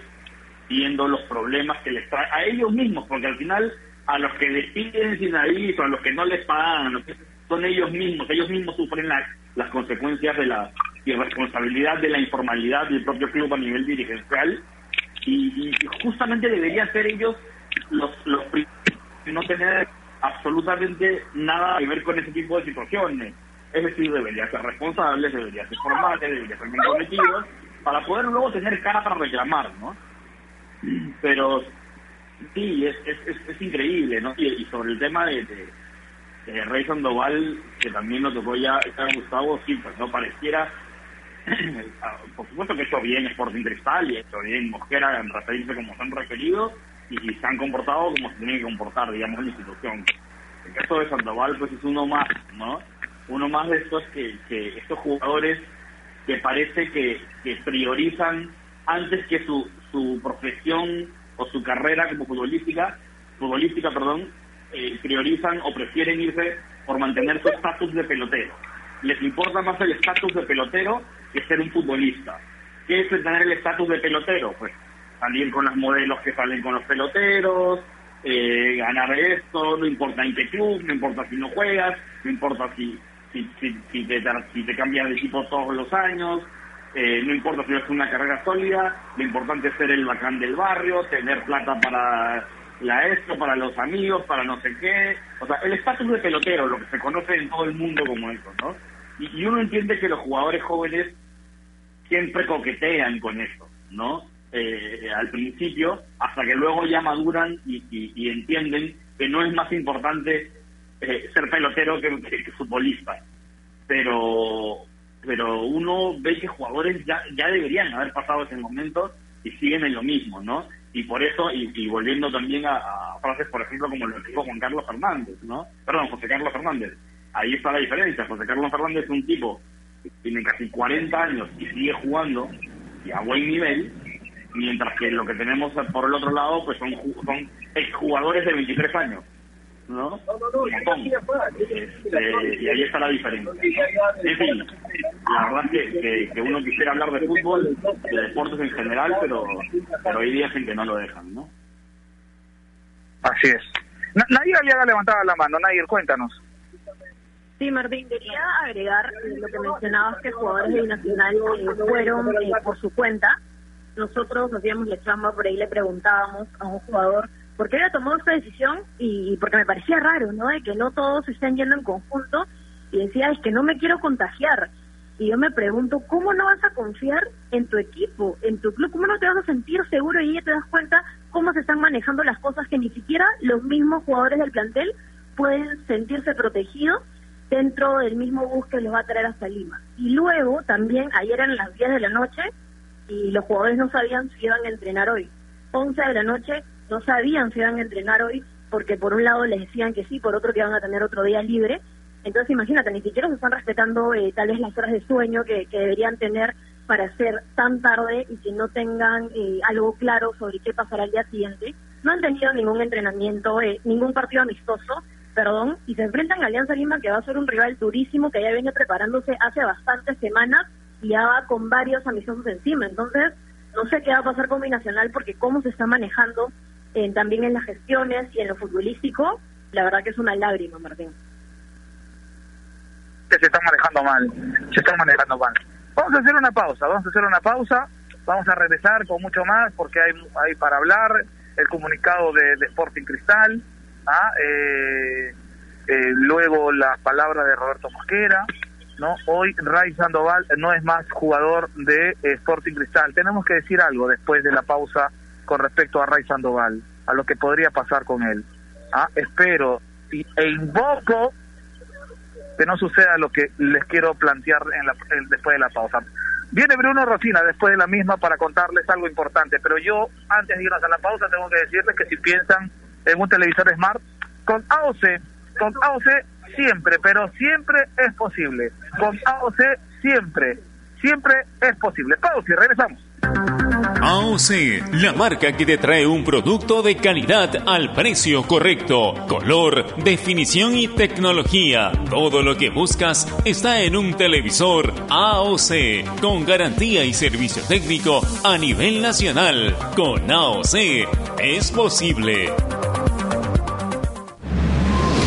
viendo 0.69 1.07
los 1.07 1.21
problemas 1.23 1.77
que 1.83 1.91
les 1.91 2.09
trae 2.09 2.25
a 2.31 2.45
ellos 2.45 2.71
mismos, 2.71 3.05
porque 3.07 3.27
al 3.27 3.37
final 3.37 3.71
a 4.07 4.19
los 4.19 4.33
que 4.35 4.49
despiden 4.49 5.19
sin 5.19 5.35
aviso, 5.35 5.83
a 5.83 5.87
los 5.87 6.01
que 6.01 6.11
no 6.11 6.25
les 6.25 6.45
pagan, 6.45 7.03
son 7.47 7.65
ellos 7.65 7.91
mismos, 7.91 8.29
ellos 8.29 8.49
mismos 8.49 8.75
sufren 8.75 9.07
las, 9.07 9.27
las 9.55 9.69
consecuencias 9.69 10.35
de 10.37 10.45
la 10.45 10.71
irresponsabilidad, 11.05 11.99
de 11.99 12.09
la 12.09 12.19
informalidad 12.19 12.89
del 12.89 13.03
propio 13.03 13.29
club 13.31 13.53
a 13.53 13.57
nivel 13.57 13.85
dirigencial 13.85 14.63
y, 15.25 15.71
justamente 16.01 16.49
deberían 16.49 16.91
ser 16.91 17.07
ellos 17.07 17.35
los, 17.91 18.11
los 18.25 18.43
no 19.25 19.41
tener 19.43 19.87
absolutamente 20.21 21.23
nada 21.33 21.77
que 21.79 21.87
ver 21.87 22.03
con 22.03 22.19
ese 22.19 22.31
tipo 22.31 22.57
de 22.59 22.65
situaciones. 22.65 23.33
Es 23.73 23.83
decir, 23.83 24.11
deberían 24.11 24.49
ser 24.51 24.61
responsables, 24.61 25.33
deberían 25.33 25.67
ser 25.67 25.77
formales, 25.79 26.21
deberían 26.21 26.59
ser 26.59 26.69
comprometidos, 26.69 27.45
para 27.83 28.05
poder 28.05 28.25
luego 28.25 28.51
tener 28.51 28.81
cara 28.81 29.03
para 29.03 29.15
reclamar, 29.15 29.71
¿no? 29.79 29.95
Pero 31.21 31.63
Sí, 32.53 32.85
es, 32.85 32.95
es, 33.05 33.37
es, 33.47 33.61
increíble, 33.61 34.19
¿no? 34.21 34.33
Y, 34.37 34.65
sobre 34.65 34.91
el 34.91 34.99
tema 34.99 35.25
de, 35.25 35.45
de, 36.45 36.65
Rey 36.65 36.83
Sandoval, 36.85 37.57
que 37.79 37.89
también 37.89 38.23
nos 38.23 38.33
tocó 38.33 38.55
ya 38.55 38.77
estar 38.79 39.13
Gustavo, 39.15 39.59
sí, 39.65 39.75
pues 39.75 39.97
no 39.97 40.11
pareciera 40.11 40.71
por 42.35 42.47
supuesto 42.49 42.75
que 42.75 42.83
hecho 42.83 43.01
bien 43.01 43.27
Sporting 43.27 43.63
Cristal 43.63 44.09
y 44.09 44.17
hecho 44.17 44.39
bien 44.39 44.69
Mosquera 44.69 45.19
en 45.19 45.29
referirse 45.29 45.75
como 45.75 45.93
se 45.95 46.01
han 46.01 46.11
y, 47.21 47.33
se 47.33 47.47
han 47.47 47.57
comportado 47.57 48.13
como 48.15 48.29
se 48.29 48.35
tienen 48.37 48.57
que 48.57 48.63
comportar, 48.63 49.11
digamos, 49.11 49.39
en 49.39 49.45
la 49.45 49.51
institución. 49.51 50.05
El 50.65 50.73
caso 50.73 50.99
de 50.99 51.09
Sandoval, 51.09 51.57
pues 51.57 51.71
es 51.71 51.83
uno 51.83 52.05
más, 52.05 52.27
¿no? 52.53 52.79
Uno 53.27 53.49
más 53.49 53.69
de 53.69 53.77
estos 53.77 54.03
que, 54.13 54.37
que 54.47 54.77
estos 54.77 54.99
jugadores 54.99 55.59
que 56.25 56.37
parece 56.37 56.91
que, 56.91 57.21
priorizan 57.65 58.49
antes 58.85 59.25
que 59.27 59.45
su, 59.45 59.69
su 59.91 60.19
profesión 60.23 61.09
o 61.37 61.45
su 61.47 61.61
carrera 61.63 62.07
como 62.09 62.25
futbolística, 62.25 62.97
futbolística, 63.39 63.91
perdón, 63.91 64.29
eh, 64.71 64.97
priorizan 65.01 65.59
o 65.63 65.73
prefieren 65.73 66.21
irse 66.21 66.57
por 66.85 66.99
mantener 66.99 67.41
su 67.41 67.49
estatus 67.49 67.93
de 67.93 68.03
pelotero. 68.03 68.53
Les 69.01 69.21
importa 69.21 69.61
más 69.61 69.79
el 69.81 69.91
estatus 69.91 70.33
de 70.33 70.43
pelotero 70.43 71.01
que 71.33 71.43
ser 71.45 71.59
un 71.59 71.71
futbolista. 71.71 72.39
¿Qué 72.87 73.01
es 73.01 73.09
tener 73.09 73.41
el 73.41 73.51
estatus 73.53 73.87
de 73.89 73.99
pelotero? 73.99 74.53
Pues 74.59 74.71
salir 75.23 75.51
con 75.51 75.65
los 75.65 75.75
modelos 75.75 76.19
que 76.21 76.33
salen 76.33 76.61
con 76.61 76.75
los 76.75 76.83
peloteros, 76.83 77.79
eh, 78.23 78.75
ganar 78.77 79.11
esto, 79.17 79.77
no 79.77 79.85
importa 79.85 80.23
en 80.23 80.35
qué 80.35 80.49
club, 80.49 80.81
no 80.83 80.93
importa 80.93 81.27
si 81.29 81.35
no 81.37 81.49
juegas, 81.49 81.97
no 82.23 82.31
importa 82.31 82.69
si, 82.75 82.99
si, 83.31 83.49
si, 83.59 83.75
si 83.91 84.63
te 84.63 84.75
cambias 84.75 85.07
de 85.07 85.15
equipo 85.15 85.45
todos 85.47 85.75
los 85.75 85.91
años, 85.93 86.41
eh, 86.95 87.23
no 87.25 87.33
importa 87.33 87.65
si 87.65 87.73
es 87.73 87.89
una 87.89 88.09
carrera 88.09 88.43
sólida, 88.43 88.95
lo 89.17 89.23
importante 89.23 89.67
es 89.67 89.73
ser 89.77 89.89
el 89.91 90.05
bacán 90.05 90.39
del 90.39 90.55
barrio, 90.55 91.03
tener 91.05 91.43
plata 91.43 91.79
para 91.79 92.47
la 92.81 93.07
esto, 93.07 93.37
para 93.37 93.55
los 93.55 93.77
amigos, 93.79 94.23
para 94.25 94.43
no 94.43 94.59
sé 94.61 94.75
qué. 94.79 95.15
O 95.39 95.47
sea, 95.47 95.55
el 95.63 95.73
estatus 95.73 96.11
de 96.11 96.17
pelotero, 96.19 96.67
lo 96.67 96.79
que 96.79 96.85
se 96.91 96.99
conoce 96.99 97.35
en 97.35 97.49
todo 97.49 97.65
el 97.65 97.73
mundo 97.73 98.05
como 98.05 98.29
eso, 98.29 98.51
¿no? 98.61 98.75
Y, 99.19 99.45
uno 99.45 99.61
entiende 99.61 99.99
que 99.99 100.09
los 100.09 100.19
jugadores 100.19 100.61
jóvenes 100.63 101.13
siempre 102.09 102.45
coquetean 102.45 103.19
con 103.19 103.39
eso, 103.39 103.67
¿no? 103.89 104.23
Eh, 104.55 105.09
al 105.15 105.29
principio, 105.31 106.03
hasta 106.19 106.43
que 106.43 106.53
luego 106.53 106.85
ya 106.85 107.01
maduran 107.01 107.57
y, 107.65 108.29
entienden 108.29 108.95
que 109.17 109.27
no 109.27 109.43
es 109.43 109.53
más 109.53 109.71
importante 109.71 110.51
eh, 111.01 111.29
ser 111.33 111.49
pelotero 111.49 111.99
que, 111.99 112.21
que, 112.21 112.51
futbolista. 112.51 113.19
Pero 113.87 114.85
pero 115.25 115.63
uno 115.63 116.19
ve 116.19 116.37
que 116.39 116.47
jugadores 116.47 117.03
ya, 117.05 117.21
ya 117.35 117.47
deberían 117.47 117.93
haber 117.93 118.11
pasado 118.11 118.43
ese 118.43 118.57
momento 118.57 119.11
y 119.43 119.51
siguen 119.51 119.85
en 119.85 119.93
lo 119.93 120.03
mismo, 120.03 120.41
¿no? 120.41 120.67
y 120.93 121.03
por 121.03 121.21
eso, 121.23 121.49
y, 121.51 121.87
volviendo 121.87 122.31
también 122.31 122.65
a, 122.67 123.17
frases, 123.19 123.47
por 123.47 123.61
ejemplo, 123.61 123.89
como 123.89 124.05
lo 124.05 124.19
dijo 124.21 124.43
Juan 124.43 124.59
Carlos 124.59 124.85
Fernández, 124.85 125.35
¿no? 125.41 125.65
Perdón, 125.85 126.07
José 126.09 126.27
Carlos 126.27 126.53
Fernández. 126.53 126.93
Ahí 127.33 127.53
está 127.53 127.71
la 127.71 127.79
diferencia. 127.79 128.25
José 128.27 128.45
Carlos 128.45 128.69
Fernández 128.69 129.05
es 129.05 129.09
un 129.09 129.25
tipo 129.25 129.59
que 130.03 130.11
tiene 130.21 130.43
casi 130.43 130.69
40 130.69 131.23
años 131.23 131.49
y 131.57 131.65
sigue 131.65 131.93
jugando 131.93 132.47
y 133.03 133.11
a 133.11 133.21
buen 133.21 133.47
nivel, 133.47 133.91
mientras 134.55 134.97
que 134.99 135.11
lo 135.11 135.25
que 135.25 135.33
tenemos 135.35 135.73
por 135.91 136.05
el 136.05 136.13
otro 136.13 136.31
lado, 136.31 136.65
pues 136.65 136.77
son, 136.77 136.91
son 137.25 137.49
exjugadores 137.75 138.45
de 138.45 138.53
23 138.53 138.95
años. 138.95 139.23
¿no? 139.87 140.19
No, 140.27 140.39
no, 140.53 140.67
este, 140.67 142.61
y 142.61 142.69
ahí 142.69 142.83
está 142.83 142.99
la 142.99 143.09
diferencia. 143.09 143.51
En 144.23 144.37
fin, 144.37 144.67
la 145.29 145.45
verdad 145.45 145.75
es 145.75 146.31
que, 146.31 146.41
uno 146.41 146.63
quisiera 146.63 146.91
hablar 146.91 147.11
de 147.11 147.27
fútbol, 147.27 147.77
de 148.03 148.21
deportes 148.21 148.59
en 148.59 148.71
general, 148.71 149.17
pero, 149.21 149.45
pero 150.03 150.19
hay 150.19 150.31
días 150.31 150.55
en 150.55 150.65
que 150.65 150.75
no 150.75 150.85
lo 150.85 150.95
dejan, 150.95 151.33
¿no? 151.33 151.49
Así 153.23 153.47
es. 153.47 153.63
nadie 154.29 154.53
había 154.59 154.85
levantado 154.85 155.23
la 155.25 155.35
mano, 155.35 155.57
nadie, 155.59 155.85
cuéntanos. 155.85 156.31
Sí, 157.59 157.71
Martín, 157.71 158.09
quería 158.09 158.41
agregar 158.65 159.09
lo 159.37 159.47
que 159.47 159.59
mencionabas 159.59 160.21
que 160.21 160.31
jugadores 160.31 160.73
de 160.73 160.81
Binacional 160.81 161.35
eh, 161.35 161.85
fueron 161.87 162.27
eh, 162.29 162.51
por 162.63 162.77
su 162.79 162.93
cuenta. 162.93 163.27
Nosotros 163.95 164.53
hacíamos 164.53 164.87
la 164.87 165.01
chamba, 165.01 165.33
por 165.33 165.45
ahí 165.45 165.55
le 165.55 165.67
preguntábamos 165.67 166.47
a 166.59 166.67
un 166.67 166.79
jugador 166.79 167.29
por 167.55 167.69
qué 167.69 167.77
había 167.77 167.91
tomado 167.91 168.17
esta 168.17 168.31
decisión 168.31 168.79
y 168.97 169.37
porque 169.37 169.57
me 169.57 169.65
parecía 169.65 169.99
raro, 169.99 170.31
¿no? 170.31 170.47
De 170.47 170.61
que 170.61 170.75
no 170.75 170.91
todos 170.91 171.27
estén 171.29 171.55
yendo 171.55 171.75
en 171.75 171.83
conjunto 171.83 172.45
y 172.91 173.05
decía, 173.05 173.29
es 173.29 173.39
que 173.39 173.51
no 173.51 173.63
me 173.63 173.77
quiero 173.77 173.99
contagiar. 173.99 174.69
Y 175.19 175.29
yo 175.29 175.37
me 175.37 175.51
pregunto, 175.51 175.99
¿cómo 176.07 176.33
no 176.33 176.45
vas 176.45 176.63
a 176.63 176.73
confiar 176.73 177.21
en 177.51 177.67
tu 177.67 177.77
equipo, 177.77 178.37
en 178.41 178.57
tu 178.59 178.73
club? 178.73 178.91
¿Cómo 178.91 179.05
no 179.05 179.19
te 179.19 179.27
vas 179.27 179.37
a 179.37 179.45
sentir 179.45 179.79
seguro 179.89 180.19
y 180.21 180.33
ya 180.33 180.41
te 180.41 180.51
das 180.51 180.65
cuenta 180.71 181.03
cómo 181.29 181.53
se 181.53 181.59
están 181.59 181.79
manejando 181.79 182.23
las 182.23 182.39
cosas 182.39 182.67
que 182.67 182.79
ni 182.79 182.89
siquiera 182.89 183.25
los 183.41 183.63
mismos 183.63 184.03
jugadores 184.05 184.39
del 184.39 184.51
plantel 184.51 184.91
pueden 185.35 185.85
sentirse 185.85 186.33
protegidos 186.33 187.03
dentro 187.49 187.99
del 187.99 188.15
mismo 188.15 188.47
bus 188.47 188.65
que 188.67 188.81
los 188.81 188.93
va 188.93 189.01
a 189.01 189.05
traer 189.05 189.27
hasta 189.27 189.47
Lima? 189.47 189.79
Y 189.97 190.09
luego, 190.09 190.63
también, 190.63 191.09
ayer 191.13 191.33
eran 191.33 191.55
las 191.55 191.73
10 191.75 191.91
de 191.91 191.99
la 191.99 192.09
noche 192.09 192.41
y 193.13 193.31
los 193.31 193.45
jugadores 193.45 193.77
no 193.77 193.89
sabían 193.89 194.29
si 194.31 194.45
iban 194.45 194.65
a 194.65 194.69
entrenar 194.69 195.09
hoy. 195.09 195.29
11 195.71 196.01
de 196.01 196.13
la 196.13 196.23
noche 196.23 196.63
no 196.89 197.01
sabían 197.01 197.51
si 197.51 197.59
iban 197.59 197.77
a 197.77 197.81
entrenar 197.81 198.21
hoy 198.23 198.43
porque 198.73 198.97
por 198.97 199.13
un 199.13 199.23
lado 199.23 199.45
les 199.45 199.59
decían 199.59 199.93
que 199.93 200.03
sí, 200.05 200.19
por 200.19 200.35
otro 200.35 200.51
que 200.51 200.59
iban 200.59 200.73
a 200.73 200.81
tener 200.81 201.03
otro 201.03 201.21
día 201.21 201.43
libre. 201.43 201.79
Entonces 202.23 202.49
imagínate, 202.49 202.89
ni 202.89 203.01
siquiera 203.01 203.27
se 203.27 203.35
están 203.35 203.51
respetando 203.51 204.15
eh, 204.15 204.33
tal 204.35 204.47
vez 204.47 204.59
las 204.59 204.75
horas 204.75 204.91
de 204.91 205.05
sueño 205.05 205.43
que, 205.43 205.67
deberían 205.71 206.17
tener 206.17 206.55
para 206.87 207.15
ser 207.15 207.43
tan 207.55 207.81
tarde 207.81 208.25
y 208.29 208.37
que 208.37 208.51
no 208.51 208.67
tengan 208.69 209.29
eh, 209.35 209.59
algo 209.69 209.93
claro 209.93 210.31
sobre 210.39 210.57
qué 210.57 210.73
pasará 210.73 211.03
el 211.03 211.11
día 211.11 211.23
siguiente. 211.25 211.75
No 212.01 212.13
han 212.13 212.21
tenido 212.21 212.51
ningún 212.53 212.81
entrenamiento, 212.81 213.61
eh, 213.61 213.79
ningún 213.83 214.11
partido 214.11 214.41
amistoso, 214.41 215.03
perdón, 215.35 215.77
y 215.85 215.93
se 215.93 216.01
enfrentan 216.01 216.41
a 216.41 216.47
Alianza 216.47 216.73
Lima 216.73 216.99
que 216.99 217.11
va 217.11 217.17
a 217.17 217.25
ser 217.25 217.37
un 217.37 217.47
rival 217.47 217.77
durísimo 217.79 218.31
que 218.31 218.41
ya 218.41 218.51
viene 218.53 218.71
preparándose 218.71 219.37
hace 219.39 219.63
bastantes 219.63 220.17
semanas 220.17 220.65
va 221.11 221.45
con 221.47 221.69
varios 221.69 222.05
amistosos 222.07 222.45
encima. 222.47 222.85
Entonces, 222.85 223.33
no 223.75 223.89
sé 223.89 224.01
qué 224.01 224.11
va 224.11 224.19
a 224.19 224.23
pasar 224.23 224.47
con 224.47 224.61
Binacional 224.61 225.11
porque 225.11 225.33
cómo 225.33 225.61
se 225.61 225.69
está 225.69 225.85
manejando 225.85 226.51
también 227.13 227.43
en 227.43 227.53
las 227.53 227.63
gestiones 227.63 228.29
y 228.35 228.41
en 228.41 228.49
lo 228.49 228.55
futbolístico, 228.55 229.41
la 229.71 229.83
verdad 229.83 230.03
que 230.03 230.11
es 230.11 230.17
una 230.17 230.35
lágrima, 230.35 230.77
Martín. 230.79 231.11
Se 233.29 233.37
están 233.37 233.61
manejando 233.65 234.03
mal, 234.03 234.69
se 234.71 234.79
están 234.79 234.97
manejando 234.97 235.37
mal. 235.37 235.53
Vamos 235.95 236.13
a 236.13 236.19
hacer 236.19 236.35
una 236.35 236.51
pausa, 236.51 236.87
vamos 236.87 237.05
a 237.05 237.09
hacer 237.09 237.23
una 237.23 237.39
pausa, 237.39 237.87
vamos 238.25 238.47
a 238.47 238.55
regresar 238.55 239.07
con 239.07 239.21
mucho 239.21 239.43
más 239.45 239.73
porque 239.73 239.99
hay, 239.99 240.11
hay 240.45 240.55
para 240.55 240.77
hablar 240.77 241.25
el 241.57 241.67
comunicado 241.67 242.31
de, 242.33 242.65
Sporting 242.67 243.03
Cristal, 243.03 243.61
¿ah? 244.05 244.31
eh, 244.43 245.35
eh, 245.87 246.11
luego 246.15 246.71
la 246.71 246.97
palabra 247.01 247.43
de 247.43 247.55
Roberto 247.55 247.89
Mosquera, 247.89 248.45
¿no? 249.03 249.17
Hoy 249.25 249.53
Ray 249.57 249.93
Sandoval 249.95 250.45
no 250.57 250.73
es 250.73 250.81
más 250.83 251.05
jugador 251.11 251.69
de 251.75 252.15
Sporting 252.23 252.73
Cristal. 252.73 253.13
Tenemos 253.13 253.43
que 253.43 253.55
decir 253.55 253.81
algo 253.81 254.07
después 254.07 254.45
de 254.45 254.51
la 254.53 254.61
pausa 254.61 255.11
con 255.43 255.59
respecto 255.59 256.01
a 256.01 256.05
Ray 256.05 256.23
Sandoval, 256.23 256.81
a 257.05 257.13
lo 257.13 257.25
que 257.25 257.35
podría 257.35 257.69
pasar 257.69 258.05
con 258.05 258.23
él. 258.23 258.45
¿Ah? 258.93 259.09
Espero 259.13 259.81
y, 260.09 260.25
e 260.37 260.47
invoco 260.47 261.33
que 262.57 262.65
no 262.65 262.77
suceda 262.77 263.17
lo 263.17 263.27
que 263.27 263.51
les 263.57 263.83
quiero 263.85 264.13
plantear 264.13 264.61
en 264.79 264.85
la, 264.85 264.95
después 265.29 265.55
de 265.55 265.59
la 265.59 265.69
pausa. 265.69 265.99
Viene 266.51 266.77
Bruno 266.77 267.03
Rosina 267.03 267.41
después 267.43 267.71
de 267.71 267.77
la 267.77 267.87
misma 267.87 268.15
para 268.15 268.37
contarles 268.37 268.89
algo 268.89 269.09
importante, 269.09 269.59
pero 269.59 269.77
yo 269.79 270.07
antes 270.29 270.57
de 270.57 270.63
irnos 270.63 270.81
a 270.81 270.87
la 270.87 270.97
pausa 270.99 271.27
tengo 271.29 271.49
que 271.49 271.59
decirles 271.59 271.93
que 271.97 272.05
si 272.05 272.15
piensan 272.15 272.71
en 273.05 273.19
un 273.19 273.27
televisor 273.27 273.69
smart, 273.75 274.01
con 274.45 274.63
AOC, 274.69 275.19
con 275.59 275.73
AOC 275.81 276.05
siempre, 276.55 276.97
pero 277.01 277.29
siempre 277.33 277.79
es 277.97 278.13
posible. 278.15 278.71
Con 278.99 279.19
AOC 279.25 279.59
siempre, 280.01 280.59
siempre 281.01 281.33
es 281.61 281.75
posible. 281.77 282.15
Pausa 282.17 282.45
y 282.47 282.55
regresamos. 282.55 283.01
AOC, 284.01 284.93
la 284.93 285.13
marca 285.13 285.55
que 285.55 285.65
te 285.65 285.77
trae 285.77 286.05
un 286.05 286.25
producto 286.25 286.81
de 286.81 286.97
calidad 286.97 287.63
al 287.65 287.93
precio 287.93 288.43
correcto, 288.43 289.13
color, 289.29 290.03
definición 290.03 290.75
y 290.75 290.89
tecnología. 290.89 291.91
Todo 292.09 292.41
lo 292.41 292.57
que 292.57 292.69
buscas 292.69 293.27
está 293.45 293.81
en 293.81 293.95
un 293.95 294.13
televisor 294.15 294.93
AOC, 295.09 296.19
con 296.19 296.45
garantía 296.45 297.05
y 297.05 297.13
servicio 297.13 297.63
técnico 297.63 298.21
a 298.43 298.57
nivel 298.57 299.01
nacional. 299.01 299.75
Con 299.95 300.29
AOC 300.29 300.75
es 301.39 301.71
posible. 301.71 302.51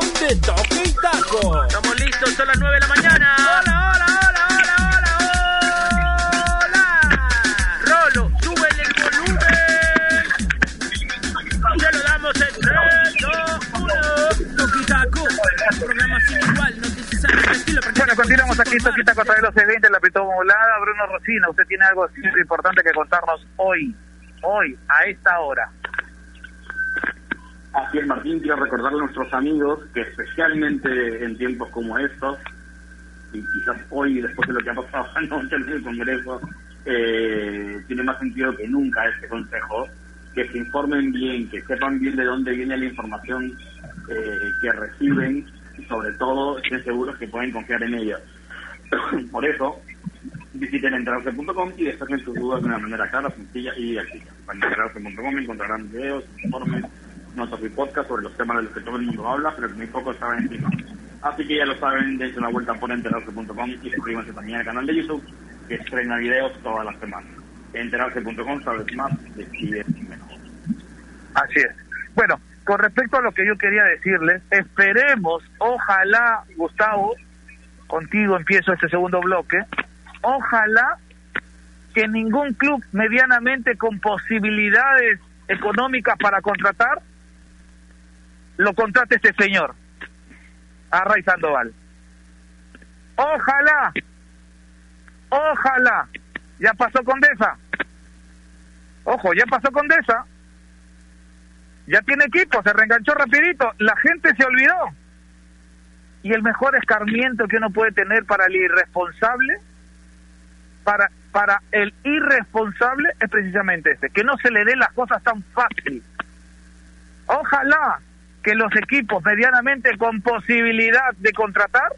de 0.00 0.34
toque 0.40 0.82
y 0.84 0.92
taco. 0.94 1.64
Estamos 1.64 2.00
listos, 2.00 2.30
son 2.34 2.48
las 2.48 2.58
9 2.58 2.74
de 2.74 2.80
la 2.80 2.86
mañana. 2.88 3.36
Hola, 3.38 3.92
hola, 3.94 4.06
hola, 4.26 4.42
hola, 4.50 5.12
hola, 5.20 6.08
hola. 6.64 6.82
Rolo, 7.84 8.30
súbele 8.42 8.82
el 8.82 8.92
volumen. 9.02 10.24
Ya 11.78 11.90
lo 11.92 12.02
damos 12.02 12.34
en 12.40 12.54
3, 12.60 12.74
2, 13.20 13.60
1. 13.80 13.94
Toque 14.56 14.78
y 14.80 14.84
taco. 14.84 15.20
Un 15.22 15.78
programa 15.78 16.20
sin 16.20 16.38
igual, 16.38 16.74
al 16.74 17.54
estilo. 17.54 17.80
Bueno, 17.80 18.04
te 18.04 18.16
continuamos 18.16 18.60
aquí. 18.60 18.76
Toquita 18.78 19.14
contra 19.14 19.40
los 19.42 19.54
20 19.54 19.90
la 19.90 20.00
pitó 20.00 20.24
volada. 20.24 20.78
Bruno 20.80 21.06
Rocina, 21.06 21.50
usted 21.50 21.66
tiene 21.68 21.84
algo 21.84 22.08
siempre 22.08 22.40
importante 22.40 22.82
que 22.82 22.92
contarnos 22.92 23.46
hoy, 23.56 23.94
hoy, 24.42 24.76
a 24.88 25.04
esta 25.04 25.38
hora. 25.38 25.70
Así 27.74 27.98
es, 27.98 28.06
Martín, 28.06 28.38
quiero 28.38 28.56
recordarle 28.56 28.98
a 28.98 29.02
nuestros 29.02 29.32
amigos 29.32 29.80
que 29.92 30.02
especialmente 30.02 31.24
en 31.24 31.36
tiempos 31.36 31.68
como 31.70 31.98
estos, 31.98 32.38
y 33.32 33.40
quizás 33.40 33.76
hoy, 33.90 34.20
después 34.20 34.46
de 34.46 34.54
lo 34.54 34.60
que 34.60 34.70
ha 34.70 34.74
pasado 34.74 35.08
anoche 35.16 35.56
en 35.56 35.68
el 35.68 35.82
Congreso, 35.82 36.40
eh, 36.84 37.82
tiene 37.88 38.02
más 38.04 38.18
sentido 38.20 38.56
que 38.56 38.68
nunca 38.68 39.04
este 39.06 39.26
consejo, 39.26 39.88
que 40.34 40.48
se 40.48 40.58
informen 40.58 41.10
bien, 41.10 41.50
que 41.50 41.62
sepan 41.62 41.98
bien 41.98 42.14
de 42.14 42.24
dónde 42.24 42.52
viene 42.52 42.76
la 42.76 42.84
información 42.84 43.58
eh, 44.08 44.52
que 44.60 44.72
reciben 44.72 45.44
y 45.76 45.84
sobre 45.86 46.12
todo 46.12 46.58
estén 46.58 46.84
seguros 46.84 47.16
que 47.18 47.26
pueden 47.26 47.50
confiar 47.50 47.82
en 47.82 47.94
ella. 47.94 48.18
Por 49.32 49.44
eso, 49.44 49.80
visiten 50.52 50.94
enterarse.com 50.94 51.72
y 51.76 51.84
despejen 51.86 52.24
sus 52.24 52.34
dudas 52.36 52.62
de 52.62 52.68
una 52.68 52.78
manera 52.78 53.10
clara, 53.10 53.30
sencilla 53.30 53.72
y 53.76 53.90
didáctica. 53.90 54.32
En 54.52 54.62
enterarse.com 54.62 55.38
encontrarán 55.38 55.90
videos, 55.90 56.24
informes, 56.40 56.84
y 57.36 57.68
podcast 57.70 58.08
sobre 58.08 58.22
los 58.22 58.36
temas 58.36 58.58
de 58.58 58.62
los 58.64 58.72
que 58.72 58.80
todo 58.80 58.96
el 58.96 59.02
mundo 59.02 59.28
habla, 59.28 59.52
pero 59.56 59.68
que 59.68 59.74
muy 59.74 59.86
pocos 59.88 60.16
saben 60.18 60.44
encima. 60.44 60.70
Así 61.22 61.46
que 61.46 61.56
ya 61.56 61.64
lo 61.64 61.76
saben, 61.78 62.18
dense 62.18 62.38
una 62.38 62.48
vuelta 62.48 62.74
por 62.74 62.90
enterarse.com 62.90 63.70
y 63.70 63.90
suscríbanse 63.90 64.32
también 64.32 64.58
al 64.58 64.64
canal 64.64 64.86
de 64.86 64.96
YouTube, 64.96 65.24
que 65.68 65.74
estrena 65.74 66.16
videos 66.18 66.52
todas 66.62 66.84
las 66.84 66.98
semanas. 67.00 67.30
Enterarse.com, 67.72 68.62
sabes 68.62 68.94
más, 68.94 69.34
decides 69.34 69.88
mejor. 69.88 70.38
Así 71.34 71.58
es. 71.58 71.74
Bueno, 72.14 72.38
con 72.64 72.78
respecto 72.78 73.18
a 73.18 73.22
lo 73.22 73.32
que 73.32 73.46
yo 73.46 73.56
quería 73.58 73.82
decirles, 73.84 74.42
esperemos, 74.50 75.42
ojalá, 75.58 76.44
Gustavo, 76.56 77.14
contigo 77.88 78.36
empiezo 78.36 78.72
este 78.72 78.88
segundo 78.88 79.20
bloque, 79.20 79.58
ojalá 80.22 80.98
que 81.94 82.06
ningún 82.06 82.54
club 82.54 82.84
medianamente 82.92 83.76
con 83.76 83.98
posibilidades 84.00 85.20
económicas 85.48 86.16
para 86.18 86.40
contratar 86.40 87.02
lo 88.56 88.74
contrate 88.74 89.16
este 89.16 89.32
señor, 89.34 89.74
a 90.90 91.04
Ray 91.04 91.22
Sandoval. 91.22 91.72
Ojalá, 93.16 93.92
ojalá, 95.28 96.08
ya 96.58 96.72
pasó 96.74 97.02
con 97.04 97.20
Deza. 97.20 97.56
Ojo, 99.04 99.34
ya 99.34 99.44
pasó 99.46 99.70
con 99.70 99.86
Deza 99.86 100.24
ya 101.86 102.00
tiene 102.02 102.24
equipo, 102.24 102.62
se 102.62 102.72
reenganchó 102.72 103.12
rapidito, 103.14 103.72
la 103.78 103.96
gente 103.96 104.34
se 104.34 104.44
olvidó. 104.44 104.90
Y 106.22 106.32
el 106.32 106.42
mejor 106.42 106.74
escarmiento 106.76 107.46
que 107.46 107.58
uno 107.58 107.70
puede 107.70 107.92
tener 107.92 108.24
para 108.24 108.46
el 108.46 108.56
irresponsable, 108.56 109.58
para, 110.82 111.10
para 111.32 111.60
el 111.72 111.92
irresponsable 112.02 113.10
es 113.20 113.28
precisamente 113.28 113.92
este, 113.92 114.08
que 114.10 114.24
no 114.24 114.36
se 114.38 114.50
le 114.50 114.64
den 114.64 114.78
las 114.78 114.92
cosas 114.92 115.22
tan 115.22 115.42
fácil. 115.54 116.02
Ojalá 117.26 118.00
que 118.44 118.54
los 118.54 118.70
equipos 118.76 119.24
medianamente 119.24 119.96
con 119.96 120.20
posibilidad 120.20 121.12
de 121.18 121.32
contratar 121.32 121.92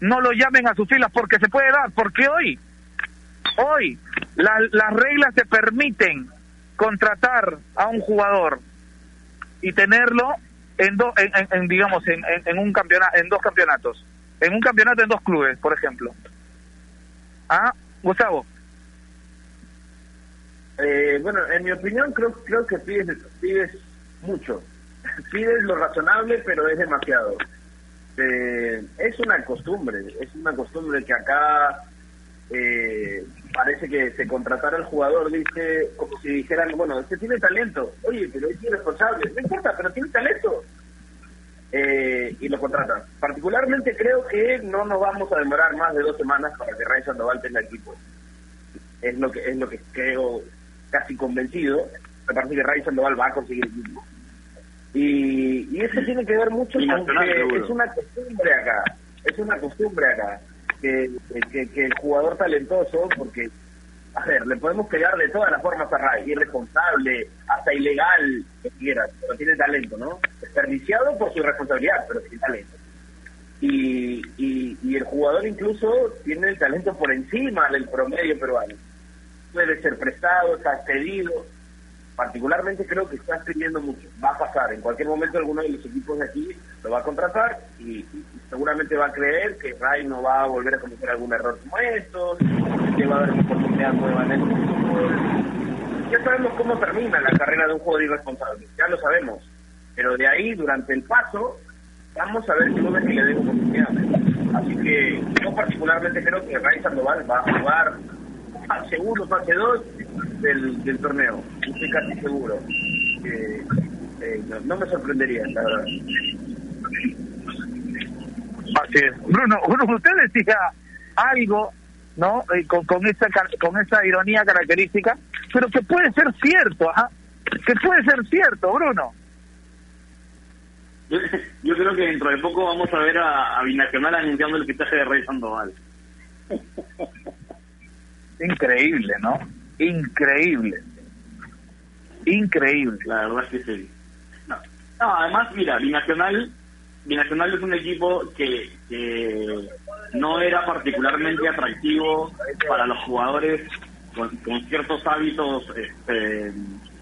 no 0.00 0.20
lo 0.20 0.32
llamen 0.32 0.68
a 0.68 0.74
sus 0.74 0.88
filas 0.88 1.10
porque 1.12 1.38
se 1.38 1.48
puede 1.48 1.70
dar, 1.70 1.90
porque 1.92 2.28
hoy, 2.28 2.58
hoy 3.58 3.98
la- 4.36 4.60
las 4.70 4.92
reglas 4.94 5.34
te 5.34 5.44
permiten 5.44 6.28
contratar 6.76 7.58
a 7.76 7.88
un 7.88 8.00
jugador 8.00 8.60
y 9.60 9.72
tenerlo 9.72 10.34
en 10.78 10.96
dos 10.96 11.12
en, 11.18 11.30
en- 11.36 11.48
en, 11.62 11.68
digamos 11.68 12.06
en- 12.08 12.24
en 12.26 12.58
un 12.58 12.72
campeonato 12.72 13.16
en 13.16 13.28
dos 13.28 13.40
campeonatos 13.42 14.04
en 14.40 14.54
un 14.54 14.60
campeonato 14.60 15.02
en 15.02 15.08
dos 15.08 15.20
clubes 15.22 15.58
por 15.58 15.72
ejemplo 15.74 16.14
ah 17.48 17.72
Gustavo 18.02 18.46
Eh, 20.78 21.18
bueno, 21.22 21.38
en 21.52 21.62
mi 21.64 21.70
opinión 21.70 22.12
creo 22.12 22.32
creo 22.44 22.66
que 22.66 22.78
pides 22.78 23.06
pides 23.40 23.70
mucho. 24.22 24.62
Pides 25.30 25.62
lo 25.62 25.76
razonable, 25.76 26.42
pero 26.44 26.68
es 26.68 26.78
demasiado. 26.78 27.36
Eh, 28.16 28.84
es 28.98 29.18
una 29.20 29.42
costumbre, 29.44 30.04
es 30.20 30.34
una 30.34 30.54
costumbre 30.54 31.02
que 31.04 31.14
acá 31.14 31.82
eh, 32.50 33.24
parece 33.54 33.88
que 33.88 34.10
se 34.12 34.26
contratara 34.26 34.76
al 34.76 34.84
jugador, 34.84 35.30
dice, 35.30 35.90
como 35.96 36.18
si 36.20 36.28
dijeran, 36.28 36.70
bueno, 36.76 37.00
este 37.00 37.16
tiene 37.16 37.38
talento, 37.38 37.94
oye, 38.02 38.28
pero 38.32 38.48
es 38.48 38.62
irresponsable, 38.62 39.30
no 39.34 39.40
importa, 39.40 39.74
pero 39.76 39.90
tiene 39.92 40.08
talento. 40.10 40.62
Eh, 41.74 42.36
y 42.38 42.48
lo 42.50 42.60
contratan. 42.60 43.02
Particularmente 43.18 43.96
creo 43.96 44.26
que 44.26 44.58
no 44.62 44.84
nos 44.84 45.00
vamos 45.00 45.32
a 45.32 45.38
demorar 45.38 45.74
más 45.74 45.94
de 45.94 46.02
dos 46.02 46.18
semanas 46.18 46.52
para 46.58 46.76
que 46.76 46.84
Ray 46.84 47.02
Sandoval 47.02 47.40
tenga 47.40 47.60
equipo 47.60 47.96
es 49.02 49.18
lo 49.18 49.30
que 49.30 49.40
es 49.50 49.56
lo 49.56 49.68
que 49.68 49.80
creo 49.92 50.40
casi 50.90 51.16
convencido 51.16 51.88
me 52.28 52.34
parece 52.34 52.54
que 52.54 52.62
Ray 52.62 52.82
Sandoval 52.82 53.18
va 53.18 53.26
a 53.26 53.34
conseguir 53.34 53.66
equipo 53.66 54.04
y, 54.94 55.76
y 55.76 55.80
eso 55.80 56.00
tiene 56.04 56.24
que 56.24 56.36
ver 56.36 56.50
mucho 56.50 56.78
Y 56.78 56.86
con 56.86 57.06
que 57.06 57.56
es 57.56 57.70
una 57.70 57.86
costumbre 57.92 58.54
acá 58.54 58.84
es 59.24 59.38
una 59.38 59.58
costumbre 59.58 60.06
acá 60.06 60.40
que, 60.80 61.10
que, 61.50 61.68
que 61.68 61.86
el 61.86 61.94
jugador 61.94 62.36
talentoso 62.36 63.08
porque 63.16 63.48
a 64.14 64.26
ver 64.26 64.46
le 64.46 64.56
podemos 64.56 64.86
pegar 64.88 65.16
de 65.16 65.28
todas 65.28 65.50
las 65.50 65.62
formas 65.62 65.90
a 65.92 65.98
Ray 65.98 66.30
irresponsable 66.30 67.28
hasta 67.48 67.72
ilegal 67.72 68.44
que 68.62 68.70
quieras 68.70 69.10
pero 69.20 69.34
tiene 69.34 69.56
talento 69.56 69.96
¿no? 69.96 70.18
desperdiciado 70.40 71.16
por 71.16 71.32
su 71.32 71.38
irresponsabilidad 71.38 72.04
pero 72.08 72.20
tiene 72.20 72.38
talento 72.38 72.82
y, 73.62 74.20
y, 74.36 74.76
y 74.82 74.96
el 74.96 75.04
jugador 75.04 75.46
incluso 75.46 76.12
tiene 76.24 76.48
el 76.48 76.58
talento 76.58 76.92
por 76.98 77.12
encima 77.12 77.68
del 77.70 77.88
promedio 77.88 78.38
peruano. 78.38 78.74
Puede 79.52 79.80
ser 79.80 79.96
prestado, 79.98 80.56
está 80.56 80.84
cedido. 80.84 81.46
Particularmente 82.22 82.86
creo 82.86 83.08
que 83.08 83.16
está 83.16 83.36
pidiendo 83.40 83.80
mucho. 83.80 84.06
Va 84.22 84.30
a 84.30 84.38
pasar. 84.38 84.72
En 84.72 84.80
cualquier 84.80 85.08
momento 85.08 85.38
alguno 85.38 85.60
de 85.60 85.70
los 85.70 85.84
equipos 85.84 86.16
de 86.20 86.24
aquí 86.24 86.48
lo 86.84 86.90
va 86.90 87.00
a 87.00 87.02
contratar 87.02 87.58
y, 87.80 88.04
seguramente 88.48 88.96
va 88.96 89.06
a 89.06 89.12
creer 89.12 89.58
que 89.58 89.74
Ray 89.80 90.06
no 90.06 90.22
va 90.22 90.44
a 90.44 90.46
volver 90.46 90.76
a 90.76 90.78
cometer 90.78 91.10
algún 91.10 91.32
error 91.32 91.58
como 91.58 91.78
estos, 91.78 92.38
que 92.38 93.06
va 93.06 93.16
a 93.16 93.18
haber 93.18 93.30
una 93.32 93.42
oportunidad 93.42 93.92
nueva 93.94 94.24
en 94.24 94.30
el 94.30 94.40
fútbol. 94.40 96.10
Ya 96.12 96.22
sabemos 96.22 96.52
cómo 96.56 96.78
termina 96.78 97.20
la 97.20 97.30
carrera 97.36 97.66
de 97.66 97.72
un 97.72 97.80
jugador 97.80 98.02
irresponsable. 98.04 98.68
Ya 98.78 98.86
lo 98.86 98.98
sabemos. 98.98 99.50
Pero 99.96 100.16
de 100.16 100.28
ahí, 100.28 100.54
durante 100.54 100.92
el 100.92 101.02
paso, 101.02 101.58
vamos 102.14 102.48
a 102.48 102.54
ver 102.54 102.72
clubes 102.72 103.04
que 103.04 103.14
le 103.14 103.24
den 103.24 103.38
oportunidades. 103.38 104.06
Así 104.54 104.76
que 104.76 105.24
yo 105.42 105.54
particularmente 105.56 106.22
creo 106.22 106.46
que 106.46 106.56
Ray 106.56 106.80
Sandoval 106.82 107.28
va 107.28 107.38
a 107.40 107.58
jugar 107.58 107.94
fase 108.68 108.96
1, 108.96 109.26
fase 109.26 109.54
2 109.54 109.82
del, 110.40 110.82
del 110.84 110.98
torneo. 110.98 111.42
Estoy 111.66 111.90
casi 111.90 112.20
seguro. 112.20 112.58
que 113.22 113.62
eh, 114.20 114.42
no, 114.48 114.60
no 114.60 114.76
me 114.76 114.86
sorprendería, 114.86 115.42
la 115.48 115.62
verdad. 115.62 115.84
Así 118.82 118.98
es. 118.98 119.22
Bruno, 119.26 119.60
Bruno, 119.68 119.96
usted 119.96 120.10
decía 120.32 120.56
algo, 121.16 121.72
¿no? 122.16 122.42
Eh, 122.54 122.66
con, 122.66 122.84
con 122.84 123.06
esa 123.06 123.26
con 123.60 123.80
esa 123.80 124.04
ironía 124.06 124.44
característica, 124.44 125.16
pero 125.52 125.68
que 125.68 125.82
puede 125.82 126.12
ser 126.12 126.32
cierto, 126.42 126.90
¿ah? 126.94 127.10
Que 127.66 127.74
puede 127.82 128.02
ser 128.04 128.26
cierto, 128.28 128.72
Bruno. 128.72 129.12
Yo, 131.10 131.18
yo 131.62 131.74
creo 131.74 131.94
que 131.94 132.02
dentro 132.02 132.30
de 132.30 132.38
poco 132.38 132.64
vamos 132.64 132.92
a 132.92 132.98
ver 132.98 133.18
a, 133.18 133.58
a 133.58 133.62
Binacional 133.64 134.14
anunciando 134.14 134.56
el 134.56 134.66
fichaje 134.66 134.96
de 134.96 135.04
Rey 135.04 135.22
Sandoval. 135.24 135.72
Increíble, 138.40 139.14
¿no? 139.20 139.38
Increíble. 139.84 140.82
Increíble. 142.26 142.98
La 143.06 143.28
verdad 143.28 143.44
es 143.44 143.50
que 143.50 143.76
sí. 143.76 143.90
No, 144.46 144.56
no, 145.00 145.16
además, 145.16 145.48
mira, 145.54 145.78
Binacional 145.78 146.52
Binacional 147.04 147.52
es 147.52 147.60
un 147.60 147.74
equipo 147.74 148.32
que, 148.36 148.70
no 150.14 150.40
era 150.40 150.64
particularmente 150.66 151.48
atractivo 151.48 152.30
para 152.68 152.86
los 152.86 152.98
jugadores 153.04 153.62
con, 154.14 154.30
ciertos 154.68 155.04
hábitos 155.06 155.64
este, 155.74 156.52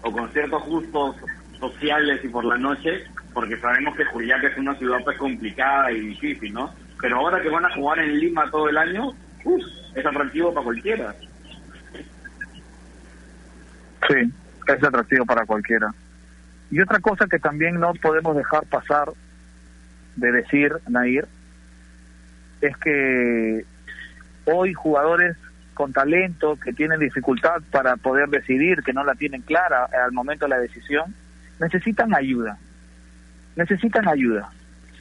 o 0.01 0.11
con 0.11 0.31
ciertos 0.31 0.63
gustos 0.65 1.17
sociales 1.59 2.21
y 2.23 2.29
por 2.29 2.45
la 2.45 2.57
noche, 2.57 3.03
porque 3.33 3.57
sabemos 3.57 3.95
que 3.95 4.05
Juliaca 4.05 4.47
es 4.47 4.57
una 4.57 4.75
ciudad 4.75 5.03
pues 5.03 5.17
complicada 5.17 5.91
y 5.91 5.99
difícil, 5.99 6.53
¿no? 6.53 6.73
Pero 6.99 7.17
ahora 7.17 7.41
que 7.41 7.49
van 7.49 7.65
a 7.65 7.73
jugar 7.75 7.99
en 7.99 8.17
Lima 8.17 8.49
todo 8.49 8.69
el 8.69 8.77
año, 8.77 9.11
es 9.93 10.05
atractivo 10.05 10.53
para 10.53 10.63
cualquiera. 10.63 11.13
Sí, 14.07 14.31
es 14.67 14.83
atractivo 14.83 15.25
para 15.25 15.45
cualquiera. 15.45 15.93
Y 16.69 16.79
otra 16.79 16.99
cosa 16.99 17.27
que 17.27 17.39
también 17.39 17.79
no 17.79 17.93
podemos 17.95 18.35
dejar 18.35 18.65
pasar 18.65 19.11
de 20.15 20.31
decir, 20.31 20.73
Nair, 20.87 21.27
es 22.61 22.77
que 22.77 23.65
hoy 24.45 24.73
jugadores 24.73 25.35
con 25.73 25.93
talento, 25.93 26.57
que 26.57 26.73
tienen 26.73 26.99
dificultad 26.99 27.61
para 27.71 27.95
poder 27.97 28.29
decidir, 28.29 28.83
que 28.83 28.93
no 28.93 29.03
la 29.03 29.15
tienen 29.15 29.41
clara 29.41 29.89
al 30.05 30.11
momento 30.11 30.45
de 30.45 30.49
la 30.49 30.59
decisión, 30.59 31.15
necesitan 31.59 32.13
ayuda. 32.13 32.57
Necesitan 33.55 34.07
ayuda. 34.07 34.49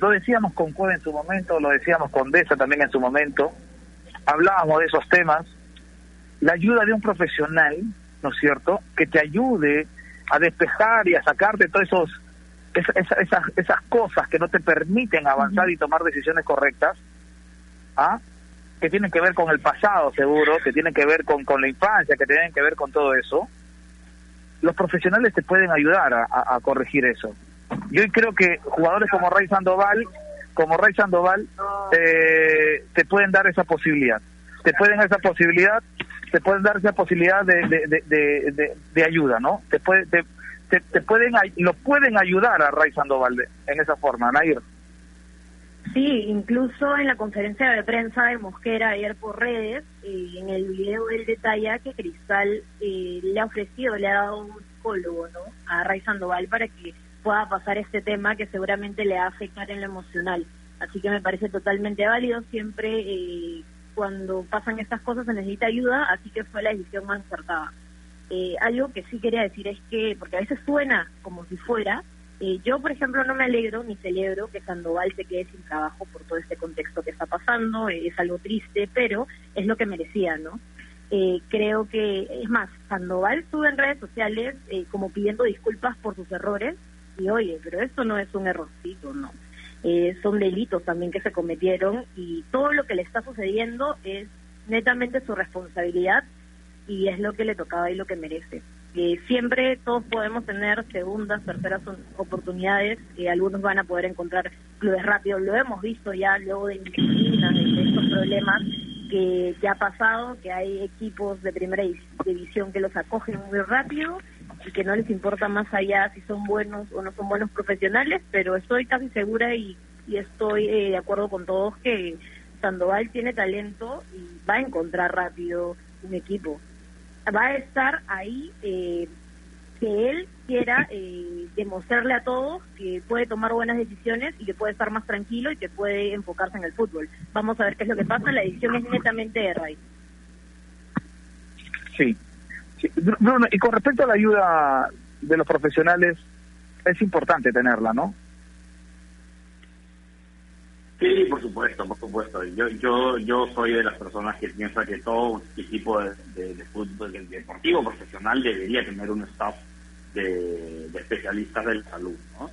Lo 0.00 0.10
decíamos 0.10 0.54
con 0.54 0.72
Cueva 0.72 0.94
en 0.94 1.02
su 1.02 1.12
momento, 1.12 1.60
lo 1.60 1.68
decíamos 1.68 2.10
con 2.10 2.30
Deza 2.30 2.56
también 2.56 2.82
en 2.82 2.90
su 2.90 2.98
momento, 2.98 3.52
hablábamos 4.24 4.78
de 4.80 4.86
esos 4.86 5.08
temas. 5.08 5.46
La 6.40 6.54
ayuda 6.54 6.84
de 6.86 6.94
un 6.94 7.00
profesional, 7.02 7.76
¿no 8.22 8.30
es 8.30 8.36
cierto?, 8.38 8.80
que 8.96 9.06
te 9.06 9.20
ayude 9.20 9.86
a 10.30 10.38
despejar 10.38 11.08
y 11.08 11.14
a 11.14 11.22
sacarte 11.22 11.68
todas 11.68 11.88
esos 11.88 12.10
esas, 12.72 13.42
esas 13.56 13.80
cosas 13.88 14.28
que 14.28 14.38
no 14.38 14.48
te 14.48 14.60
permiten 14.60 15.26
avanzar 15.26 15.68
y 15.70 15.76
tomar 15.76 16.02
decisiones 16.02 16.44
correctas, 16.44 16.96
¿ah? 17.96 18.20
que 18.80 18.88
tienen 18.88 19.10
que 19.10 19.20
ver 19.20 19.34
con 19.34 19.50
el 19.50 19.60
pasado 19.60 20.12
seguro, 20.12 20.58
que 20.62 20.72
tienen 20.72 20.94
que 20.94 21.04
ver 21.04 21.24
con, 21.24 21.44
con 21.44 21.60
la 21.60 21.68
infancia, 21.68 22.16
que 22.16 22.26
tienen 22.26 22.52
que 22.52 22.62
ver 22.62 22.76
con 22.76 22.92
todo 22.92 23.14
eso, 23.14 23.48
los 24.62 24.74
profesionales 24.74 25.34
te 25.34 25.42
pueden 25.42 25.70
ayudar 25.70 26.12
a, 26.12 26.60
corregir 26.60 27.04
eso. 27.06 27.34
Yo 27.90 28.02
creo 28.12 28.34
que 28.34 28.58
jugadores 28.62 29.10
como 29.10 29.30
Ray 29.30 29.48
Sandoval, 29.48 30.04
como 30.54 30.76
Ray 30.76 30.92
Sandoval, 30.94 31.46
eh, 31.92 32.84
te 32.94 33.04
pueden 33.06 33.30
dar 33.30 33.46
esa 33.46 33.64
posibilidad. 33.64 34.20
Te 34.62 34.72
pueden 34.74 34.98
dar 34.98 35.06
esa 35.06 35.18
posibilidad, 35.18 35.82
te 36.30 36.40
pueden 36.40 36.62
dar 36.62 36.76
esa 36.76 36.92
posibilidad 36.92 37.44
de, 37.44 37.66
de, 37.66 38.74
de, 38.94 39.04
ayuda, 39.04 39.40
¿no? 39.40 39.62
Te, 39.70 39.80
puede, 39.80 40.06
te, 40.06 41.00
pueden, 41.00 41.32
lo 41.56 41.72
pueden 41.74 42.18
ayudar 42.18 42.62
a 42.62 42.70
Ray 42.70 42.92
Sandoval 42.92 43.36
en 43.66 43.80
esa 43.80 43.96
forma, 43.96 44.30
Nair. 44.32 44.60
Sí, 45.92 46.24
incluso 46.28 46.96
en 46.96 47.06
la 47.06 47.16
conferencia 47.16 47.70
de 47.70 47.82
prensa 47.82 48.24
de 48.26 48.38
Mosquera 48.38 48.90
ayer 48.90 49.16
por 49.16 49.40
redes, 49.40 49.82
eh, 50.04 50.34
en 50.36 50.48
el 50.48 50.66
video 50.66 51.10
él 51.10 51.26
detalla 51.26 51.78
que 51.80 51.94
Cristal 51.94 52.62
eh, 52.80 53.20
le 53.22 53.40
ha 53.40 53.46
ofrecido, 53.46 53.96
le 53.96 54.06
ha 54.06 54.14
dado 54.14 54.44
un 54.44 54.52
psicólogo 54.58 55.26
¿no? 55.28 55.40
a 55.66 55.82
Ray 55.82 56.00
Sandoval 56.02 56.46
para 56.46 56.68
que 56.68 56.94
pueda 57.24 57.48
pasar 57.48 57.78
este 57.78 58.02
tema 58.02 58.36
que 58.36 58.46
seguramente 58.46 59.04
le 59.04 59.16
va 59.16 59.24
a 59.24 59.28
afectar 59.28 59.70
en 59.70 59.80
lo 59.80 59.86
emocional. 59.86 60.46
Así 60.78 61.00
que 61.00 61.10
me 61.10 61.20
parece 61.20 61.48
totalmente 61.48 62.06
válido. 62.06 62.40
Siempre 62.50 62.88
eh, 63.00 63.62
cuando 63.94 64.44
pasan 64.48 64.78
estas 64.78 65.00
cosas 65.00 65.26
se 65.26 65.34
necesita 65.34 65.66
ayuda, 65.66 66.04
así 66.10 66.30
que 66.30 66.44
fue 66.44 66.62
la 66.62 66.70
decisión 66.70 67.06
más 67.06 67.20
acertada. 67.20 67.72
Eh, 68.30 68.54
algo 68.60 68.92
que 68.92 69.02
sí 69.10 69.18
quería 69.18 69.42
decir 69.42 69.66
es 69.66 69.78
que, 69.90 70.16
porque 70.18 70.36
a 70.36 70.40
veces 70.40 70.58
suena 70.64 71.10
como 71.22 71.44
si 71.46 71.56
fuera, 71.56 72.02
eh, 72.38 72.58
yo, 72.64 72.78
por 72.80 72.92
ejemplo, 72.92 73.24
no 73.24 73.34
me 73.34 73.44
alegro 73.44 73.82
ni 73.82 73.96
celebro 73.96 74.48
que 74.48 74.60
Sandoval 74.60 75.12
se 75.14 75.24
quede 75.24 75.46
sin 75.46 75.62
trabajo 75.62 76.06
por 76.06 76.22
todo 76.22 76.38
este 76.38 76.56
contexto 76.56 77.02
que 77.02 77.10
está 77.10 77.26
pasando, 77.26 77.88
eh, 77.88 78.06
es 78.06 78.18
algo 78.18 78.38
triste, 78.38 78.88
pero 78.94 79.26
es 79.54 79.66
lo 79.66 79.76
que 79.76 79.86
merecía, 79.86 80.36
¿no? 80.36 80.58
creo 81.48 81.88
que, 81.88 82.28
es 82.40 82.48
más, 82.48 82.70
Sandoval 82.88 83.40
estuvo 83.40 83.64
en 83.64 83.76
redes 83.76 83.98
sociales 83.98 84.54
como 84.92 85.10
pidiendo 85.10 85.42
disculpas 85.42 85.96
por 85.96 86.14
sus 86.14 86.30
errores, 86.30 86.76
y 87.18 87.28
oye, 87.28 87.58
pero 87.64 87.80
esto 87.80 88.04
no 88.04 88.16
es 88.16 88.32
un 88.32 88.46
errorcito, 88.46 89.12
¿no? 89.12 89.32
Son 90.22 90.38
delitos 90.38 90.84
también 90.84 91.10
que 91.10 91.20
se 91.20 91.32
cometieron 91.32 92.04
y 92.16 92.44
todo 92.50 92.72
lo 92.72 92.84
que 92.84 92.94
le 92.94 93.02
está 93.02 93.22
sucediendo 93.22 93.96
es 94.04 94.28
netamente 94.68 95.20
su 95.24 95.34
responsabilidad 95.34 96.24
y 96.86 97.08
es 97.08 97.18
lo 97.18 97.32
que 97.32 97.44
le 97.44 97.54
tocaba 97.54 97.90
y 97.90 97.94
lo 97.94 98.06
que 98.06 98.16
merece. 98.16 98.62
Eh, 98.96 99.20
siempre 99.28 99.78
todos 99.84 100.02
podemos 100.04 100.44
tener 100.44 100.84
segundas, 100.90 101.44
terceras 101.44 101.80
oportunidades, 102.16 102.98
y 103.16 103.28
algunos 103.28 103.60
van 103.60 103.78
a 103.78 103.84
poder 103.84 104.06
encontrar 104.06 104.50
clubes 104.78 105.04
rápidos, 105.04 105.42
lo 105.42 105.54
hemos 105.54 105.80
visto 105.80 106.12
ya 106.12 106.38
luego 106.38 106.66
de 106.66 106.78
de, 106.80 107.82
estos 107.88 108.04
problemas 108.10 108.62
que 109.08 109.54
ya 109.62 109.72
ha 109.72 109.74
pasado, 109.76 110.36
que 110.42 110.50
hay 110.50 110.82
equipos 110.82 111.40
de 111.42 111.52
primera 111.52 111.84
división 112.24 112.72
que 112.72 112.80
los 112.80 112.96
acogen 112.96 113.38
muy 113.48 113.60
rápido 113.60 114.18
y 114.66 114.72
que 114.72 114.84
no 114.84 114.94
les 114.94 115.08
importa 115.10 115.48
más 115.48 115.72
allá 115.72 116.10
si 116.14 116.20
son 116.22 116.44
buenos 116.44 116.90
o 116.92 117.02
no 117.02 117.12
son 117.12 117.28
buenos 117.28 117.50
profesionales, 117.50 118.22
pero 118.30 118.56
estoy 118.56 118.86
casi 118.86 119.08
segura 119.10 119.54
y, 119.54 119.76
estoy 120.08 120.68
eh, 120.68 120.90
de 120.90 120.96
acuerdo 120.96 121.28
con 121.28 121.46
todos 121.46 121.76
que 121.78 122.16
Sandoval 122.60 123.10
tiene 123.10 123.32
talento 123.32 124.02
y 124.12 124.44
va 124.44 124.54
a 124.54 124.60
encontrar 124.60 125.14
rápido 125.14 125.76
un 126.02 126.14
equipo 126.14 126.60
va 127.34 127.46
a 127.46 127.56
estar 127.56 128.02
ahí 128.06 128.50
eh, 128.62 129.08
que 129.78 130.10
él 130.10 130.28
quiera 130.46 130.86
eh, 130.90 131.46
demostrarle 131.56 132.14
a 132.14 132.22
todos 132.22 132.62
que 132.76 133.02
puede 133.08 133.26
tomar 133.26 133.52
buenas 133.52 133.78
decisiones 133.78 134.34
y 134.38 134.44
que 134.44 134.54
puede 134.54 134.72
estar 134.72 134.90
más 134.90 135.06
tranquilo 135.06 135.50
y 135.52 135.56
que 135.56 135.68
puede 135.68 136.12
enfocarse 136.12 136.58
en 136.58 136.64
el 136.64 136.72
fútbol. 136.72 137.08
Vamos 137.32 137.58
a 137.60 137.64
ver 137.64 137.76
qué 137.76 137.84
es 137.84 137.88
lo 137.88 137.96
que 137.96 138.04
pasa. 138.04 138.30
La 138.32 138.42
edición 138.42 138.74
es 138.76 138.82
netamente 138.90 139.40
de 139.40 139.54
Ray. 139.54 139.78
Sí. 141.96 142.16
Bruno, 142.96 143.46
y 143.50 143.58
con 143.58 143.72
respecto 143.72 144.04
a 144.04 144.06
la 144.06 144.14
ayuda 144.14 144.88
de 145.20 145.36
los 145.36 145.46
profesionales, 145.46 146.18
es 146.84 147.02
importante 147.02 147.52
tenerla, 147.52 147.92
¿no? 147.92 148.14
Sí, 151.00 151.24
por 151.30 151.40
supuesto, 151.40 151.86
por 151.86 151.98
supuesto. 151.98 152.44
Yo, 152.44 152.68
yo, 152.68 153.16
yo 153.18 153.46
soy 153.54 153.72
de 153.72 153.82
las 153.82 153.94
personas 153.94 154.36
que 154.36 154.50
piensa 154.50 154.84
que 154.84 154.98
todo 154.98 155.42
equipo 155.56 155.98
de, 155.98 156.54
de, 156.54 156.64
fútbol 156.66 157.12
deportivo 157.28 157.82
profesional 157.82 158.42
debería 158.42 158.84
tener 158.84 159.10
un 159.10 159.22
staff 159.22 159.54
de, 160.12 160.86
especialistas 160.86 161.64
de 161.64 161.76
la 161.76 161.84
salud, 161.84 162.16
¿no? 162.38 162.50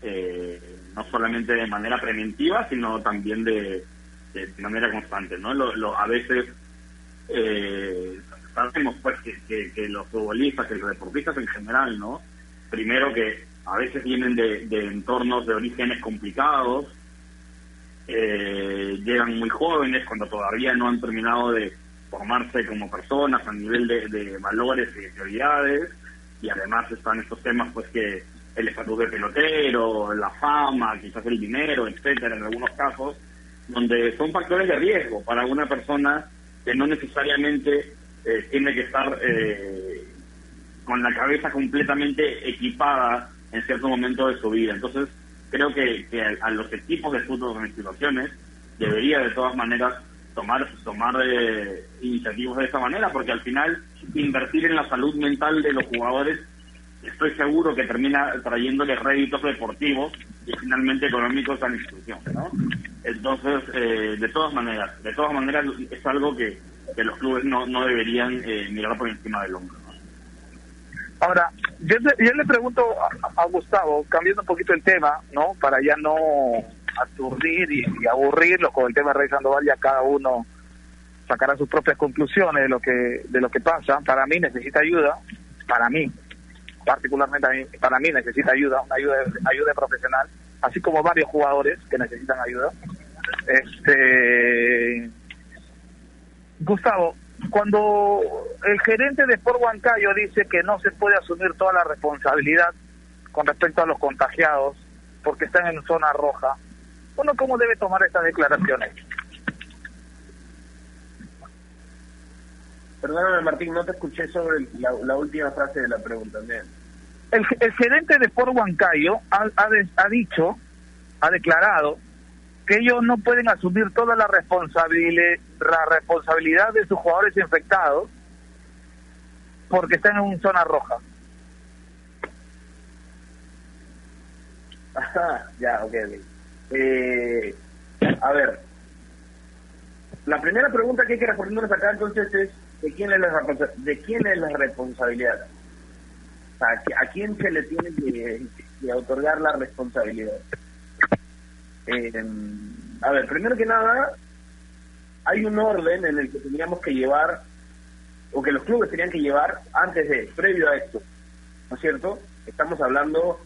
Eh, 0.00 0.60
no 0.96 1.04
solamente 1.10 1.52
de 1.52 1.66
manera 1.66 1.98
preventiva, 1.98 2.66
sino 2.68 3.00
también 3.02 3.44
de, 3.44 3.84
manera 4.58 4.90
constante, 4.90 5.36
¿no? 5.38 5.52
Lo, 5.52 5.96
a 5.96 6.06
veces 6.06 6.46
eh, 7.28 8.18
sabemos 8.54 8.96
pues 9.02 9.18
que, 9.20 9.72
que, 9.72 9.88
los 9.88 10.06
futbolistas, 10.08 10.66
que 10.66 10.76
los 10.76 10.90
deportistas 10.90 11.36
en 11.36 11.46
general, 11.46 11.98
¿no? 11.98 12.20
Primero 12.70 13.12
que 13.12 13.44
a 13.66 13.76
veces 13.76 14.02
vienen 14.02 14.34
de, 14.34 14.66
de 14.66 14.86
entornos 14.86 15.46
de 15.46 15.54
orígenes 15.54 16.00
complicados, 16.00 16.86
eh, 18.08 18.98
llegan 19.04 19.38
muy 19.38 19.48
jóvenes 19.48 20.04
cuando 20.06 20.26
todavía 20.26 20.74
no 20.74 20.88
han 20.88 21.00
terminado 21.00 21.52
de 21.52 21.72
formarse 22.10 22.66
como 22.66 22.90
personas 22.90 23.46
a 23.46 23.52
nivel 23.52 23.86
de, 23.86 24.36
valores 24.38 24.90
y 24.96 25.00
de 25.00 25.10
prioridades 25.10 25.90
y 26.42 26.50
además 26.50 26.90
están 26.90 27.20
estos 27.20 27.40
temas 27.42 27.70
pues 27.72 27.86
que 27.88 28.22
el 28.56 28.68
estatus 28.68 28.98
de 28.98 29.06
pelotero, 29.06 30.12
la 30.14 30.28
fama, 30.30 31.00
quizás 31.00 31.24
el 31.24 31.40
dinero, 31.40 31.88
etcétera, 31.88 32.36
en 32.36 32.42
algunos 32.42 32.70
casos, 32.72 33.16
donde 33.68 34.14
son 34.18 34.30
factores 34.30 34.68
de 34.68 34.76
riesgo 34.76 35.22
para 35.22 35.46
una 35.46 35.66
persona 35.66 36.26
que 36.64 36.74
no 36.74 36.86
necesariamente 36.86 37.94
eh, 38.24 38.46
tiene 38.50 38.74
que 38.74 38.82
estar 38.82 39.18
eh, 39.22 40.04
con 40.84 41.02
la 41.02 41.12
cabeza 41.14 41.50
completamente 41.50 42.48
equipada 42.48 43.30
en 43.52 43.62
cierto 43.62 43.88
momento 43.88 44.28
de 44.28 44.38
su 44.38 44.50
vida. 44.50 44.74
Entonces, 44.74 45.08
creo 45.50 45.72
que, 45.74 46.06
a, 46.40 46.50
los 46.50 46.72
equipos 46.72 47.12
de 47.12 47.20
fútbol 47.20 47.64
en 47.64 47.74
situaciones 47.74 48.30
debería 48.78 49.20
de 49.20 49.30
todas 49.30 49.54
maneras 49.54 49.94
tomar 50.34 50.66
tomar 50.82 51.14
eh, 51.24 51.84
iniciativas 52.00 52.56
de 52.56 52.64
esa 52.64 52.78
manera, 52.78 53.10
porque 53.12 53.32
al 53.32 53.42
final 53.42 53.82
invertir 54.14 54.64
en 54.64 54.76
la 54.76 54.88
salud 54.88 55.14
mental 55.14 55.62
de 55.62 55.72
los 55.74 55.84
jugadores 55.86 56.40
estoy 57.02 57.34
seguro 57.34 57.74
que 57.74 57.84
termina 57.84 58.32
trayéndole 58.42 58.94
réditos 58.96 59.42
deportivos 59.42 60.12
y 60.46 60.52
finalmente 60.56 61.06
económicos 61.06 61.62
a 61.62 61.68
la 61.68 61.76
institución, 61.76 62.18
¿no? 62.32 62.50
Entonces, 63.04 63.62
eh, 63.74 64.16
de 64.18 64.28
todas 64.28 64.54
maneras, 64.54 65.02
de 65.02 65.12
todas 65.12 65.32
maneras 65.32 65.66
es 65.90 66.06
algo 66.06 66.36
que, 66.36 66.58
que 66.94 67.04
los 67.04 67.18
clubes 67.18 67.44
no, 67.44 67.66
no 67.66 67.86
deberían 67.86 68.42
eh, 68.44 68.68
mirar 68.70 68.96
por 68.96 69.08
encima 69.08 69.42
del 69.42 69.54
hombro. 69.54 69.82
Ahora, 71.22 71.50
yo, 71.78 71.96
le 71.98 72.44
pregunto 72.44 72.84
a, 73.36 73.46
Gustavo, 73.46 74.04
cambiando 74.08 74.42
un 74.42 74.46
poquito 74.46 74.74
el 74.74 74.82
tema, 74.82 75.20
¿no? 75.32 75.54
Para 75.60 75.78
ya 75.80 75.94
no 75.96 76.16
aturdir 77.00 77.70
y, 77.70 77.84
aburrirlo 78.08 78.72
con 78.72 78.88
el 78.88 78.94
tema 78.94 79.12
de 79.12 79.20
Rey 79.20 79.28
Sandoval, 79.28 79.64
ya 79.64 79.76
cada 79.76 80.02
uno 80.02 80.44
sacará 81.28 81.56
sus 81.56 81.68
propias 81.68 81.96
conclusiones 81.96 82.64
de 82.64 82.68
lo 82.68 82.80
que 82.80 83.22
de 83.28 83.40
lo 83.40 83.48
que 83.48 83.60
pasa. 83.60 84.00
Para 84.04 84.26
mí 84.26 84.40
necesita 84.40 84.80
ayuda, 84.80 85.16
para 85.68 85.88
mí, 85.88 86.10
particularmente 86.84 87.78
para 87.78 88.00
mí 88.00 88.10
necesita 88.10 88.50
ayuda, 88.50 88.82
una 88.82 88.96
ayuda, 88.96 89.14
ayuda 89.48 89.74
profesional. 89.74 90.28
así 90.60 90.80
como 90.80 91.04
varios 91.04 91.28
jugadores 91.28 91.78
que 91.88 91.98
necesitan 91.98 92.40
ayuda. 92.40 92.68
Este 93.46 95.08
Gustavo, 96.64 97.16
cuando 97.50 98.20
el 98.64 98.80
gerente 98.80 99.26
de 99.26 99.34
Sport 99.34 99.60
Huancayo 99.60 100.14
dice 100.14 100.46
que 100.46 100.62
no 100.62 100.78
se 100.80 100.90
puede 100.92 101.16
asumir 101.16 101.52
toda 101.54 101.72
la 101.72 101.84
responsabilidad 101.84 102.72
con 103.32 103.46
respecto 103.46 103.82
a 103.82 103.86
los 103.86 103.98
contagiados 103.98 104.76
porque 105.24 105.46
están 105.46 105.66
en 105.66 105.82
zona 105.84 106.12
roja, 106.12 106.56
¿uno 107.16 107.32
cómo 107.36 107.58
debe 107.58 107.76
tomar 107.76 108.02
estas 108.04 108.24
declaraciones? 108.24 108.92
Perdóname, 113.00 113.42
Martín, 113.42 113.74
no 113.74 113.84
te 113.84 113.90
escuché 113.90 114.28
sobre 114.28 114.64
la, 114.78 115.16
última 115.16 115.50
frase 115.50 115.80
de 115.80 115.88
la 115.88 115.98
pregunta. 115.98 116.38
El, 117.32 117.44
el 117.58 117.72
gerente 117.72 118.16
de 118.18 118.26
Sport 118.26 118.54
Huancayo 118.54 119.18
ha, 119.30 119.46
ha, 119.56 120.08
dicho, 120.08 120.56
ha 121.20 121.30
declarado, 121.30 121.98
que 122.66 122.76
ellos 122.76 123.02
no 123.02 123.18
pueden 123.18 123.48
asumir 123.48 123.92
toda 123.94 124.14
la 124.16 124.26
responsabilidad, 124.26 125.38
la 125.60 125.84
responsabilidad 125.96 126.72
de 126.72 126.86
sus 126.86 126.98
jugadores 126.98 127.36
infectados 127.36 128.08
porque 129.68 129.96
están 129.96 130.16
en 130.16 130.22
una 130.22 130.38
zona 130.38 130.64
roja. 130.64 130.96
Ajá, 134.94 135.50
ya, 135.58 135.80
ok. 135.84 135.94
Eh, 136.70 137.54
a 138.20 138.32
ver, 138.32 138.60
la 140.26 140.40
primera 140.40 140.68
pregunta 140.68 141.04
que 141.06 141.14
hay 141.14 141.18
que 141.18 141.26
respondernos 141.26 141.72
acá 141.72 141.90
entonces 141.90 142.32
es 142.34 142.50
¿de 142.82 142.92
quién 142.92 143.12
es 143.12 143.20
la, 143.20 143.28
de 143.76 143.98
quién 144.00 144.26
es 144.26 144.38
la 144.38 144.48
responsabilidad? 144.56 145.46
¿a 146.60 147.06
quién 147.06 147.36
se 147.38 147.50
le 147.50 147.62
tiene 147.64 147.90
que, 147.90 148.46
otorgar 148.92 149.40
la 149.40 149.52
responsabilidad? 149.52 150.38
Eh, 151.86 152.12
a 153.00 153.10
ver, 153.10 153.26
primero 153.26 153.56
que 153.56 153.66
nada, 153.66 154.12
hay 155.24 155.44
un 155.44 155.58
orden 155.58 156.04
en 156.04 156.18
el 156.18 156.30
que 156.30 156.38
teníamos 156.38 156.80
que 156.80 156.92
llevar, 156.92 157.42
o 158.32 158.42
que 158.42 158.52
los 158.52 158.62
clubes 158.64 158.90
tenían 158.90 159.10
que 159.10 159.20
llevar 159.20 159.60
antes 159.72 160.08
de, 160.08 160.30
previo 160.34 160.68
a 160.70 160.76
esto, 160.76 161.02
¿no 161.70 161.76
es 161.76 161.82
cierto? 161.82 162.18
Estamos 162.46 162.80
hablando 162.80 163.40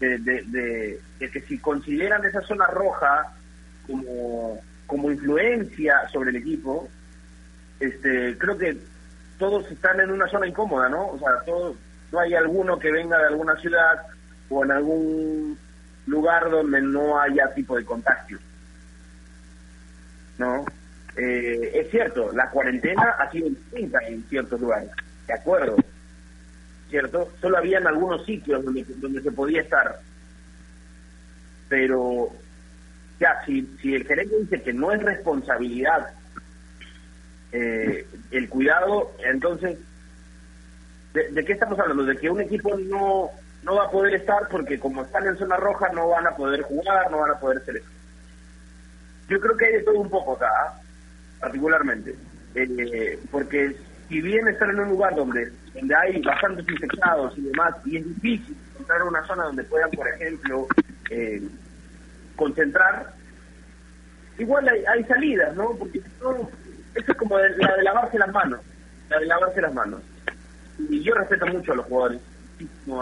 de, 0.00 0.18
de, 0.18 1.00
de 1.18 1.30
que 1.30 1.40
si 1.42 1.58
consideran 1.58 2.24
esa 2.24 2.40
zona 2.42 2.66
roja 2.66 3.32
como, 3.86 4.60
como 4.86 5.10
influencia 5.10 6.08
sobre 6.12 6.30
el 6.30 6.36
equipo, 6.36 6.88
este, 7.80 8.36
creo 8.38 8.58
que 8.58 8.76
todos 9.38 9.70
están 9.70 10.00
en 10.00 10.10
una 10.10 10.28
zona 10.28 10.46
incómoda, 10.46 10.88
¿no? 10.88 11.08
O 11.08 11.18
sea, 11.18 11.40
todos, 11.46 11.76
no 12.12 12.18
hay 12.18 12.34
alguno 12.34 12.78
que 12.78 12.90
venga 12.90 13.18
de 13.18 13.26
alguna 13.26 13.56
ciudad 13.56 14.02
o 14.50 14.64
en 14.64 14.70
algún 14.72 15.58
lugar 16.08 16.50
donde 16.50 16.80
no 16.80 17.20
haya 17.20 17.52
tipo 17.54 17.76
de 17.76 17.84
contagio. 17.84 18.38
¿No? 20.38 20.64
Eh, 21.16 21.72
es 21.74 21.90
cierto, 21.90 22.32
la 22.32 22.48
cuarentena 22.50 23.16
ha 23.18 23.30
sido 23.30 23.48
distinta 23.48 23.98
en 24.06 24.22
ciertos 24.28 24.60
lugares, 24.60 24.90
de 25.26 25.34
acuerdo, 25.34 25.76
¿cierto? 26.88 27.32
Solo 27.40 27.58
habían 27.58 27.86
algunos 27.88 28.24
sitios 28.24 28.64
donde, 28.64 28.84
donde 28.98 29.22
se 29.22 29.32
podía 29.32 29.62
estar. 29.62 30.00
Pero, 31.68 32.30
ya, 33.18 33.42
si, 33.44 33.66
si 33.82 33.94
el 33.94 34.06
gerente 34.06 34.36
dice 34.38 34.62
que 34.62 34.72
no 34.72 34.92
es 34.92 35.02
responsabilidad 35.02 36.12
eh, 37.50 38.06
el 38.30 38.48
cuidado, 38.48 39.12
entonces, 39.24 39.78
¿de, 41.14 41.44
qué 41.44 41.52
estamos 41.52 41.78
hablando? 41.78 42.04
De 42.04 42.16
que 42.16 42.30
un 42.30 42.40
equipo 42.40 42.76
no, 42.76 43.30
no 43.62 43.76
va 43.76 43.84
a 43.84 43.90
poder 43.90 44.14
estar 44.14 44.48
porque 44.48 44.78
como 44.78 45.02
están 45.02 45.26
en 45.26 45.36
zona 45.36 45.56
roja 45.56 45.88
no 45.92 46.08
van 46.08 46.26
a 46.26 46.36
poder 46.36 46.62
jugar, 46.62 47.10
no 47.10 47.18
van 47.18 47.32
a 47.32 47.40
poder 47.40 47.64
ser 47.64 47.82
Yo 49.28 49.40
creo 49.40 49.56
que 49.56 49.66
hay 49.66 49.72
de 49.74 49.82
todo 49.82 50.00
un 50.00 50.10
poco 50.10 50.36
acá, 50.36 50.48
¿ah? 50.48 50.80
particularmente, 51.40 52.14
eh, 52.54 53.18
porque 53.30 53.76
si 54.08 54.20
bien 54.20 54.48
están 54.48 54.70
en 54.70 54.80
un 54.80 54.88
lugar 54.88 55.14
donde, 55.14 55.52
donde 55.74 55.94
hay 55.94 56.22
bastantes 56.22 56.68
infectados 56.68 57.36
y 57.36 57.42
demás, 57.42 57.74
y 57.84 57.98
es 57.98 58.06
difícil 58.06 58.56
encontrar 58.72 59.02
una 59.02 59.26
zona 59.26 59.44
donde 59.44 59.64
puedan, 59.64 59.90
por 59.90 60.08
ejemplo, 60.08 60.66
eh, 61.10 61.42
concentrar, 62.36 63.12
igual 64.38 64.68
hay, 64.68 64.84
hay 64.86 65.04
salidas, 65.04 65.54
¿no? 65.56 65.70
Porque 65.72 65.98
eso 65.98 66.48
es 66.94 67.16
como 67.16 67.38
la 67.38 67.76
de 67.76 67.82
lavarse 67.82 68.18
las 68.18 68.32
manos, 68.32 68.60
la 69.10 69.18
de 69.18 69.26
lavarse 69.26 69.60
las 69.60 69.74
manos. 69.74 70.00
Y 70.78 71.02
yo 71.02 71.14
respeto 71.14 71.46
mucho 71.46 71.72
a 71.72 71.76
los 71.76 71.86
jugadores, 71.86 72.20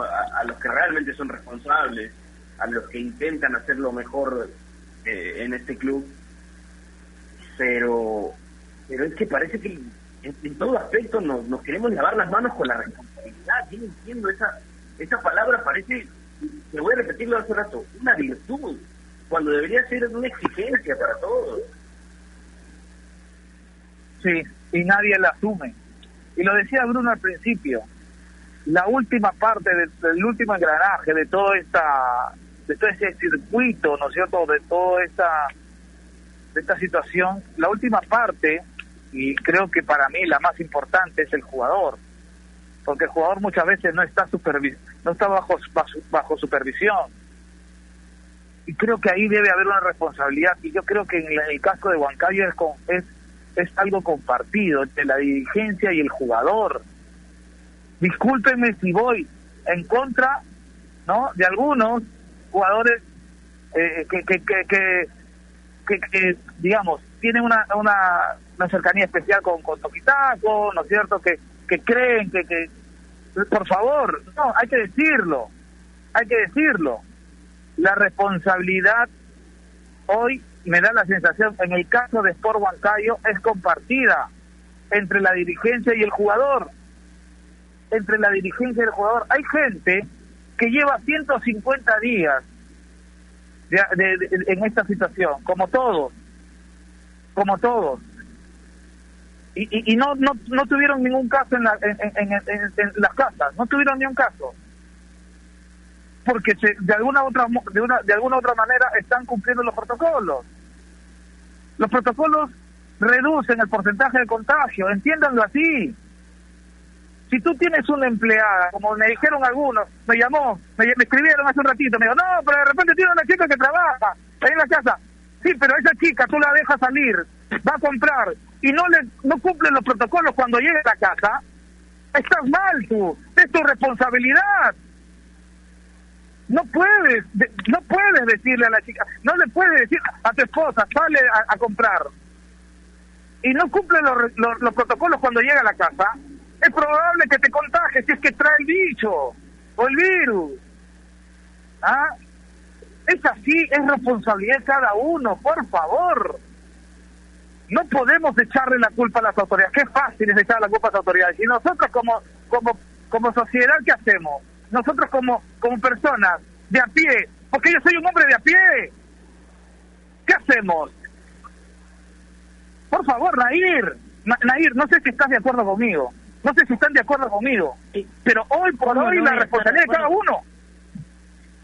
a, 0.03 0.45
los 0.45 0.57
que 0.59 0.69
realmente 0.69 1.15
son 1.15 1.29
responsables, 1.29 2.13
a 2.59 2.67
los 2.67 2.89
que 2.89 2.99
intentan 2.99 3.55
hacer 3.57 3.77
lo 3.79 3.93
mejor 3.93 4.51
eh, 5.05 5.45
en 5.45 5.55
este 5.55 5.77
club, 5.77 6.07
pero 7.57 8.35
pero 8.89 9.05
es 9.05 9.15
que 9.15 9.27
parece 9.27 9.59
que 9.59 9.81
en, 10.23 10.55
todo 10.59 10.79
aspecto 10.79 11.21
nos, 11.21 11.45
nos, 11.47 11.63
queremos 11.63 11.93
lavar 11.93 12.17
las 12.17 12.31
manos 12.31 12.55
con 12.55 12.69
la 12.69 12.77
responsabilidad. 12.77 13.71
Yo 13.71 13.85
entiendo 13.85 14.29
esa, 14.29 14.59
esa 14.99 15.21
palabra, 15.21 15.63
parece, 15.65 16.07
te 16.73 16.81
voy 16.81 16.93
a 16.95 16.97
repetirlo 16.97 17.39
hace 17.39 17.55
rato, 17.55 17.85
una 18.01 18.15
virtud, 18.15 18.77
cuando 19.29 19.51
debería 19.51 19.87
ser 19.89 20.07
una 20.09 20.29
exigencia 20.29 20.97
para 20.99 21.15
todos. 21.21 21.63
Sí, 24.23 24.43
y 24.73 24.85
nadie 24.85 25.19
la 25.19 25.29
asume. 25.29 25.75
Y 26.37 26.43
lo 26.43 26.55
decía 26.55 26.85
Bruno 26.85 27.11
al 27.11 27.19
principio, 27.19 27.83
la 28.67 28.87
última 28.87 29.33
parte 29.33 29.71
del, 29.75 30.25
último 30.25 30.55
engranaje 30.55 31.15
de 31.15 31.27
todo 31.27 31.55
esta 31.55 32.33
de 32.67 32.77
todo 32.77 32.91
ese 32.91 33.15
circuito, 33.15 33.97
¿no 33.97 34.09
es 34.09 34.15
cierto?, 34.15 34.45
de 34.47 34.61
toda 34.69 35.05
esta 35.05 35.49
de 36.55 36.61
esta 36.61 36.79
situación, 36.79 37.43
la 37.57 37.69
última 37.69 38.01
parte 38.01 38.63
y 39.13 39.35
creo 39.37 39.71
que 39.71 39.83
para 39.83 40.09
mí 40.09 40.27
la 40.27 40.41
más 40.41 40.59
importante 40.59 41.23
es 41.23 41.33
el 41.33 41.43
jugador, 41.43 41.99
porque 42.85 43.05
el 43.05 43.11
jugador 43.11 43.41
muchas 43.41 43.67
veces 43.67 43.95
no 43.95 44.03
está 44.03 44.27
supervis 44.27 44.77
no 45.05 45.13
está 45.13 45.29
bajo, 45.29 45.57
bajo 46.11 46.37
supervisión. 46.37 47.13
Y 48.67 48.75
creo 48.75 48.99
que 48.99 49.11
ahí 49.11 49.29
debe 49.29 49.49
haber 49.49 49.69
una 49.69 49.79
responsabilidad 49.79 50.59
y 50.61 50.73
yo 50.73 50.83
creo 50.83 51.05
que 51.05 51.19
en 51.19 51.39
el 51.49 51.61
caso 51.61 51.89
de 51.89 51.97
Huancayo 51.97 52.49
es, 52.49 52.55
es 52.89 53.05
es 53.57 53.71
algo 53.77 54.03
compartido 54.03 54.83
entre 54.83 55.05
la 55.05 55.17
dirigencia 55.17 55.93
y 55.93 56.01
el 56.01 56.09
jugador. 56.09 56.83
Discúlpenme 58.01 58.75
si 58.81 58.93
voy 58.93 59.27
en 59.67 59.85
contra 59.85 60.43
¿no? 61.07 61.31
de 61.35 61.47
algunos 61.47 62.03
jugadores 62.51 63.03
eh, 63.75 64.07
que, 64.11 64.23
que, 64.23 64.41
que, 64.45 66.01
que, 66.11 66.37
digamos, 66.59 67.01
tienen 67.21 67.43
una, 67.43 67.67
una, 67.75 68.69
cercanía 68.69 69.05
especial 69.05 69.43
con, 69.43 69.61
con 69.63 69.81
Toquitaco, 69.81 70.73
¿no 70.75 70.83
es 70.83 70.89
cierto? 70.89 71.21
Que, 71.21 71.39
que 71.69 71.81
creen 71.81 72.31
que, 72.31 72.45
que, 72.45 72.71
por 73.51 73.67
favor, 73.67 74.23
no, 74.35 74.53
hay 74.57 74.69
que 74.69 74.77
decirlo, 74.77 75.49
hay 76.15 76.27
que 76.27 76.37
decirlo. 76.37 77.01
La 77.77 77.95
responsabilidad 77.95 79.09
hoy 80.07 80.43
me 80.65 80.81
da 80.81 80.93
la 80.93 81.05
sensación, 81.05 81.55
en 81.63 81.73
el 81.73 81.87
caso 81.89 82.23
de 82.23 82.31
Sport 82.33 82.61
Huancayo, 82.61 83.19
es 83.31 83.39
compartida 83.41 84.29
entre 84.91 85.21
la 85.21 85.33
dirigencia 85.33 85.95
y 85.95 86.03
el 86.03 86.11
jugador. 86.11 86.71
Entre 87.91 88.19
la 88.19 88.31
dirigencia 88.31 88.83
y 88.83 88.87
el 88.87 88.91
jugador. 88.91 89.27
Hay 89.29 89.43
gente 89.45 90.07
que 90.59 90.71
lleva 90.71 90.99
150 91.01 92.01
días 92.01 92.43
en 93.71 94.65
esta 94.65 94.85
situación, 94.85 95.43
como 95.43 95.69
todos, 95.69 96.13
como 97.35 97.59
todos. 97.59 98.01
Y, 99.55 99.93
y, 99.93 99.97
no, 99.97 100.15
no, 100.15 100.33
no 100.49 100.67
tuvieron 100.67 101.03
ningún 101.03 101.29
caso 101.29 101.57
en, 101.57 101.65
la, 101.65 101.79
en, 101.81 102.93
las 102.97 103.15
casas, 103.15 103.55
no 103.57 103.67
tuvieron 103.67 103.99
ni 103.99 104.07
un 104.07 104.15
caso 104.15 104.55
porque 106.27 106.55
de 106.81 106.93
alguna 106.93 107.23
otra 107.23 107.47
de, 107.73 107.81
una, 107.81 108.03
de 108.03 108.13
alguna 108.13 108.39
otra 108.39 108.55
manera 108.55 108.87
están 108.99 109.25
cumpliendo 109.25 109.63
los 109.63 109.75
protocolos 109.75 110.45
los 111.79 111.91
protocolos 111.91 112.51
reducen 113.01 113.61
el 113.61 113.69
porcentaje 113.69 114.19
de 114.19 114.27
contagio, 114.27 114.89
entiéndanlo 114.91 115.43
así. 115.43 115.95
Si 117.31 117.41
tú 117.41 117.55
tienes 117.57 117.89
una 117.89 118.07
empleada, 118.07 118.71
como 118.73 118.95
me 118.97 119.07
dijeron 119.07 119.45
algunos, 119.45 119.89
me 120.07 120.17
llamó, 120.17 120.61
me, 120.79 120.85
escribieron 120.85 121.49
hace 121.49 121.59
un 121.59 121.67
ratito, 121.67 121.99
me 121.99 122.07
dijo, 122.07 122.15
no, 122.15 122.43
pero 122.45 122.59
de 122.59 122.65
repente 122.67 122.95
tiene 122.95 123.13
una 123.13 123.23
chica 123.23 123.49
que 123.49 123.57
trabaja 123.57 124.13
ahí 124.41 124.53
en 124.53 124.59
la 124.59 124.67
casa. 124.67 124.99
Sí, 125.43 125.53
pero 125.59 125.77
esa 125.77 125.91
chica 126.01 126.27
tú 126.27 126.39
la 126.39 126.53
dejas 126.53 126.79
salir, 126.79 127.17
va 127.67 127.75
a 127.75 127.81
comprar 127.81 128.29
y 128.63 128.73
no 128.73 128.87
le 128.89 128.99
no 129.25 129.39
cumple 129.39 129.71
los 129.71 129.85
protocolos 129.85 130.35
cuando 130.35 130.59
llegue 130.59 130.79
a 130.79 130.89
la 130.89 130.97
casa, 130.97 131.41
estás 132.15 132.49
mal 132.49 132.87
tú, 132.89 133.17
es 133.37 133.51
tu 133.51 133.63
responsabilidad. 133.63 134.75
No 136.49 136.63
puedes, 136.67 137.25
no 137.69 137.81
puedes 137.83 138.27
decirle 138.27 138.67
a 138.67 138.71
la 138.71 138.81
chica, 138.83 139.05
no 139.25 139.37
le 139.37 139.49
puedes 139.49 139.81
decir 139.81 139.99
a 140.23 140.33
tu 140.33 140.43
esposa, 140.43 140.87
sale 140.95 141.19
a, 141.49 141.57
comprar 141.57 142.07
y 143.43 143.53
no 143.53 143.69
cumple 143.69 144.01
los, 144.01 144.61
los, 144.61 144.75
protocolos 144.75 145.21
cuando 145.21 145.41
llega 145.41 145.61
a 145.61 145.65
la 145.65 145.75
casa, 145.75 146.17
es 146.67 146.75
probable 146.75 147.25
que 147.31 147.39
te 147.39 147.51
contagies 147.51 148.05
si 148.07 148.13
es 148.13 148.21
que 148.21 148.33
trae 148.33 148.55
el 148.61 148.67
bicho 148.67 149.35
o 149.77 149.89
el 149.89 149.97
virus. 149.97 150.53
¿Ah? 151.83 152.09
Es 153.07 153.25
así, 153.25 153.69
es 153.71 153.87
responsabilidad 153.87 154.59
de 154.59 154.65
cada 154.65 154.95
uno, 154.95 155.37
por 155.41 155.67
favor. 155.69 156.41
No 157.69 157.85
podemos 157.87 158.37
echarle 158.39 158.79
la 158.79 158.91
culpa 158.91 159.21
a 159.21 159.23
las 159.23 159.39
autoridades. 159.39 159.75
Qué 159.75 159.87
fácil 159.91 160.31
es 160.31 160.39
echar 160.39 160.61
la 160.61 160.69
culpa 160.69 160.89
a 160.89 160.91
las 160.93 160.99
autoridades. 160.99 161.39
Y 161.39 161.45
nosotros 161.45 161.91
como 161.91 162.21
como 162.49 162.79
como 163.09 163.33
sociedad, 163.33 163.77
¿qué 163.85 163.93
hacemos? 163.93 164.43
Nosotros 164.71 165.09
como 165.11 165.43
como 165.61 165.79
personas 165.79 166.41
de 166.71 166.81
a 166.81 166.87
pie, 166.87 167.29
porque 167.51 167.73
yo 167.73 167.81
soy 167.83 167.97
un 167.97 168.07
hombre 168.07 168.27
de 168.27 168.35
a 168.35 168.39
pie. 168.39 168.93
¿Qué 170.27 170.35
hacemos? 170.35 170.91
Por 172.91 173.05
favor, 173.05 173.37
Nair, 173.39 173.97
Nair, 174.25 174.75
no 174.75 174.87
sé 174.89 175.01
si 175.03 175.11
estás 175.11 175.29
de 175.29 175.37
acuerdo 175.37 175.65
conmigo. 175.65 176.13
No 176.47 176.55
sé 176.55 176.65
si 176.65 176.75
están 176.75 176.93
de 176.93 177.01
acuerdo 177.01 177.29
conmigo. 177.29 177.77
Pero 178.23 178.47
hoy 178.51 178.71
por 178.77 178.97
hoy 178.97 179.21
la 179.21 179.33
responsabilidad 179.33 179.85
de 179.85 179.93
cada 179.93 180.09
uno. 180.09 180.43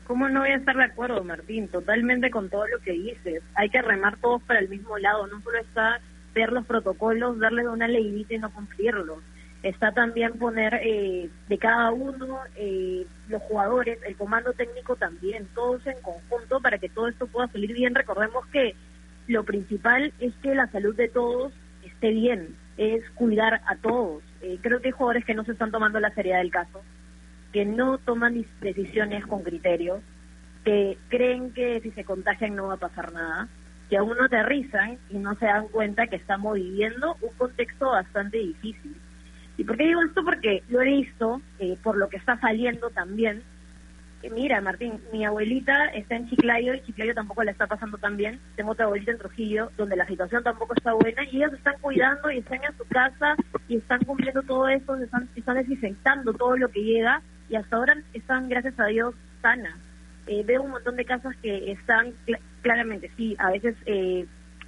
¿Cómo 0.08 0.28
no 0.28 0.40
voy 0.40 0.50
a 0.50 0.56
estar 0.56 0.76
de 0.76 0.82
acuerdo, 0.82 1.22
Martín? 1.22 1.68
Totalmente 1.68 2.32
con 2.32 2.50
todo 2.50 2.66
lo 2.66 2.80
que 2.80 2.90
dices. 2.90 3.44
Hay 3.54 3.70
que 3.70 3.80
remar 3.80 4.16
todos 4.16 4.42
para 4.42 4.58
el 4.58 4.68
mismo 4.68 4.98
lado. 4.98 5.28
No 5.28 5.40
solo 5.40 5.58
está 5.58 6.00
ver 6.34 6.50
los 6.50 6.66
protocolos, 6.66 7.38
darles 7.38 7.66
una 7.68 7.86
leyita 7.86 8.34
y 8.34 8.38
no 8.38 8.52
cumplirlos. 8.52 9.18
Está 9.62 9.92
también 9.92 10.32
poner 10.32 10.74
eh, 10.82 11.30
de 11.48 11.58
cada 11.58 11.92
uno, 11.92 12.40
eh, 12.56 13.06
los 13.28 13.40
jugadores, 13.42 14.00
el 14.04 14.16
comando 14.16 14.52
técnico 14.52 14.96
también, 14.96 15.46
todos 15.54 15.86
en 15.86 16.02
conjunto 16.02 16.60
para 16.60 16.78
que 16.78 16.88
todo 16.88 17.06
esto 17.06 17.28
pueda 17.28 17.46
salir 17.46 17.72
bien. 17.72 17.94
Recordemos 17.94 18.44
que 18.46 18.74
lo 19.28 19.44
principal 19.44 20.12
es 20.18 20.34
que 20.42 20.56
la 20.56 20.66
salud 20.72 20.96
de 20.96 21.06
todos 21.06 21.52
esté 21.84 22.10
bien, 22.10 22.56
es 22.76 23.08
cuidar 23.10 23.60
a 23.68 23.76
todos. 23.76 24.24
Eh, 24.42 24.58
creo 24.60 24.80
que 24.80 24.88
hay 24.88 24.92
jugadores 24.92 25.24
que 25.24 25.34
no 25.34 25.44
se 25.44 25.52
están 25.52 25.70
tomando 25.70 26.00
la 26.00 26.14
seriedad 26.14 26.38
del 26.38 26.50
caso 26.50 26.82
que 27.52 27.64
no 27.66 27.98
toman 27.98 28.44
decisiones 28.60 29.26
con 29.26 29.42
criterio, 29.42 30.00
que 30.64 30.96
creen 31.08 31.52
que 31.52 31.80
si 31.82 31.90
se 31.90 32.04
contagian 32.04 32.56
no 32.56 32.68
va 32.68 32.74
a 32.74 32.78
pasar 32.78 33.12
nada, 33.12 33.48
que 33.90 33.98
aún 33.98 34.16
no 34.16 34.24
aterrizan 34.24 34.98
y 35.10 35.18
no 35.18 35.34
se 35.36 35.44
dan 35.44 35.68
cuenta 35.68 36.06
que 36.06 36.16
estamos 36.16 36.54
viviendo 36.54 37.16
un 37.20 37.32
contexto 37.36 37.90
bastante 37.90 38.38
difícil. 38.38 38.96
¿Y 39.58 39.64
por 39.64 39.76
qué 39.76 39.86
digo 39.86 40.02
esto? 40.02 40.24
Porque 40.24 40.62
lo 40.70 40.80
he 40.80 40.86
visto, 40.86 41.42
eh, 41.58 41.76
por 41.82 41.98
lo 41.98 42.08
que 42.08 42.16
está 42.16 42.40
saliendo 42.40 42.88
también. 42.90 43.42
Mira, 44.30 44.60
Martín, 44.60 45.00
mi 45.12 45.24
abuelita 45.24 45.86
está 45.86 46.16
en 46.16 46.28
Chiclayo 46.28 46.74
y 46.74 46.82
Chiclayo 46.82 47.14
tampoco 47.14 47.42
la 47.42 47.50
está 47.50 47.66
pasando 47.66 47.98
tan 47.98 48.16
bien. 48.16 48.38
Tengo 48.56 48.72
otra 48.72 48.84
abuelita 48.84 49.12
en 49.12 49.18
Trujillo, 49.18 49.70
donde 49.76 49.96
la 49.96 50.06
situación 50.06 50.42
tampoco 50.42 50.74
está 50.74 50.92
buena 50.92 51.24
y 51.24 51.36
ellos 51.36 51.52
están 51.52 51.74
cuidando 51.80 52.30
y 52.30 52.38
están 52.38 52.62
en 52.62 52.76
su 52.76 52.84
casa 52.86 53.34
y 53.68 53.76
están 53.76 54.00
cumpliendo 54.04 54.42
todo 54.42 54.68
eso, 54.68 54.96
están, 54.96 55.28
están 55.34 55.56
desinfectando 55.56 56.32
todo 56.34 56.56
lo 56.56 56.68
que 56.68 56.82
llega 56.82 57.22
y 57.48 57.56
hasta 57.56 57.76
ahora 57.76 57.96
están, 58.12 58.48
gracias 58.48 58.78
a 58.78 58.86
Dios, 58.86 59.14
sanas. 59.40 59.74
Eh, 60.26 60.44
veo 60.46 60.62
un 60.62 60.70
montón 60.70 60.96
de 60.96 61.04
casos 61.04 61.34
que 61.42 61.72
están 61.72 62.14
claramente, 62.62 63.10
sí, 63.16 63.34
a 63.38 63.50
veces 63.50 63.76
eh, 63.86 64.26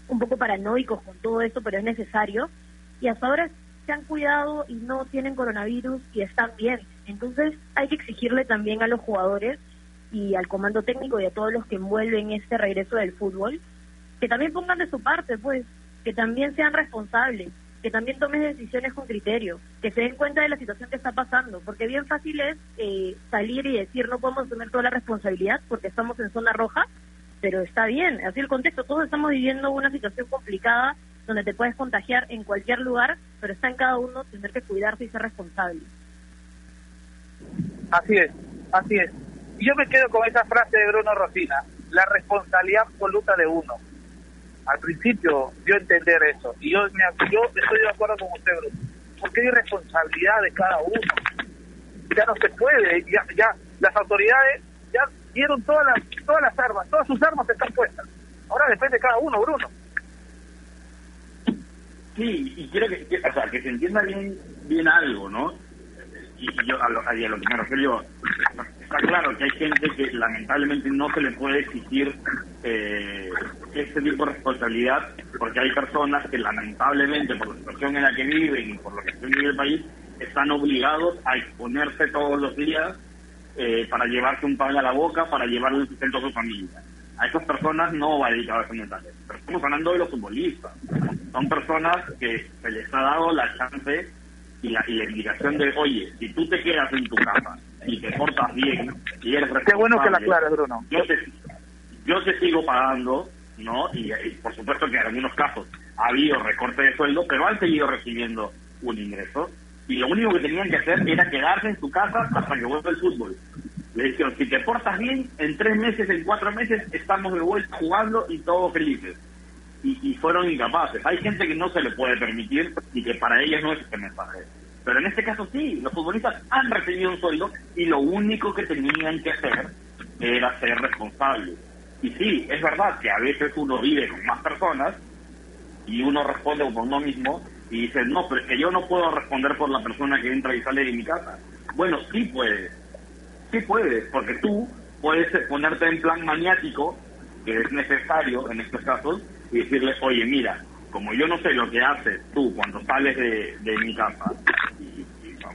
un 0.09 0.19
poco 0.19 0.37
paranoicos 0.37 1.01
con 1.03 1.17
todo 1.19 1.41
esto, 1.43 1.63
pero 1.63 1.79
es 1.79 1.85
necesario. 1.85 2.51
Y 3.01 3.09
hasta 3.09 3.27
ahora 3.27 3.49
se 3.87 3.93
han 3.93 4.03
cuidado 4.05 4.65
y 4.69 4.75
no 4.75 5.05
tienen 5.07 5.35
coronavirus 5.35 6.03
y 6.13 6.23
están 6.23 6.51
bien. 6.57 6.81
Entonces 7.07 7.55
hay 7.75 7.89
que 7.89 7.97
exigirle 7.97 8.45
también 8.45 8.83
a 8.83 8.89
los 8.89 9.01
jugadores 9.01 9.59
y 10.13 10.35
al 10.35 10.49
comando 10.49 10.83
técnico 10.83 11.21
y 11.21 11.27
a 11.27 11.31
todos 11.31 11.53
los 11.53 11.67
que 11.67 11.77
envuelven 11.77 12.33
este 12.33 12.57
regreso 12.57 12.97
del 12.97 13.13
fútbol, 13.13 13.61
que 14.21 14.29
también 14.29 14.53
pongan 14.53 14.79
de 14.79 14.91
su 14.91 15.01
parte, 15.03 15.39
pues, 15.39 15.65
que 16.05 16.15
también 16.15 16.55
sean 16.55 16.73
responsables 16.73 17.51
que 17.85 17.91
también 17.91 18.19
tomes 18.19 18.41
decisiones 18.41 18.95
con 18.95 19.07
criterio, 19.07 19.61
que 19.83 19.91
se 19.91 20.01
den 20.01 20.17
cuenta 20.17 20.41
de 20.41 20.49
la 20.49 20.57
situación 20.57 20.89
que 20.89 20.97
está 20.97 21.13
pasando, 21.13 21.61
porque 21.61 21.87
bien 21.87 22.07
fácil 22.07 22.41
es 22.41 22.57
eh, 22.79 23.15
salir 23.31 23.67
y 23.67 23.77
decir 23.77 24.09
no 24.09 24.19
podemos 24.19 24.49
tener 24.49 24.71
toda 24.71 24.85
la 24.85 24.91
responsabilidad 24.91 25.61
porque 25.69 25.89
estamos 25.89 26.19
en 26.19 26.31
zona 26.31 26.55
roja, 26.55 26.87
pero 27.43 27.61
está 27.61 27.85
bien, 27.85 28.27
así 28.27 28.41
el 28.41 28.49
contexto, 28.49 28.85
todos 28.85 29.05
estamos 29.05 29.33
viviendo 29.33 29.71
una 29.71 29.91
situación 29.91 30.27
complicada 30.29 30.97
donde 31.27 31.45
te 31.45 31.53
puedes 31.53 31.77
contagiar 31.77 32.25
en 32.31 32.43
cualquier 32.45 32.79
lugar, 32.79 33.19
pero 33.43 33.53
está 33.53 33.69
en 33.69 33.77
cada 33.77 33.99
uno 33.99 34.25
tener 34.25 34.51
que 34.51 34.63
cuidarse 34.63 35.05
y 35.05 35.09
ser 35.11 35.21
responsable. 35.21 35.81
Así 37.90 38.16
es, 38.16 38.30
así 38.72 38.97
es. 38.97 39.11
Y 39.59 39.66
yo 39.66 39.74
me 39.74 39.86
quedo 39.86 40.09
con 40.09 40.26
esa 40.26 40.45
frase 40.45 40.76
de 40.76 40.88
Bruno 40.88 41.14
Rosina, 41.14 41.57
la 41.90 42.05
responsabilidad 42.12 42.82
absoluta 42.82 43.36
de 43.36 43.47
uno 43.47 43.74
al 44.66 44.78
principio 44.78 45.49
a 45.49 45.76
entender 45.76 46.22
eso. 46.34 46.55
Y 46.61 46.72
yo, 46.72 46.86
yo 47.30 47.40
estoy 47.55 47.80
de 47.80 47.88
acuerdo 47.88 48.16
con 48.16 48.28
usted, 48.32 48.53
Bruno, 48.59 48.76
porque 49.20 49.40
hay 49.40 49.51
responsabilidad 49.51 50.42
de 50.42 50.53
cada 50.53 50.78
uno. 50.78 51.01
Ya 52.16 52.24
no 52.26 52.34
se 52.34 52.49
puede, 52.51 53.05
ya, 53.11 53.24
ya 53.36 53.55
las 53.80 53.97
autoridades 53.97 54.62
ya 54.92 55.01
dieron 55.32 55.61
todas 55.62 55.84
las, 55.86 56.24
todas 56.24 56.42
las 56.42 56.59
armas, 56.59 56.88
todas 56.88 57.07
sus 57.07 57.22
armas 57.22 57.49
están 57.49 57.72
puestas. 57.72 58.07
Ahora 58.49 58.66
depende 58.68 58.97
de 58.97 59.01
cada 59.01 59.18
uno, 59.18 59.40
Bruno. 59.40 59.68
Sí, 62.16 62.55
y 62.57 62.68
quiero 62.68 62.88
que, 62.88 63.07
o 63.28 63.32
sea, 63.32 63.51
que 63.51 63.61
se 63.61 63.68
entienda 63.68 64.03
bien, 64.03 64.38
bien 64.66 64.86
algo, 64.86 65.28
¿no? 65.28 65.55
Y, 66.39 66.47
yo 66.66 66.82
a 66.82 66.89
lo, 66.89 67.01
a 67.01 67.14
lo 67.14 67.41
que 67.41 67.49
me 67.49 67.57
refiero, 67.57 68.03
está 68.80 68.97
claro 68.99 69.37
que 69.37 69.45
hay 69.45 69.51
gente 69.51 69.91
que 69.97 70.12
lamentablemente 70.12 70.91
no 70.91 71.09
se 71.12 71.20
le 71.20 71.32
puede 71.32 71.61
exigir 71.61 72.14
eh, 72.62 73.30
este 73.74 74.01
tipo 74.01 74.24
de 74.24 74.32
responsabilidad 74.32 75.09
porque 75.39 75.61
hay 75.61 75.72
personas 75.72 76.28
que 76.30 76.39
lamentablemente 76.39 77.35
por 77.37 77.49
la 77.49 77.55
situación 77.57 77.97
en 77.97 78.03
la 78.03 78.14
que 78.14 78.24
viven 78.24 78.70
y 78.70 78.78
por 78.78 78.95
lo 78.95 79.03
que 79.03 79.12
vive 79.26 79.51
el 79.51 79.57
país 79.57 79.82
están 80.20 80.51
obligados 80.51 81.18
a 81.24 81.37
exponerse 81.37 82.07
todos 82.09 82.41
los 82.41 82.57
días 82.57 82.97
eh, 83.57 83.87
para 83.89 84.07
llevarse 84.07 84.47
un 84.47 84.57
pan 84.57 84.76
a 84.76 84.82
la 84.82 84.93
boca, 84.93 85.28
para 85.30 85.47
llevarle 85.47 85.82
el 85.82 85.89
sustento 85.89 86.18
a 86.18 86.22
su 86.22 86.30
familia. 86.32 86.82
A 87.18 87.26
esas 87.26 87.45
personas 87.45 87.93
no 87.93 88.18
va 88.18 88.30
dedicado 88.30 88.62
ese 88.62 88.74
mensaje. 88.74 89.07
Pero 89.26 89.39
estamos 89.39 89.62
hablando 89.62 89.93
de 89.93 89.99
los 89.99 90.11
futbolistas. 90.11 90.72
Son 91.30 91.49
personas 91.49 91.97
que 92.18 92.51
se 92.61 92.70
les 92.70 92.93
ha 92.93 93.01
dado 93.01 93.32
la 93.32 93.55
chance 93.57 94.11
y 94.65 94.71
la, 94.71 94.83
y 94.89 94.95
la 94.95 95.05
indicación 95.05 95.59
de, 95.59 95.71
oye, 95.77 96.11
si 96.19 96.33
tú 96.33 96.49
te 96.49 96.62
quedas 96.62 96.91
en 96.95 97.05
tu 97.05 97.17
casa 97.17 97.59
y 97.87 98.01
te 98.01 98.11
portas 98.12 98.55
bien 98.55 98.89
y 99.21 99.37
eres. 99.37 99.51
Qué 99.67 99.75
bueno 99.75 100.01
que 100.03 100.09
la 100.09 100.17
aclares, 100.17 100.51
Bruno. 100.53 100.83
Yo 100.91 101.03
te, 101.05 101.19
yo 102.07 102.25
te 102.25 102.39
sigo 102.41 102.65
pagando, 102.65 103.29
¿no? 103.59 103.91
Y, 103.93 104.11
por 104.43 104.55
supuesto 104.55 104.87
que 104.87 104.97
en 104.97 105.07
algunos 105.07 105.35
casos 105.35 105.67
ha 105.99 106.09
habido 106.09 106.43
recorte 106.43 106.81
de 106.81 106.97
sueldo, 106.97 107.27
pero 107.29 107.47
han 107.47 107.61
seguido 107.61 107.87
recibiendo 107.89 108.53
un 108.81 108.99
ingreso. 108.99 109.51
Y 109.87 109.97
lo 109.97 110.09
único 110.09 110.33
que 110.33 110.41
tenían 110.41 110.71
que 110.71 110.77
hacer 110.77 111.07
era 111.07 111.29
quedarse 111.29 111.69
en 111.69 111.79
su 111.79 111.91
casa 111.91 112.27
hasta 112.35 112.57
que 112.57 112.65
vuelva 112.65 112.89
el 112.89 112.97
fútbol. 112.97 113.37
Le 113.95 114.05
dijeron, 114.05 114.35
si 114.39 114.49
te 114.49 114.61
portas 114.61 114.99
bien, 114.99 115.29
en 115.37 115.59
tres 115.59 115.77
meses, 115.77 116.09
en 116.09 116.25
cuatro 116.25 116.51
meses, 116.53 116.83
estamos 116.91 117.35
de 117.35 117.41
vuelta 117.41 117.77
jugando 117.77 118.25
y 118.31 118.39
todos 118.39 118.73
felices. 118.73 119.15
Y, 119.85 119.99
y 120.03 120.14
fueron 120.16 120.51
incapaces. 120.51 121.05
Hay 121.07 121.18
gente 121.18 121.47
que 121.47 121.55
no 121.55 121.68
se 121.68 121.80
le 121.80 121.93
puede 121.93 122.16
permitir 122.16 122.74
y 122.93 123.05
que 123.05 123.14
para 123.14 123.41
ellas 123.41 123.62
no 123.62 123.72
es 123.72 123.80
este 123.80 123.97
mensaje. 123.99 124.41
Pero 124.85 124.99
en 124.99 125.07
este 125.07 125.24
caso 125.24 125.47
sí, 125.53 125.80
los 125.80 125.93
futbolistas 125.93 126.43
han 126.51 126.70
recibido 126.70 127.11
un 127.11 127.20
sueldo 127.20 127.53
y 127.76 127.87
lo 127.87 128.01
único 128.01 128.53
que 128.53 128.66
tenían 128.66 129.22
que 129.22 129.30
hacer 129.30 129.68
era 130.20 130.59
ser 130.61 130.76
responsables. 130.78 131.59
Y 132.03 132.11
sí, 132.11 132.47
es 132.51 132.61
verdad 132.61 132.99
que 132.99 133.11
a 133.11 133.18
veces 133.18 133.53
uno 133.57 133.80
vive 133.80 134.09
con 134.09 134.24
más 134.26 134.43
personas 134.43 134.95
y 135.87 136.03
uno 136.03 136.22
responde 136.24 136.64
por 136.72 136.82
uno 136.82 137.01
mismo 137.01 137.43
y 137.70 137.82
dice, 137.82 138.05
no, 138.05 138.28
pero 138.28 138.43
es 138.43 138.47
que 138.47 138.59
yo 138.59 138.70
no 138.70 138.87
puedo 138.87 139.11
responder 139.11 139.57
por 139.57 139.70
la 139.70 139.82
persona 139.82 140.20
que 140.20 140.32
entra 140.32 140.55
y 140.55 140.62
sale 140.62 140.85
de 140.85 140.93
mi 140.93 141.05
casa. 141.05 141.39
Bueno, 141.74 141.99
sí 142.12 142.24
puedes, 142.26 142.70
sí 143.51 143.61
puedes, 143.62 144.05
porque 144.11 144.35
tú 144.43 144.68
puedes 145.01 145.26
ponerte 145.49 145.87
en 145.87 146.01
plan 146.01 146.24
maniático, 146.24 146.97
que 147.45 147.59
es 147.59 147.72
necesario 147.72 148.51
en 148.51 148.61
estos 148.61 148.82
casos, 148.82 149.22
y 149.55 149.59
decirle, 149.61 149.95
oye, 150.03 150.25
mira, 150.27 150.61
como 150.91 151.15
yo 151.15 151.29
no 151.29 151.39
sé 151.39 151.53
lo 151.53 151.71
que 151.71 151.81
haces 151.81 152.21
tú 152.35 152.53
cuando 152.57 152.83
sales 152.83 153.17
de, 153.17 153.57
de 153.61 153.79
mi 153.79 153.95
casa, 153.95 154.33
y, 154.81 155.05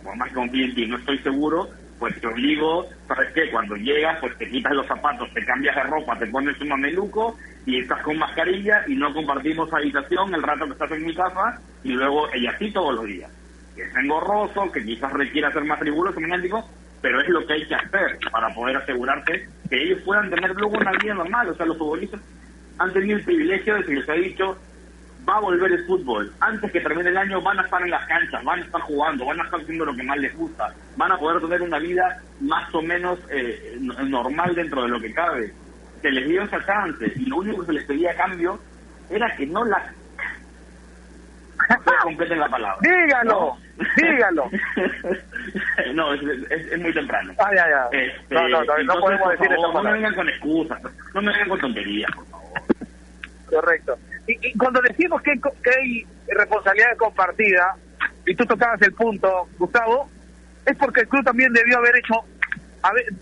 por 0.02 0.16
más 0.16 0.30
que 0.30 0.36
confíe 0.36 0.66
en 0.66 0.76
ti, 0.76 0.86
no 0.86 0.98
estoy 0.98 1.18
seguro, 1.20 1.68
pues 2.00 2.20
te 2.22 2.28
obligo, 2.28 2.88
¿sabes 3.10 3.34
qué? 3.34 3.52
Cuando 3.52 3.76
llegas, 3.76 4.18
pues 4.22 4.38
te 4.38 4.50
quitas 4.50 4.72
los 4.74 4.88
zapatos, 4.88 5.30
te 5.34 5.44
cambias 5.44 5.76
de 5.76 5.84
ropa, 5.84 6.18
te 6.18 6.28
pones 6.28 6.60
un 6.62 6.70
mameluco 6.70 7.38
y 7.66 7.80
estás 7.80 8.02
con 8.02 8.18
mascarilla 8.18 8.86
y 8.88 8.96
no 8.96 9.14
compartimos 9.14 9.72
habitación 9.74 10.34
el 10.34 10.44
rato 10.44 10.66
que 10.66 10.72
estás 10.72 10.92
en 10.92 11.06
mi 11.06 11.14
casa 11.14 11.60
y 11.84 11.90
luego, 11.90 12.30
y 12.34 12.48
así 12.48 12.72
todos 12.72 12.96
los 12.96 13.06
días. 13.06 13.30
Que 13.76 13.82
es 13.82 13.96
engorroso, 13.98 14.72
que 14.72 14.86
quizás 14.86 15.12
requiera 15.12 15.52
ser 15.52 15.66
más 15.66 15.80
riguroso, 15.80 16.22
digo, 16.42 16.64
pero 17.02 17.20
es 17.20 17.28
lo 17.28 17.46
que 17.46 17.54
hay 17.54 17.68
que 17.68 17.76
hacer 17.76 18.18
para 18.32 18.54
poder 18.54 18.78
asegurarse 18.78 19.50
que 19.70 19.84
ellos 19.84 20.00
puedan 20.06 20.30
tener 20.30 20.52
luego 20.56 20.78
una 20.78 20.92
vida 20.94 21.14
normal. 21.14 21.50
O 21.50 21.56
sea, 21.56 21.66
los 21.66 21.78
futbolistas 21.78 22.22
han 22.80 22.94
tenido 22.94 23.18
el 23.18 23.24
privilegio 23.24 23.76
de, 23.76 23.84
que 23.84 23.94
les 23.94 24.10
ha 24.10 24.14
dicho, 24.14 24.58
va 25.28 25.36
a 25.36 25.42
volver 25.42 25.72
el 25.72 25.86
fútbol. 25.86 26.34
Antes 26.40 26.72
que 26.72 26.82
termine 26.82 27.10
el 27.10 27.18
año 27.18 27.42
van 27.42 27.60
a 27.60 27.64
estar 27.64 27.82
en 27.82 27.92
las 27.92 28.08
canchas, 28.08 28.44
van 28.44 28.60
a 28.60 28.66
estar 28.66 28.82
jugando, 28.82 29.26
van 29.26 29.40
a 29.40 29.44
estar 29.44 29.60
haciendo 29.60 29.86
lo 29.86 29.96
que 29.96 30.04
más 30.04 30.18
les 30.18 30.36
gusta, 30.36 30.74
van 30.96 31.12
a 31.12 31.18
poder 31.18 31.42
tener 31.42 31.62
una 31.62 31.80
vida 31.80 32.22
más 32.42 32.74
o 32.74 32.82
menos 32.82 33.20
eh, 33.30 33.78
normal 33.80 34.56
dentro 34.56 34.84
de 34.84 34.90
lo 34.90 35.00
que 35.00 35.14
cabe. 35.14 35.54
Se 36.02 36.10
les 36.10 36.28
dio 36.28 36.42
esa 36.42 36.66
chance 36.66 37.12
y 37.16 37.26
lo 37.26 37.38
único 37.38 37.60
que 37.62 37.68
se 37.68 37.74
les 37.74 37.86
pedía 37.86 38.12
a 38.12 38.16
cambio 38.16 38.60
era 39.10 39.36
que 39.36 39.46
no 39.46 39.66
la... 39.66 39.94
completen 42.04 42.40
la 42.40 42.48
palabra. 42.48 42.78
Dígalo, 42.82 43.58
dígalo. 43.98 44.50
no, 45.94 46.14
es, 46.14 46.22
es, 46.50 46.72
es, 46.72 46.80
muy 46.80 46.94
temprano. 46.94 47.34
Ah, 47.38 47.50
ya, 47.54 47.66
ya. 47.70 48.00
Este, 48.00 48.36
no, 48.36 48.48
no, 48.48 48.64
no, 48.64 48.66
no 48.66 48.78
entonces, 48.78 49.02
podemos 49.02 49.24
por 49.24 49.32
decir 49.32 49.56
favor, 49.56 49.70
esa 49.70 49.74
No 49.74 49.84
me 49.84 49.92
vengan 49.92 50.16
con 50.16 50.30
excusas, 50.30 50.82
no 51.14 51.22
me 51.22 51.32
vengan 51.32 51.50
con 51.50 51.60
tonterías, 51.60 52.12
por 52.16 52.26
favor. 52.28 52.39
Correcto. 53.50 53.98
Y, 54.28 54.58
cuando 54.58 54.82
decimos 54.82 55.22
que, 55.22 55.34
que 55.64 55.70
hay 55.70 56.08
responsabilidad 56.28 56.98
compartida, 56.98 57.76
y 58.26 58.36
tú 58.36 58.46
tocabas 58.46 58.82
el 58.82 58.94
punto, 58.94 59.50
Gustavo, 59.58 60.10
es 60.66 60.78
porque 60.78 61.02
el 61.02 61.08
club 61.08 61.24
también 61.24 61.52
debió 61.52 61.78
haber 61.78 61.96
hecho, 61.98 62.24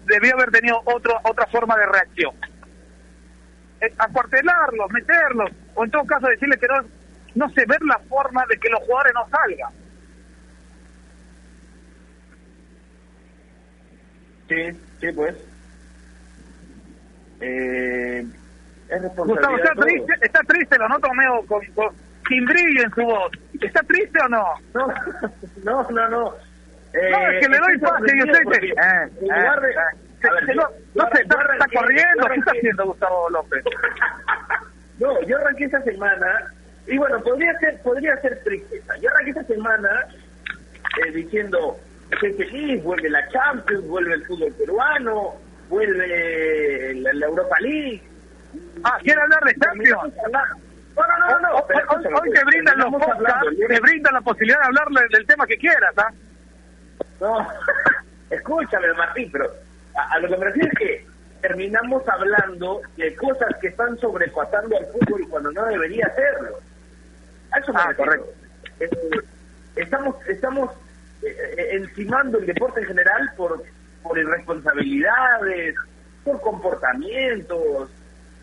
debió 0.05 0.33
haber 0.33 0.51
tenido 0.51 0.81
otro, 0.85 1.17
otra 1.23 1.45
forma 1.47 1.77
de 1.77 1.85
reacción. 1.85 2.35
Eh, 3.79 3.93
Acuartelarlos, 3.97 4.91
meterlos, 4.91 5.51
o 5.75 5.85
en 5.85 5.91
todo 5.91 6.05
caso 6.05 6.27
decirle 6.27 6.57
que 6.57 6.67
no, 6.67 6.81
no 7.35 7.49
sé, 7.51 7.65
ver 7.67 7.81
la 7.83 7.99
forma 8.09 8.45
de 8.49 8.57
que 8.57 8.69
los 8.69 8.81
jugadores 8.81 9.13
no 9.13 9.29
salgan. 9.29 9.73
Sí, 14.49 14.79
sí, 14.99 15.07
pues. 15.13 15.35
Eh, 17.39 18.25
es 18.89 19.01
Gustavo, 19.15 19.57
¿está 19.57 19.73
triste? 19.75 20.13
¿Está 20.21 20.39
triste? 20.41 20.77
Lo 20.77 20.87
noto 20.89 21.13
medio 21.13 21.45
con, 21.47 21.65
con- 21.73 21.95
sin 22.27 22.45
brillo 22.45 22.83
en 22.83 22.91
su 22.93 23.01
voz. 23.03 23.31
¿Está 23.61 23.81
triste 23.83 24.19
o 24.23 24.27
no? 24.29 24.45
No, 24.73 24.87
no, 25.63 25.89
no, 25.91 26.09
no. 26.09 26.33
Eh, 26.93 27.09
No, 27.11 27.29
es 27.29 27.39
que 27.45 27.49
le 27.49 27.57
doy 27.57 27.77
pase 27.79 28.03
y 28.15 28.19
usted 28.21 28.33
sorprendido 28.33 28.33
dice... 28.33 28.43
porque 28.43 28.67
eh, 28.67 28.73
en 29.21 29.27
lugar 29.27 29.61
de- 29.61 29.69
eh, 29.69 29.73
eh. 29.73 30.27
a 30.27 30.33
ver, 30.33 30.45
Se- 30.45 30.53
yo- 30.55 30.69
no, 30.95 31.09
sé, 31.11 31.21
está, 31.21 31.35
arranqué- 31.35 31.53
está 31.53 31.67
yo 31.71 31.79
corriendo. 31.79 32.27
¿Qué 32.27 32.39
está 32.39 32.51
haciendo 32.51 32.85
Gustavo 32.85 33.29
López? 33.29 33.63
No, 34.99 35.21
yo 35.23 35.37
arranqué 35.37 35.65
esta 35.65 35.81
semana, 35.83 36.53
y 36.87 36.97
bueno, 36.97 37.21
podría 37.21 37.57
ser, 37.59 37.79
podría 37.81 38.17
ser 38.21 38.41
tristeza. 38.43 38.93
Yo 39.01 39.09
arranqué 39.11 39.29
esta 39.31 39.43
semana 39.43 39.89
eh, 41.05 41.11
diciendo, 41.11 41.77
estoy 42.11 42.33
feliz, 42.33 42.83
vuelve 42.83 43.09
la 43.09 43.27
Champions, 43.29 43.85
vuelve 43.87 44.15
el 44.15 44.25
fútbol 44.25 44.51
peruano, 44.53 45.35
vuelve 45.69 46.93
la, 46.95 47.13
la 47.13 47.25
Europa 47.27 47.55
League. 47.59 48.01
Ah, 48.83 48.97
¿quiere 49.01 49.21
hablar 49.21 49.43
de 49.43 49.55
Champions? 49.55 50.13
No, 50.31 51.03
no, 51.07 51.17
no, 51.27 51.39
no. 51.39 51.55
Hoy- 51.57 52.13
hoy, 52.21 52.31
te 52.31 52.43
brindan 52.45 52.77
los 52.79 52.91
podcasts, 52.91 53.47
te 53.67 53.79
brindan 53.79 54.13
la 54.13 54.21
posibilidad 54.21 54.59
de 54.59 54.65
hablarle 54.65 55.01
del 55.11 55.25
tema 55.27 55.45
que 55.45 55.57
quieras, 55.57 55.93
¿ah? 55.97 56.11
No, 57.19 57.47
escúchame, 58.29 58.93
Martín, 58.93 59.29
pero 59.31 59.51
a, 59.95 60.13
a 60.13 60.19
lo 60.19 60.27
que 60.29 60.37
me 60.37 60.45
refiero 60.45 60.69
es 60.71 60.77
que 60.79 61.05
terminamos 61.41 62.07
hablando 62.07 62.81
de 62.95 63.15
cosas 63.15 63.49
que 63.61 63.67
están 63.67 63.97
sobrepasando 63.99 64.77
al 64.77 64.85
fútbol 64.87 65.27
cuando 65.29 65.51
no 65.51 65.65
debería 65.65 66.05
hacerlo. 66.07 66.59
A 67.51 67.59
eso 67.59 67.73
me 67.73 67.79
Ah, 67.81 67.93
correcto. 67.95 68.27
Eh, 68.79 68.89
estamos 69.75 70.15
estamos 70.27 70.71
eh, 71.23 71.27
eh, 71.57 71.67
encimando 71.73 72.37
el 72.39 72.45
deporte 72.45 72.81
en 72.81 72.87
general 72.87 73.31
por, 73.37 73.63
por 74.03 74.17
irresponsabilidades, 74.17 75.75
por 76.23 76.41
comportamientos, 76.41 77.89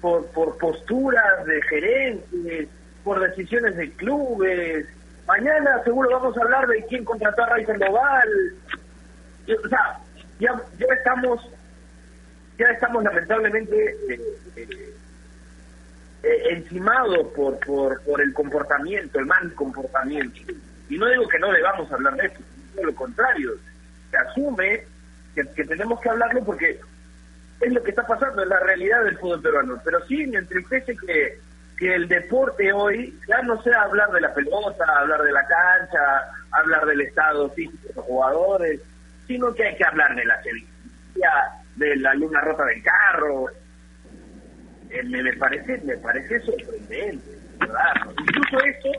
por, 0.04 0.26
por 0.32 0.58
posturas 0.58 1.46
de 1.46 1.62
gerentes, 1.62 2.68
por 3.02 3.20
decisiones 3.20 3.74
de 3.74 3.90
clubes. 3.92 4.86
Mañana 5.26 5.82
seguro 5.82 6.10
vamos 6.10 6.36
a 6.36 6.42
hablar 6.42 6.66
de 6.66 6.84
quién 6.84 7.06
contrató 7.06 7.42
a 7.42 7.46
Ray 7.46 7.64
Sandoval. 7.64 8.28
O 9.48 9.68
sea, 9.70 9.98
ya, 10.38 10.62
ya 10.78 10.94
estamos 10.94 11.40
ya 12.58 12.66
estamos 12.66 13.02
lamentablemente 13.02 13.96
eh, 14.10 14.20
eh, 14.56 14.94
eh, 16.22 16.42
encimados 16.50 17.28
por, 17.34 17.58
por, 17.60 18.02
por 18.02 18.20
el 18.20 18.34
comportamiento, 18.34 19.18
el 19.18 19.24
mal 19.24 19.54
comportamiento. 19.54 20.38
Y 20.90 20.98
no 20.98 21.08
digo 21.08 21.26
que 21.28 21.38
no 21.38 21.50
debamos 21.50 21.90
hablar 21.90 22.14
de 22.16 22.26
esto, 22.26 22.40
sino 22.74 22.88
lo 22.88 22.94
contrario. 22.94 23.52
Se 24.10 24.18
asume 24.18 24.82
que 25.34 25.64
tenemos 25.64 25.98
que 26.00 26.10
hablarlo 26.10 26.44
porque 26.44 26.78
es 27.60 27.72
lo 27.72 27.82
que 27.82 27.90
está 27.90 28.06
pasando, 28.06 28.42
es 28.42 28.48
la 28.48 28.60
realidad 28.60 29.04
del 29.04 29.18
fútbol 29.18 29.42
peruano. 29.42 29.80
Pero 29.84 30.04
sí 30.06 30.26
me 30.26 30.38
entristece 30.38 30.96
que, 30.96 31.38
que 31.76 31.94
el 31.94 32.08
deporte 32.08 32.72
hoy 32.72 33.18
ya 33.28 33.42
no 33.42 33.62
sea 33.62 33.82
hablar 33.82 34.10
de 34.10 34.20
la 34.20 34.34
pelota, 34.34 34.84
hablar 34.98 35.22
de 35.22 35.32
la 35.32 35.46
cancha, 35.46 36.32
hablar 36.50 36.86
del 36.86 37.00
estado 37.02 37.50
físico 37.50 37.88
de 37.88 37.94
los 37.94 38.04
jugadores, 38.04 38.80
sino 39.26 39.54
que 39.54 39.64
hay 39.64 39.76
que 39.76 39.84
hablar 39.84 40.14
de 40.14 40.24
la 40.24 40.42
sevilla, 40.42 41.30
de 41.76 41.96
la 41.96 42.14
luna 42.14 42.40
rota 42.40 42.64
del 42.64 42.82
carro. 42.82 43.46
Eh, 44.90 45.02
me, 45.04 45.22
me 45.22 45.32
parece 45.34 45.80
me 45.84 45.96
parece 45.96 46.40
sorprendente, 46.40 47.30
¿verdad? 47.58 47.94
Incluso 48.18 48.64
esto 48.64 48.90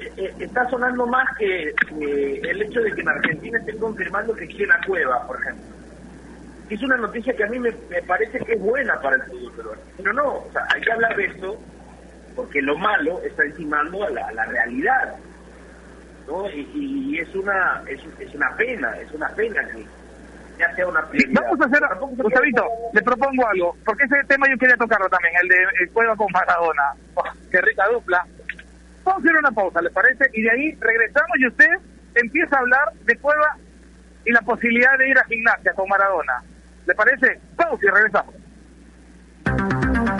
eh, 0.00 0.12
eh, 0.16 0.34
está 0.40 0.68
sonando 0.68 1.06
más 1.06 1.26
que, 1.38 1.72
el 2.00 2.62
hecho 2.62 2.80
de 2.80 2.92
que 2.92 3.00
en 3.00 3.08
Argentina 3.08 3.58
estén 3.58 3.78
confirmando 3.78 4.34
que 4.34 4.46
quieren 4.46 4.72
a 4.72 4.86
Cueva, 4.86 5.26
por 5.26 5.40
ejemplo. 5.40 5.81
Es 6.72 6.82
una 6.82 6.96
noticia 6.96 7.34
que 7.36 7.44
a 7.44 7.48
mí 7.48 7.58
me, 7.58 7.70
me 7.90 8.00
parece 8.02 8.38
que 8.38 8.54
es 8.54 8.60
buena 8.60 8.98
para 9.02 9.16
el 9.16 9.22
fútbol 9.24 9.52
peruano. 9.52 9.82
Pero 9.98 10.12
no, 10.14 10.34
o 10.36 10.50
sea, 10.52 10.62
hay 10.74 10.80
que 10.80 10.92
hablar 10.92 11.14
de 11.16 11.24
esto 11.26 11.60
porque 12.34 12.62
lo 12.62 12.78
malo 12.78 13.20
está 13.22 13.44
encimando 13.44 14.02
a 14.04 14.10
la, 14.10 14.26
a 14.28 14.32
la 14.32 14.44
realidad. 14.46 15.14
¿no? 16.26 16.48
Y, 16.48 16.66
y 16.72 17.18
es 17.18 17.34
una 17.34 17.82
es, 17.86 18.00
es 18.18 18.34
una 18.34 18.56
pena, 18.56 18.96
es 18.96 19.12
una 19.12 19.28
pena 19.34 19.68
que 19.68 19.84
ya 20.58 20.74
sea 20.74 20.86
una 20.86 21.04
prioridad. 21.08 21.42
Vamos 21.42 21.60
a 21.60 21.64
hacer, 21.66 21.82
Gustavito, 22.16 22.64
le 22.94 23.02
propongo 23.02 23.46
algo, 23.48 23.76
porque 23.84 24.04
ese 24.04 24.16
tema 24.28 24.46
yo 24.48 24.56
quería 24.56 24.76
tocarlo 24.76 25.10
también, 25.10 25.34
el 25.42 25.48
de 25.48 25.56
el 25.78 25.90
juego 25.92 26.16
con 26.16 26.32
Maradona. 26.32 26.94
Oh, 27.16 27.24
qué 27.50 27.60
rica 27.60 27.84
dupla. 27.92 28.24
Vamos 29.04 29.22
a 29.22 29.28
hacer 29.28 29.36
una 29.38 29.50
pausa, 29.50 29.82
¿le 29.82 29.90
parece? 29.90 30.24
Y 30.32 30.40
de 30.40 30.50
ahí 30.50 30.74
regresamos 30.80 31.36
y 31.38 31.46
usted 31.48 31.70
empieza 32.14 32.56
a 32.56 32.60
hablar 32.60 32.92
de 33.04 33.16
Cueva 33.18 33.58
y 34.24 34.32
la 34.32 34.40
posibilidad 34.40 34.96
de 34.96 35.10
ir 35.10 35.18
a 35.18 35.24
gimnasia 35.24 35.74
con 35.74 35.86
Maradona. 35.88 36.42
¿Le 36.86 36.94
parece? 36.94 37.40
Pausa 37.56 37.86
y 37.86 37.88
regresamos. 37.88 38.34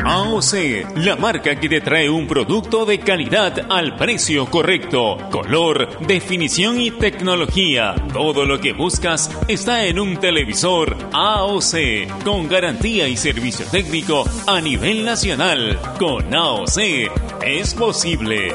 AOC, 0.05 0.97
la 0.97 1.17
marca 1.17 1.59
que 1.59 1.69
te 1.69 1.81
trae 1.81 2.11
un 2.11 2.27
producto 2.27 2.85
de 2.85 2.99
calidad 2.99 3.67
al 3.71 3.97
precio 3.97 4.47
correcto. 4.47 5.17
Color, 5.31 6.07
definición 6.07 6.81
y 6.81 6.91
tecnología. 6.91 7.95
Todo 8.13 8.45
lo 8.45 8.61
que 8.61 8.73
buscas 8.73 9.31
está 9.49 9.87
en 9.87 10.01
un 10.01 10.19
televisor 10.19 10.97
AOC, 11.13 12.25
con 12.25 12.49
garantía 12.49 13.07
y 13.09 13.17
servicio 13.17 13.65
técnico 13.71 14.25
a 14.47 14.61
nivel 14.61 15.05
nacional. 15.05 15.79
Con 15.99 16.35
AOC 16.35 16.79
es 17.43 17.75
posible. 17.75 18.55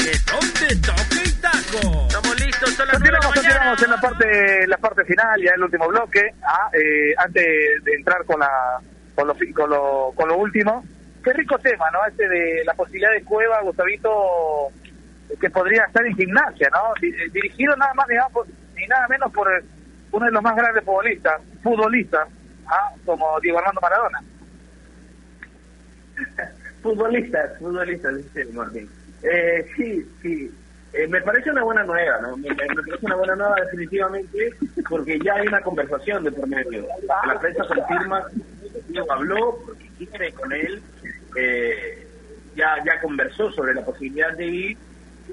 son 2.81 2.87
las 2.87 2.99
nueve 2.99 3.05
de 3.05 3.11
la 3.11 3.19
Continuamos, 3.19 3.33
mañana. 3.33 3.71
continuamos 3.71 3.83
en 3.83 3.89
la 3.89 4.01
parte, 4.01 4.67
la 4.67 4.77
parte 4.77 5.05
final, 5.05 5.41
ya 5.41 5.51
el 5.55 5.63
último 5.63 5.87
bloque. 5.87 6.33
Ah, 6.43 6.69
eh, 6.73 7.13
antes 7.17 7.45
de 7.83 7.93
entrar 7.93 8.23
con 8.25 8.39
la 8.39 8.49
con 9.15 9.27
lo, 9.27 9.35
con 9.53 9.69
lo, 9.69 10.11
con 10.15 10.29
lo 10.29 10.37
último. 10.37 10.83
Qué 11.23 11.33
rico 11.33 11.57
tema, 11.59 11.85
¿no? 11.91 11.99
Este 12.07 12.27
de 12.27 12.63
la 12.65 12.73
posibilidad 12.73 13.11
de 13.11 13.23
Cueva, 13.23 13.61
Gustavito, 13.61 14.69
que 15.39 15.49
podría 15.51 15.83
estar 15.83 16.03
en 16.05 16.15
gimnasia, 16.15 16.69
¿no? 16.71 16.93
Eh, 17.05 17.29
Dirigido 17.31 17.75
nada 17.75 17.93
más 17.93 18.07
ni 18.07 18.15
nada, 18.15 18.29
por- 18.29 18.47
ni 18.75 18.87
nada 18.87 19.07
menos 19.07 19.31
por 19.31 19.47
eh, 19.53 19.63
uno 20.11 20.25
de 20.25 20.31
los 20.31 20.41
más 20.41 20.55
grandes 20.55 20.83
futbolistas, 20.83 21.39
futbolistas, 21.61 22.27
ah, 22.67 22.91
como 23.05 23.39
Diego 23.41 23.59
Armando 23.59 23.81
Maradona. 23.81 24.19
Futbolistas, 26.81 27.59
futbolistas, 27.59 28.17
dice 28.17 28.45
Martín. 28.53 28.89
Eh, 29.21 29.67
sí, 29.77 30.03
sí. 30.23 30.51
Eh, 30.93 31.07
me 31.07 31.21
parece 31.21 31.51
una 31.51 31.63
buena 31.63 31.83
nueva, 31.83 32.19
¿no? 32.21 32.37
Me, 32.37 32.53
parece 32.53 33.05
una 33.05 33.15
buena 33.15 33.35
nueva 33.35 33.55
definitivamente, 33.61 34.53
porque 34.89 35.17
ya 35.19 35.35
hay 35.35 35.47
una 35.47 35.61
conversación 35.61 36.23
de 36.23 36.31
por 36.31 36.47
medio. 36.47 36.85
La 37.27 37.39
prensa 37.39 37.65
confirma, 37.65 38.25
habló, 39.09 39.57
porque 39.65 39.89
quiere 39.97 40.33
con 40.33 40.51
él, 40.51 40.81
eh, 41.37 42.07
ya, 42.55 42.75
ya 42.85 42.99
conversó 42.99 43.51
sobre 43.51 43.73
la 43.73 43.85
posibilidad 43.85 44.35
de 44.35 44.45
ir, 44.45 44.77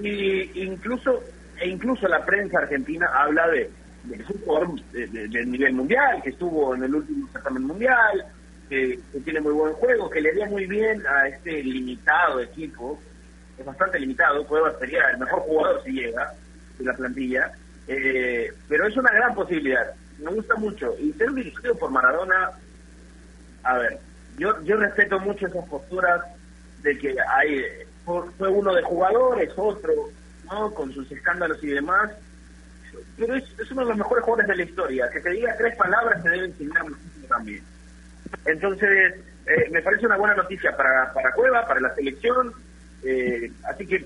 y 0.00 0.62
incluso, 0.62 1.24
e 1.60 1.68
incluso 1.68 2.06
la 2.06 2.24
prensa 2.24 2.58
argentina 2.58 3.08
habla 3.12 3.48
de, 3.48 3.68
de 4.04 4.18
que 4.18 5.06
del 5.28 5.50
nivel 5.50 5.72
mundial, 5.74 6.22
que 6.22 6.30
estuvo 6.30 6.72
en 6.76 6.84
el 6.84 6.94
último 6.94 7.28
certamen 7.32 7.64
mundial, 7.64 8.26
que, 8.68 9.00
que 9.12 9.20
tiene 9.20 9.40
muy 9.40 9.54
buen 9.54 9.72
juego, 9.72 10.08
que 10.08 10.20
le 10.20 10.30
haría 10.30 10.46
muy 10.46 10.66
bien 10.66 11.02
a 11.04 11.26
este 11.26 11.64
limitado 11.64 12.38
equipo, 12.40 13.00
es 13.58 13.64
bastante 13.64 13.98
limitado, 13.98 14.46
Cuevas 14.46 14.74
sería 14.78 15.10
el 15.10 15.18
mejor 15.18 15.40
jugador 15.40 15.82
si 15.84 15.92
llega 15.92 16.32
de 16.78 16.84
la 16.84 16.94
plantilla, 16.94 17.52
eh, 17.86 18.52
pero 18.68 18.86
es 18.86 18.96
una 18.96 19.12
gran 19.12 19.34
posibilidad, 19.34 19.92
me 20.18 20.32
gusta 20.32 20.54
mucho, 20.56 20.94
y 20.98 21.12
ser 21.12 21.32
dirigido 21.32 21.74
por 21.76 21.90
Maradona, 21.90 22.50
a 23.64 23.78
ver, 23.78 23.98
yo, 24.36 24.62
yo 24.62 24.76
respeto 24.76 25.18
mucho 25.20 25.46
esas 25.46 25.68
posturas 25.68 26.22
de 26.82 26.96
que 26.98 27.16
hay, 27.36 27.64
fue 28.04 28.48
uno 28.48 28.74
de 28.74 28.82
jugadores, 28.82 29.50
otro, 29.56 29.92
¿no? 30.50 30.72
con 30.72 30.92
sus 30.92 31.10
escándalos 31.10 31.62
y 31.62 31.68
demás, 31.68 32.10
pero 33.16 33.34
es, 33.34 33.44
es 33.58 33.70
uno 33.72 33.82
de 33.82 33.88
los 33.88 33.98
mejores 33.98 34.24
jugadores 34.24 34.48
de 34.48 34.56
la 34.56 34.70
historia, 34.70 35.10
que 35.10 35.20
te 35.20 35.30
diga 35.30 35.54
tres 35.58 35.76
palabras 35.76 36.22
te 36.22 36.30
debe 36.30 36.46
enseñar 36.46 36.84
muchísimo 36.84 37.26
también. 37.28 37.62
Entonces, 38.44 39.14
eh, 39.46 39.68
me 39.70 39.82
parece 39.82 40.06
una 40.06 40.16
buena 40.16 40.34
noticia 40.34 40.76
para, 40.76 41.12
para 41.12 41.32
Cueva, 41.32 41.66
para 41.66 41.80
la 41.80 41.94
selección. 41.94 42.52
Eh, 43.04 43.50
así 43.64 43.86
que, 43.86 44.04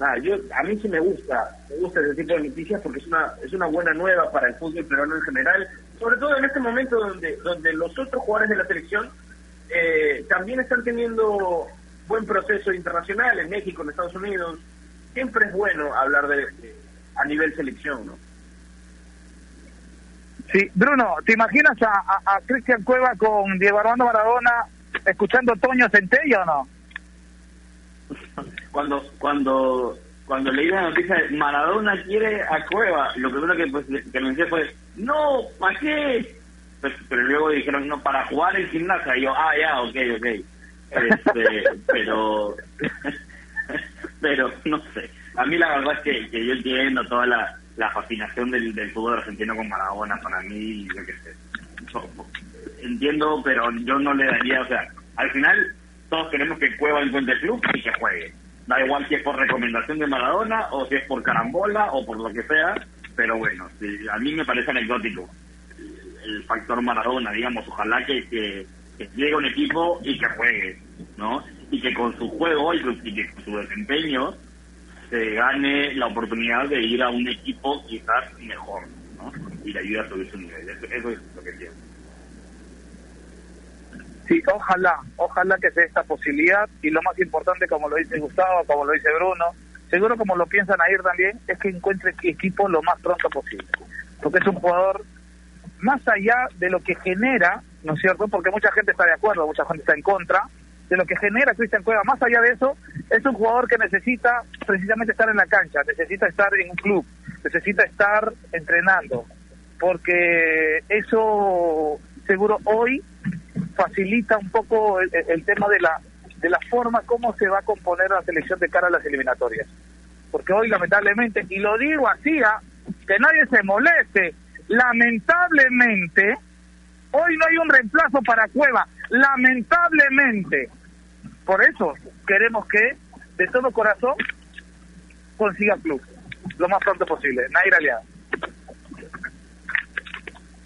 nada, 0.00 0.18
yo, 0.18 0.36
a 0.56 0.62
mí 0.62 0.78
sí 0.80 0.88
me 0.88 1.00
gusta, 1.00 1.56
me 1.70 1.76
gusta 1.76 2.00
ese 2.00 2.14
tipo 2.14 2.34
de 2.34 2.48
noticias 2.48 2.80
porque 2.82 2.98
es 3.00 3.06
una, 3.06 3.32
es 3.44 3.52
una 3.52 3.66
buena 3.66 3.92
nueva 3.94 4.30
para 4.30 4.48
el 4.48 4.54
fútbol 4.56 4.84
peruano 4.84 5.16
en 5.16 5.22
general, 5.22 5.68
sobre 5.98 6.16
todo 6.18 6.36
en 6.36 6.44
este 6.44 6.60
momento 6.60 6.96
donde, 6.98 7.36
donde 7.38 7.72
los 7.72 7.96
otros 7.98 8.22
jugadores 8.22 8.50
de 8.50 8.56
la 8.56 8.66
selección 8.66 9.10
eh, 9.70 10.24
también 10.28 10.60
están 10.60 10.84
teniendo 10.84 11.66
buen 12.06 12.26
proceso 12.26 12.72
internacional 12.72 13.38
en 13.38 13.50
México, 13.50 13.82
en 13.82 13.90
Estados 13.90 14.14
Unidos. 14.14 14.58
Siempre 15.14 15.46
es 15.46 15.52
bueno 15.52 15.94
hablar 15.94 16.28
de, 16.28 16.36
de- 16.36 16.74
a 17.16 17.24
nivel 17.24 17.54
selección, 17.54 18.04
¿no? 18.06 18.18
Sí, 20.52 20.70
Bruno, 20.74 21.14
¿te 21.24 21.32
imaginas 21.32 21.80
a, 21.82 22.18
a, 22.26 22.40
Cristian 22.46 22.82
Cueva 22.82 23.14
con 23.16 23.58
Diego 23.58 23.78
Armando 23.78 24.04
Maradona 24.04 24.64
escuchando 25.06 25.54
Toño 25.56 25.88
Centella 25.88 26.42
o 26.42 26.44
no? 26.44 26.68
Cuando 28.70 29.02
cuando 29.18 29.98
cuando 30.26 30.50
leí 30.52 30.68
la 30.68 30.82
noticia 30.82 31.16
de 31.16 31.36
Maradona 31.36 32.02
quiere 32.04 32.42
a 32.42 32.64
Cueva, 32.66 33.12
lo 33.16 33.30
primero 33.30 33.56
que, 33.56 33.66
pues, 33.66 33.84
que 34.10 34.20
me 34.20 34.30
decía 34.30 34.46
fue, 34.48 34.74
no, 34.96 35.42
¿para 35.58 35.78
qué? 35.78 36.36
Pues, 36.80 36.94
pero 37.08 37.22
luego 37.22 37.50
dijeron, 37.50 37.86
no, 37.88 38.02
para 38.02 38.26
jugar 38.26 38.58
en 38.58 38.68
gimnasia. 38.70 39.16
Y 39.16 39.22
yo, 39.22 39.34
ah, 39.36 39.50
ya, 39.60 39.80
ok, 39.82 39.96
ok. 40.16 40.26
Este, 40.90 41.64
pero, 41.86 42.56
pero, 44.20 44.50
no 44.64 44.78
sé. 44.94 45.10
A 45.36 45.44
mí 45.44 45.58
la 45.58 45.76
verdad 45.78 45.94
es 45.94 46.00
que, 46.00 46.30
que 46.30 46.46
yo 46.46 46.52
entiendo 46.54 47.04
toda 47.06 47.26
la, 47.26 47.54
la 47.76 47.90
fascinación 47.90 48.50
del, 48.50 48.74
del 48.74 48.90
fútbol 48.92 49.18
argentino 49.18 49.54
con 49.54 49.68
Maradona. 49.68 50.16
Para 50.22 50.40
mí, 50.42 50.86
yo 50.86 51.04
qué 51.04 51.12
sé. 51.12 51.36
Yo- 51.92 52.08
entiendo, 52.82 53.42
pero 53.44 53.70
yo 53.84 53.98
no 53.98 54.14
le 54.14 54.26
daría, 54.26 54.62
o 54.62 54.66
sea, 54.68 54.86
al 55.16 55.30
final 55.32 55.74
todos 56.08 56.30
queremos 56.30 56.58
que 56.58 56.76
Cueva 56.76 57.02
encuentre 57.02 57.38
club 57.40 57.62
y 57.74 57.82
que 57.82 57.92
juegue. 57.98 58.32
Da 58.66 58.84
igual 58.84 59.06
si 59.08 59.14
es 59.14 59.22
por 59.22 59.36
recomendación 59.36 59.98
de 59.98 60.06
Maradona 60.06 60.68
o 60.70 60.86
si 60.86 60.94
es 60.94 61.04
por 61.06 61.22
carambola 61.22 61.92
o 61.92 62.04
por 62.04 62.16
lo 62.18 62.32
que 62.32 62.42
sea, 62.44 62.74
pero 63.14 63.36
bueno, 63.36 63.68
a 64.12 64.18
mí 64.18 64.32
me 64.34 64.44
parece 64.44 64.70
anecdótico 64.70 65.28
el 66.24 66.42
factor 66.44 66.80
Maradona, 66.82 67.30
digamos, 67.32 67.66
ojalá 67.68 68.04
que, 68.06 68.26
que, 68.28 68.66
que 68.98 69.08
llegue 69.14 69.36
un 69.36 69.44
equipo 69.44 70.00
y 70.02 70.18
que 70.18 70.26
juegue, 70.30 70.78
¿no? 71.16 71.44
Y 71.70 71.80
que 71.80 71.92
con 71.94 72.16
su 72.16 72.28
juego 72.30 72.74
y, 72.74 72.78
y 72.78 73.26
con 73.28 73.44
su 73.44 73.56
desempeño 73.58 74.34
se 75.10 75.34
gane 75.34 75.94
la 75.94 76.06
oportunidad 76.06 76.68
de 76.68 76.82
ir 76.82 77.02
a 77.02 77.10
un 77.10 77.28
equipo 77.28 77.84
quizás 77.86 78.32
mejor, 78.38 78.82
¿no? 79.16 79.32
Y 79.64 79.72
le 79.72 79.80
ayude 79.80 80.00
a 80.00 80.08
subir 80.08 80.30
su 80.30 80.38
nivel. 80.38 80.68
Eso, 80.68 80.86
eso 80.86 81.10
es 81.10 81.18
lo 81.36 81.42
que 81.42 81.56
quiero. 81.56 81.72
Sí, 84.26 84.42
ojalá, 84.52 85.00
ojalá 85.16 85.58
que 85.58 85.70
sea 85.70 85.84
esta 85.84 86.02
posibilidad 86.02 86.68
y 86.82 86.90
lo 86.90 87.02
más 87.02 87.18
importante, 87.18 87.68
como 87.68 87.88
lo 87.88 87.96
dice 87.96 88.18
Gustavo, 88.18 88.64
como 88.64 88.86
lo 88.86 88.92
dice 88.92 89.12
Bruno, 89.14 89.44
seguro 89.90 90.16
como 90.16 90.36
lo 90.36 90.46
piensan 90.46 90.80
a 90.80 90.90
ir 90.90 91.02
también, 91.02 91.38
es 91.46 91.58
que 91.58 91.68
encuentre 91.68 92.14
equipo 92.22 92.68
lo 92.68 92.82
más 92.82 92.98
pronto 93.00 93.28
posible. 93.28 93.66
Porque 94.22 94.38
es 94.38 94.46
un 94.46 94.54
jugador 94.54 95.04
más 95.80 96.00
allá 96.08 96.48
de 96.58 96.70
lo 96.70 96.80
que 96.80 96.94
genera, 96.94 97.62
¿no 97.82 97.92
es 97.92 98.00
cierto? 98.00 98.26
Porque 98.28 98.50
mucha 98.50 98.72
gente 98.72 98.92
está 98.92 99.04
de 99.04 99.12
acuerdo, 99.12 99.46
mucha 99.46 99.66
gente 99.66 99.82
está 99.82 99.94
en 99.94 100.02
contra, 100.02 100.42
de 100.88 100.96
lo 100.96 101.04
que 101.04 101.16
genera 101.16 101.54
Cristian 101.54 101.82
Cueva, 101.82 102.02
más 102.04 102.22
allá 102.22 102.40
de 102.40 102.52
eso, 102.52 102.76
es 103.10 103.24
un 103.24 103.34
jugador 103.34 103.68
que 103.68 103.78
necesita 103.78 104.42
precisamente 104.66 105.12
estar 105.12 105.28
en 105.28 105.36
la 105.36 105.46
cancha, 105.46 105.80
necesita 105.86 106.26
estar 106.26 106.48
en 106.58 106.70
un 106.70 106.76
club, 106.76 107.06
necesita 107.42 107.84
estar 107.84 108.32
entrenando, 108.52 109.26
porque 109.78 110.82
eso 110.88 111.98
seguro 112.26 112.58
hoy 112.64 113.02
facilita 113.74 114.38
un 114.38 114.50
poco 114.50 115.00
el, 115.00 115.10
el 115.28 115.44
tema 115.44 115.68
de 115.68 115.80
la 115.80 116.00
de 116.44 116.50
la 116.50 116.58
forma 116.68 117.00
como 117.06 117.34
se 117.36 117.48
va 117.48 117.60
a 117.60 117.62
componer 117.62 118.10
la 118.10 118.22
selección 118.22 118.58
de 118.58 118.68
cara 118.68 118.88
a 118.88 118.90
las 118.90 119.04
eliminatorias. 119.06 119.66
Porque 120.30 120.52
hoy 120.52 120.68
lamentablemente, 120.68 121.46
y 121.48 121.58
lo 121.58 121.78
digo 121.78 122.06
así, 122.06 122.38
¿ah? 122.42 122.60
que 123.06 123.18
nadie 123.18 123.46
se 123.46 123.62
moleste, 123.62 124.34
lamentablemente, 124.68 126.36
hoy 127.12 127.36
no 127.38 127.46
hay 127.46 127.56
un 127.56 127.70
reemplazo 127.70 128.20
para 128.22 128.46
Cueva, 128.48 128.86
lamentablemente. 129.08 130.68
Por 131.46 131.64
eso 131.64 131.94
queremos 132.26 132.66
que 132.66 132.94
de 133.38 133.46
todo 133.48 133.70
corazón 133.70 134.14
consiga 135.38 135.78
club 135.78 136.02
lo 136.58 136.68
más 136.68 136.78
pronto 136.80 137.06
posible. 137.06 137.42
Nair 137.50 137.74
Aliado. 137.74 138.02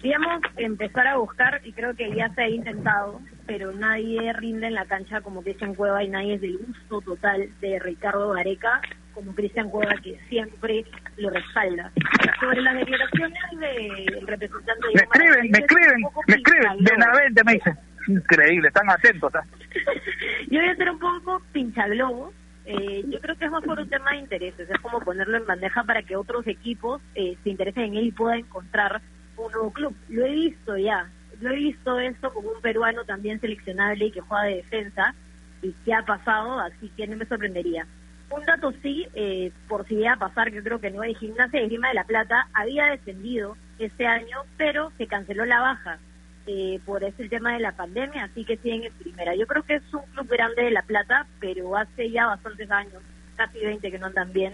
Digamos, 0.01 0.41
empezar 0.57 1.07
a 1.07 1.17
buscar, 1.17 1.61
y 1.63 1.73
creo 1.73 1.93
que 1.93 2.13
ya 2.15 2.29
se 2.33 2.41
ha 2.41 2.49
intentado, 2.49 3.19
pero 3.45 3.71
nadie 3.73 4.31
rinde 4.33 4.67
en 4.67 4.75
la 4.75 4.85
cancha 4.85 5.21
como 5.21 5.43
Cristian 5.43 5.75
Cueva 5.75 6.03
y 6.03 6.09
nadie 6.09 6.35
es 6.35 6.41
del 6.41 6.57
gusto 6.57 7.01
total 7.01 7.49
de 7.59 7.79
Ricardo 7.79 8.31
Gareca 8.31 8.81
como 9.13 9.35
Cristian 9.35 9.69
Cueva 9.69 9.93
que 10.01 10.17
siempre 10.29 10.85
lo 11.17 11.29
respalda. 11.29 11.91
Sobre 12.39 12.61
las 12.61 12.75
declaraciones 12.75 13.39
del 13.59 14.27
representante 14.27 14.87
de 14.87 14.93
Me 14.93 15.01
escriben, 15.01 15.51
me 15.51 15.57
escriben, 15.59 16.01
me 16.27 16.35
escriben, 16.35 16.83
Benavente 16.85 17.43
me 17.43 17.53
dicen. 17.53 17.77
Increíble, 18.07 18.69
están 18.69 18.89
atentos. 18.89 19.35
¿ah? 19.35 19.43
Yo 20.49 20.59
voy 20.59 20.69
a 20.69 20.75
ser 20.75 20.89
un 20.89 20.99
poco 20.99 21.41
pinchaglobos. 21.51 22.33
Eh, 22.65 23.03
yo 23.07 23.19
creo 23.19 23.35
que 23.35 23.45
es 23.45 23.51
más 23.51 23.63
por 23.63 23.79
un 23.79 23.89
tema 23.89 24.11
de 24.11 24.17
intereses. 24.17 24.69
Es 24.69 24.79
como 24.81 24.99
ponerlo 24.99 25.37
en 25.37 25.45
bandeja 25.47 25.83
para 25.83 26.03
que 26.03 26.15
otros 26.15 26.45
equipos 26.45 27.01
eh, 27.15 27.35
se 27.43 27.49
interesen 27.49 27.85
en 27.85 27.95
él 27.95 28.05
y 28.07 28.11
puedan 28.11 28.39
encontrar 28.39 29.01
un 29.45 29.51
nuevo 29.51 29.71
club. 29.71 29.95
Lo 30.09 30.25
he 30.25 30.31
visto 30.31 30.77
ya. 30.77 31.09
Lo 31.41 31.51
he 31.51 31.55
visto 31.55 31.99
esto 31.99 32.33
con 32.33 32.45
un 32.45 32.61
peruano 32.61 33.03
también 33.05 33.39
seleccionable 33.39 34.05
y 34.05 34.11
que 34.11 34.21
juega 34.21 34.43
de 34.43 34.55
defensa. 34.57 35.13
Y 35.61 35.73
qué 35.85 35.93
ha 35.93 36.03
pasado, 36.03 36.59
así 36.59 36.89
que 36.95 37.07
no 37.07 37.17
me 37.17 37.25
sorprendería. 37.25 37.85
Un 38.29 38.45
dato 38.45 38.71
sí, 38.83 39.07
eh, 39.15 39.51
por 39.67 39.87
si 39.87 39.95
iba 39.95 40.13
a 40.13 40.19
pasar, 40.19 40.51
que 40.51 40.61
creo 40.61 40.79
que 40.79 40.91
no 40.91 41.01
hay 41.01 41.15
gimnasia 41.15 41.59
de 41.59 41.67
Grima 41.67 41.87
de 41.87 41.95
la 41.95 42.03
Plata, 42.03 42.47
había 42.53 42.85
descendido 42.85 43.57
este 43.79 44.05
año, 44.05 44.37
pero 44.57 44.91
se 44.97 45.07
canceló 45.07 45.45
la 45.45 45.59
baja 45.59 45.97
eh, 46.45 46.79
por 46.85 47.03
ese 47.03 47.27
tema 47.27 47.53
de 47.53 47.59
la 47.59 47.71
pandemia, 47.71 48.25
así 48.25 48.45
que 48.45 48.57
siguen 48.57 48.83
en 48.83 48.93
primera. 48.93 49.35
Yo 49.35 49.47
creo 49.47 49.63
que 49.63 49.75
es 49.75 49.93
un 49.93 50.01
club 50.13 50.27
grande 50.27 50.63
de 50.63 50.71
La 50.71 50.83
Plata, 50.83 51.27
pero 51.39 51.75
hace 51.75 52.11
ya 52.11 52.27
bastantes 52.27 52.69
años, 52.69 53.01
casi 53.35 53.59
20 53.59 53.91
que 53.91 53.99
no 53.99 54.07
andan 54.07 54.31
bien, 54.31 54.53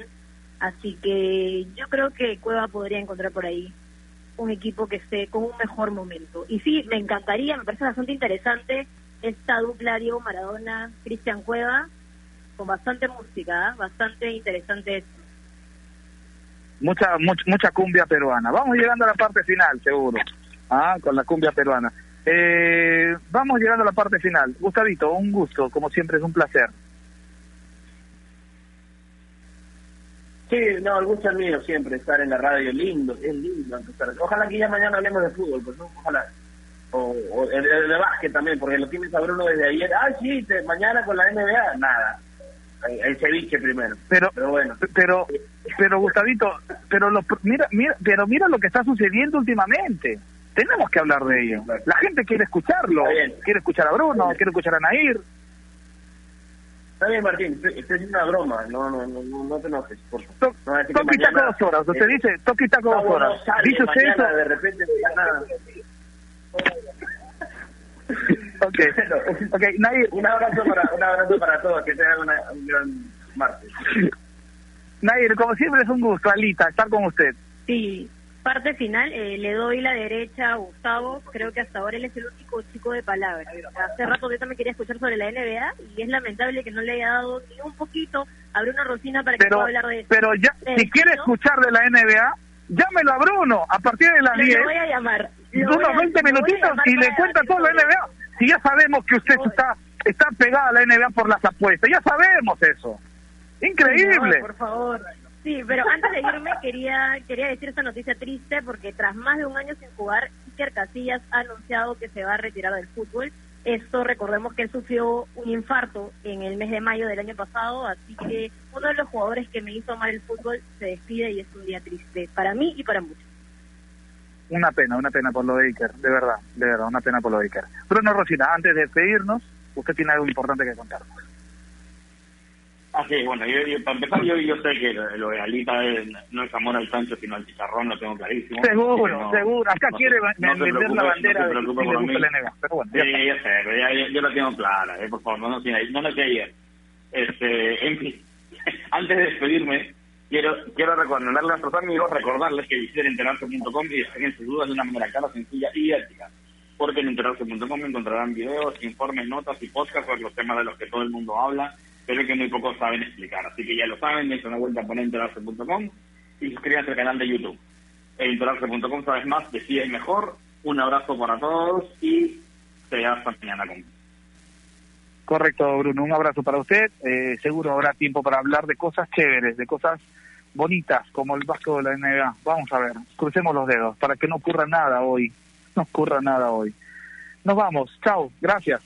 así 0.59 0.97
que 1.01 1.65
yo 1.75 1.87
creo 1.89 2.11
que 2.11 2.37
Cueva 2.39 2.67
podría 2.67 2.99
encontrar 2.99 3.31
por 3.31 3.45
ahí 3.45 3.73
un 4.37 4.49
equipo 4.49 4.87
que 4.87 4.97
esté 4.97 5.27
con 5.27 5.43
un 5.43 5.57
mejor 5.57 5.91
momento. 5.91 6.45
Y 6.47 6.59
sí, 6.59 6.85
me 6.89 6.97
encantaría, 6.97 7.57
me 7.57 7.63
parece 7.63 7.85
bastante 7.85 8.11
interesante 8.11 8.87
esta 9.21 9.59
dupla 9.59 9.97
Diego 9.97 10.19
Maradona, 10.19 10.91
Cristian 11.03 11.41
Cueva, 11.41 11.87
con 12.57 12.67
bastante 12.67 13.07
música, 13.07 13.69
¿ah? 13.69 13.75
bastante 13.77 14.31
interesante 14.31 14.97
esto. 14.97 15.09
Mucha, 16.81 17.17
mucha, 17.19 17.43
mucha 17.47 17.71
cumbia 17.71 18.05
peruana. 18.05 18.51
Vamos 18.51 18.75
llegando 18.77 19.05
a 19.05 19.09
la 19.09 19.13
parte 19.13 19.43
final, 19.43 19.81
seguro. 19.83 20.19
Ah, 20.69 20.97
con 21.01 21.15
la 21.15 21.23
cumbia 21.23 21.51
peruana. 21.51 21.91
Eh, 22.25 23.15
vamos 23.31 23.59
llegando 23.59 23.83
a 23.83 23.85
la 23.85 23.91
parte 23.91 24.19
final. 24.19 24.55
Gustavito, 24.59 25.11
un 25.13 25.31
gusto, 25.31 25.69
como 25.69 25.89
siempre, 25.89 26.17
es 26.17 26.23
un 26.23 26.33
placer. 26.33 26.69
Sí, 30.49 30.57
no, 30.83 30.99
el 30.99 31.05
gusto 31.05 31.29
es 31.31 31.35
mío 31.35 31.59
siempre 31.61 31.95
estar 31.95 32.21
en 32.21 32.29
la 32.29 32.37
radio, 32.37 32.71
lindo, 32.71 33.17
es 33.21 33.33
lindo 33.33 33.77
empezar. 33.77 34.09
Ojalá 34.19 34.47
que 34.47 34.59
ya 34.59 34.69
mañana 34.69 34.97
hablemos 34.97 35.23
de 35.23 35.29
fútbol, 35.31 35.61
pues 35.63 35.77
no, 35.77 35.85
ojalá. 35.85 36.25
O, 36.91 37.15
o 37.33 37.47
de, 37.47 37.61
de 37.61 37.97
básquet 37.97 38.31
también, 38.31 38.59
porque 38.59 38.77
lo 38.77 38.87
tienes 38.87 39.13
a 39.13 39.19
Bruno 39.21 39.43
desde 39.45 39.67
ayer. 39.69 39.89
Ah, 39.93 40.07
sí, 40.21 40.43
te- 40.43 40.61
mañana 40.63 41.03
con 41.03 41.17
la 41.17 41.29
NBA, 41.31 41.77
nada. 41.77 42.19
el, 42.87 42.99
el 42.99 43.17
ceviche 43.17 43.57
primero. 43.59 43.95
Pero, 44.07 44.29
Pero 44.35 44.49
bueno. 44.51 44.77
pero, 44.93 45.27
pero 45.79 45.99
Gustavito, 45.99 46.51
pero 46.89 47.09
lo, 47.09 47.21
mira, 47.41 47.67
mira, 47.71 47.95
pero 48.03 48.27
mira 48.27 48.47
lo 48.47 48.59
que 48.59 48.67
está 48.67 48.83
sucediendo 48.83 49.39
últimamente. 49.39 50.19
Tenemos 50.53 50.89
que 50.89 50.99
hablar 50.99 51.25
de 51.25 51.43
ello. 51.43 51.63
La 51.85 51.97
gente 51.97 52.23
quiere 52.23 52.43
escucharlo. 52.45 53.03
Quiere 53.43 53.59
escuchar 53.59 53.87
a 53.87 53.91
Bruno, 53.93 54.27
quiere 54.37 54.51
escuchar 54.51 54.75
a 54.75 54.79
Nair. 54.79 55.19
Está 56.95 57.07
bien, 57.07 57.23
Martín, 57.23 57.53
estoy, 57.61 57.73
haciendo 57.81 58.07
una 58.07 58.23
broma, 58.25 58.65
no, 58.69 58.89
no, 58.89 59.05
no, 59.05 59.43
no, 59.43 59.59
te 59.59 59.67
enojes, 59.67 59.99
por 60.09 60.21
No 60.21 60.53
que 60.87 60.93
toque 60.93 61.15
y 61.15 61.17
taco 61.17 61.41
dos 61.45 61.61
horas. 61.61 61.87
Usted 61.87 62.05
eh, 62.05 62.07
dice 62.07 62.29
toque 62.45 62.65
y 62.65 62.69
taco 62.69 62.89
dos 62.89 62.95
Gustavo 63.03 63.15
horas. 63.15 63.29
no 63.37 63.43
sale 63.45 63.63
Dice 63.69 63.83
usted 63.83 64.01
eso. 64.01 64.23
de 64.23 64.43
repente 64.45 64.85
no 64.87 65.15
nada. 65.15 65.43
Ok, 68.61 68.79
ok, 69.51 69.63
Nair, 69.79 70.07
Un 70.11 70.25
abrazo 70.25 70.63
para, 70.63 70.89
un 70.95 71.03
abrazo 71.03 71.37
para 71.37 71.61
todos, 71.61 71.83
que 71.83 71.95
tengan 71.95 72.19
una- 72.21 72.41
un 72.53 72.65
gran 72.65 72.89
martes. 73.35 73.69
Nair, 75.01 75.35
como 75.35 75.53
siempre 75.55 75.81
es 75.83 75.89
un 75.89 75.99
gusto, 75.99 76.29
Alita, 76.29 76.69
estar 76.69 76.87
con 76.87 77.03
usted. 77.05 77.31
Sí, 77.67 78.09
parte 78.45 78.75
final, 78.75 79.11
eh, 79.11 79.39
le 79.39 79.53
doy 79.53 79.81
la 79.81 79.91
derecha 79.93 80.51
a 80.53 80.55
Gustavo, 80.57 81.21
creo 81.31 81.51
que 81.51 81.61
hasta 81.61 81.79
ahora 81.79 81.97
él 81.97 82.05
es 82.05 82.15
el 82.15 82.27
único 82.27 82.61
chico 82.71 82.91
de 82.91 83.01
palabra. 83.01 83.43
Hace 83.91 84.05
rato 84.05 84.31
yo 84.31 84.37
también 84.37 84.55
quería 84.57 84.71
escuchar 84.71 84.99
sobre 84.99 85.17
la 85.17 85.31
NBA 85.31 85.73
y 85.97 86.01
es 86.03 86.07
lamentable 86.07 86.63
que 86.63 86.69
no 86.69 86.81
le 86.81 86.91
haya 86.93 87.09
dado 87.09 87.41
ni 87.49 87.59
un 87.61 87.75
poquito 87.75 88.27
a 88.53 88.61
Bruno 88.61 88.83
Rosina 88.83 89.23
para 89.23 89.35
que 89.37 89.45
Pero, 89.45 89.57
pueda 89.57 89.65
hablar 89.67 89.87
de 89.87 89.99
eso. 90.01 90.07
pero 90.09 90.35
ya, 90.35 90.53
Eh, 90.67 90.75
si 90.77 90.89
quiere 90.91 91.09
¿no? 91.15 91.21
escuchar 91.23 91.59
de 91.59 91.71
la 91.71 91.81
NBA, 91.89 92.33
llámelo 92.69 93.13
a 93.13 93.17
Bruno 93.17 93.65
a 93.67 93.79
partir 93.79 94.11
de 94.11 94.21
las 94.21 94.37
Lo- 94.37 94.43
10. 94.45 94.57
lo 94.59 94.63
voy 94.65 94.75
a 94.75 94.85
llamar. 94.85 95.29
Unos 95.55 95.75
a- 95.89 95.97
20 95.97 95.97
lo 95.97 95.97
voy 95.97 96.19
a 96.19 96.23
minutitos 96.23 96.71
y 96.85 96.95
le 96.97 97.15
cuenta 97.15 97.41
todo 97.47 97.59
la 97.59 97.71
NBA. 97.71 98.07
Si 98.37 98.47
ya 98.47 98.59
sabemos 98.59 99.03
que 99.05 99.15
usted 99.15 99.35
está, 99.43 99.75
está 100.05 100.27
pegada 100.37 100.69
a 100.69 100.71
la 100.73 100.81
NBA 100.85 101.09
por 101.09 101.27
las 101.27 101.43
apuestas, 101.43 101.89
ya 101.91 101.99
sabemos 102.01 102.61
eso. 102.61 102.99
Increíble. 103.61 104.39
No, 104.39 104.45
por 104.45 104.55
favor. 104.55 105.01
Sí, 105.45 105.61
pero 105.67 105.83
antes 105.87 106.11
de 106.11 106.21
irme 106.21 106.49
quería 106.59 107.19
quería 107.27 107.49
decir 107.49 107.69
esta 107.69 107.83
noticia 107.83 108.15
triste 108.15 108.63
porque 108.63 108.91
tras 108.93 109.15
más 109.15 109.37
de 109.37 109.45
un 109.45 109.55
año 109.55 109.75
sin 109.79 109.89
jugar, 109.91 110.31
Iker 110.47 110.73
Casillas 110.73 111.21
ha 111.29 111.41
anunciado 111.41 111.93
que 111.99 112.09
se 112.09 112.23
va 112.23 112.33
a 112.33 112.37
retirar 112.37 112.73
del 112.73 112.87
fútbol. 112.87 113.31
Esto 113.63 114.03
recordemos 114.03 114.55
que 114.55 114.63
él 114.63 114.71
sufrió 114.71 115.27
un 115.35 115.47
infarto 115.47 116.11
en 116.23 116.41
el 116.41 116.57
mes 116.57 116.71
de 116.71 116.81
mayo 116.81 117.05
del 117.05 117.19
año 117.19 117.35
pasado, 117.35 117.85
así 117.85 118.15
que 118.27 118.51
uno 118.75 118.87
de 118.87 118.95
los 118.95 119.07
jugadores 119.09 119.47
que 119.49 119.61
me 119.61 119.73
hizo 119.73 119.93
amar 119.93 120.09
el 120.09 120.21
fútbol 120.21 120.63
se 120.79 120.85
despide 120.85 121.31
y 121.33 121.41
es 121.41 121.47
un 121.53 121.63
día 121.63 121.79
triste 121.79 122.27
para 122.33 122.55
mí 122.55 122.73
y 122.75 122.83
para 122.83 123.01
muchos. 123.01 123.23
Una 124.49 124.71
pena, 124.71 124.97
una 124.97 125.11
pena 125.11 125.31
por 125.31 125.45
lo 125.45 125.57
de 125.57 125.67
Iker, 125.67 125.93
de 125.93 126.09
verdad, 126.09 126.37
de 126.55 126.65
verdad, 126.65 126.87
una 126.87 127.01
pena 127.01 127.21
por 127.21 127.31
lo 127.31 127.37
de 127.37 127.45
Iker. 127.45 127.65
Bruno 127.87 128.13
Rosina, 128.13 128.47
antes 128.51 128.73
de 128.73 128.81
despedirnos, 128.81 129.43
usted 129.75 129.93
tiene 129.93 130.11
algo 130.13 130.27
importante 130.27 130.65
que 130.65 130.73
contarnos. 130.73 131.24
Ah, 132.97 133.05
sí, 133.09 133.23
bueno, 133.25 133.45
yo, 133.45 133.59
yo- 133.67 133.83
para 133.83 133.95
empezar, 133.97 134.23
yo, 134.23 134.37
yo 134.37 134.55
sé 134.61 134.69
que 134.79 134.93
lo, 134.93 135.17
lo 135.17 135.29
de 135.29 135.41
Alita 135.41 135.83
es- 135.83 136.07
no 136.31 136.43
es 136.43 136.53
amor 136.53 136.77
al 136.77 136.89
Sancho, 136.89 137.15
sino 137.17 137.35
al 137.35 137.45
chicharrón, 137.45 137.89
lo 137.89 137.99
tengo 137.99 138.15
clarísimo. 138.15 138.63
Seguro, 138.63 139.19
No- 139.19 139.31
seguro. 139.31 139.69
Acá 139.71 139.89
no 139.91 139.97
quiere 139.97 140.15
se- 140.15 140.41
no 140.41 140.57
vender 140.65 140.89
la 140.91 141.03
bandera 141.03 141.47
de 141.47 141.53
que 141.53 141.61
le 141.61 141.67
gusta 141.67 141.83
la 141.83 142.27
NBA. 142.29 142.53
Pero 142.61 142.75
bueno, 142.75 142.91
ya 142.93 143.03
Sí, 143.03 143.09
está. 143.11 143.23
ya 143.25 143.35
sé, 143.35 143.49
pero 143.65 143.77
ya, 143.77 143.93
ya- 143.93 144.07
yo 144.09 144.21
la 144.21 144.33
tengo 144.33 144.55
clara, 144.55 145.03
eh, 145.03 145.09
por 145.09 145.21
favor, 145.23 145.39
no, 145.39 145.49
no, 145.49 146.01
no 146.01 146.07
ayer. 146.07 146.53
Este, 147.11 147.87
en 147.87 147.97
fin, 147.99 148.21
antes 148.91 149.17
de 149.17 149.23
despedirme, 149.25 149.93
quiero 150.29 150.55
quiero 150.75 150.95
recordarle 150.95 151.39
a 151.39 151.41
nuestros 151.41 151.73
amigos, 151.75 152.09
recordarles 152.11 152.67
que 152.67 152.79
visiten 152.79 153.07
enterarse.com 153.07 153.85
y 153.87 153.97
despejen 153.99 154.35
sus 154.37 154.45
dudas 154.45 154.67
de 154.67 154.73
una 154.73 154.83
manera 154.85 155.07
clara, 155.11 155.29
sencilla 155.33 155.69
y 155.73 155.91
ética. 155.91 156.29
Porque 156.77 156.99
en 157.01 157.09
enterarse.com 157.09 157.85
encontrarán 157.85 158.33
videos, 158.33 158.81
informes, 158.83 159.27
notas 159.27 159.61
y 159.63 159.67
podcasts 159.67 160.07
sobre 160.07 160.21
los 160.21 160.33
temas 160.33 160.57
de 160.57 160.63
los 160.65 160.77
que 160.77 160.87
todo 160.87 161.03
el 161.03 161.09
mundo 161.09 161.39
habla, 161.39 161.73
pero 162.05 162.25
que 162.25 162.35
muy 162.35 162.49
pocos 162.49 162.77
saben 162.77 163.03
explicar. 163.03 163.45
Así 163.45 163.65
que 163.65 163.75
ya 163.75 163.85
lo 163.87 163.97
saben, 163.97 164.29
dense 164.29 164.47
una 164.47 164.57
vuelta 164.57 164.81
por 164.83 164.97
enterarse.com 164.97 165.89
y 166.41 166.51
suscríbanse 166.51 166.91
al 166.91 166.97
canal 166.97 167.17
de 167.17 167.27
YouTube. 167.27 167.57
En 168.17 168.31
enterarse.com 168.31 169.03
sabes 169.03 169.25
más, 169.25 169.51
decides 169.51 169.89
mejor. 169.89 170.37
Un 170.63 170.79
abrazo 170.79 171.17
para 171.17 171.37
todos 171.37 171.85
y 172.01 172.39
te 172.89 173.05
hasta 173.05 173.31
mañana 173.41 173.67
con 173.67 173.83
Correcto, 175.25 175.77
Bruno. 175.79 176.03
Un 176.03 176.13
abrazo 176.13 176.43
para 176.43 176.59
usted. 176.59 176.91
Eh, 177.03 177.37
seguro 177.41 177.71
habrá 177.71 177.93
tiempo 177.93 178.21
para 178.21 178.37
hablar 178.37 178.67
de 178.67 178.75
cosas 178.75 179.09
chéveres, 179.09 179.57
de 179.57 179.65
cosas 179.65 179.99
bonitas, 180.53 181.09
como 181.11 181.35
el 181.35 181.43
vasco 181.45 181.77
de 181.77 181.83
la 181.83 181.97
NBA. 181.97 182.35
Vamos 182.43 182.71
a 182.71 182.79
ver, 182.79 182.93
crucemos 183.15 183.53
los 183.53 183.67
dedos 183.67 183.97
para 183.97 184.15
que 184.15 184.27
no 184.27 184.35
ocurra 184.35 184.65
nada 184.67 185.01
hoy. 185.01 185.31
No 185.75 185.81
ocurra 185.81 186.21
nada 186.21 186.51
hoy. 186.51 186.73
Nos 187.43 187.55
vamos. 187.55 187.99
Chao. 188.03 188.31
Gracias. 188.39 188.81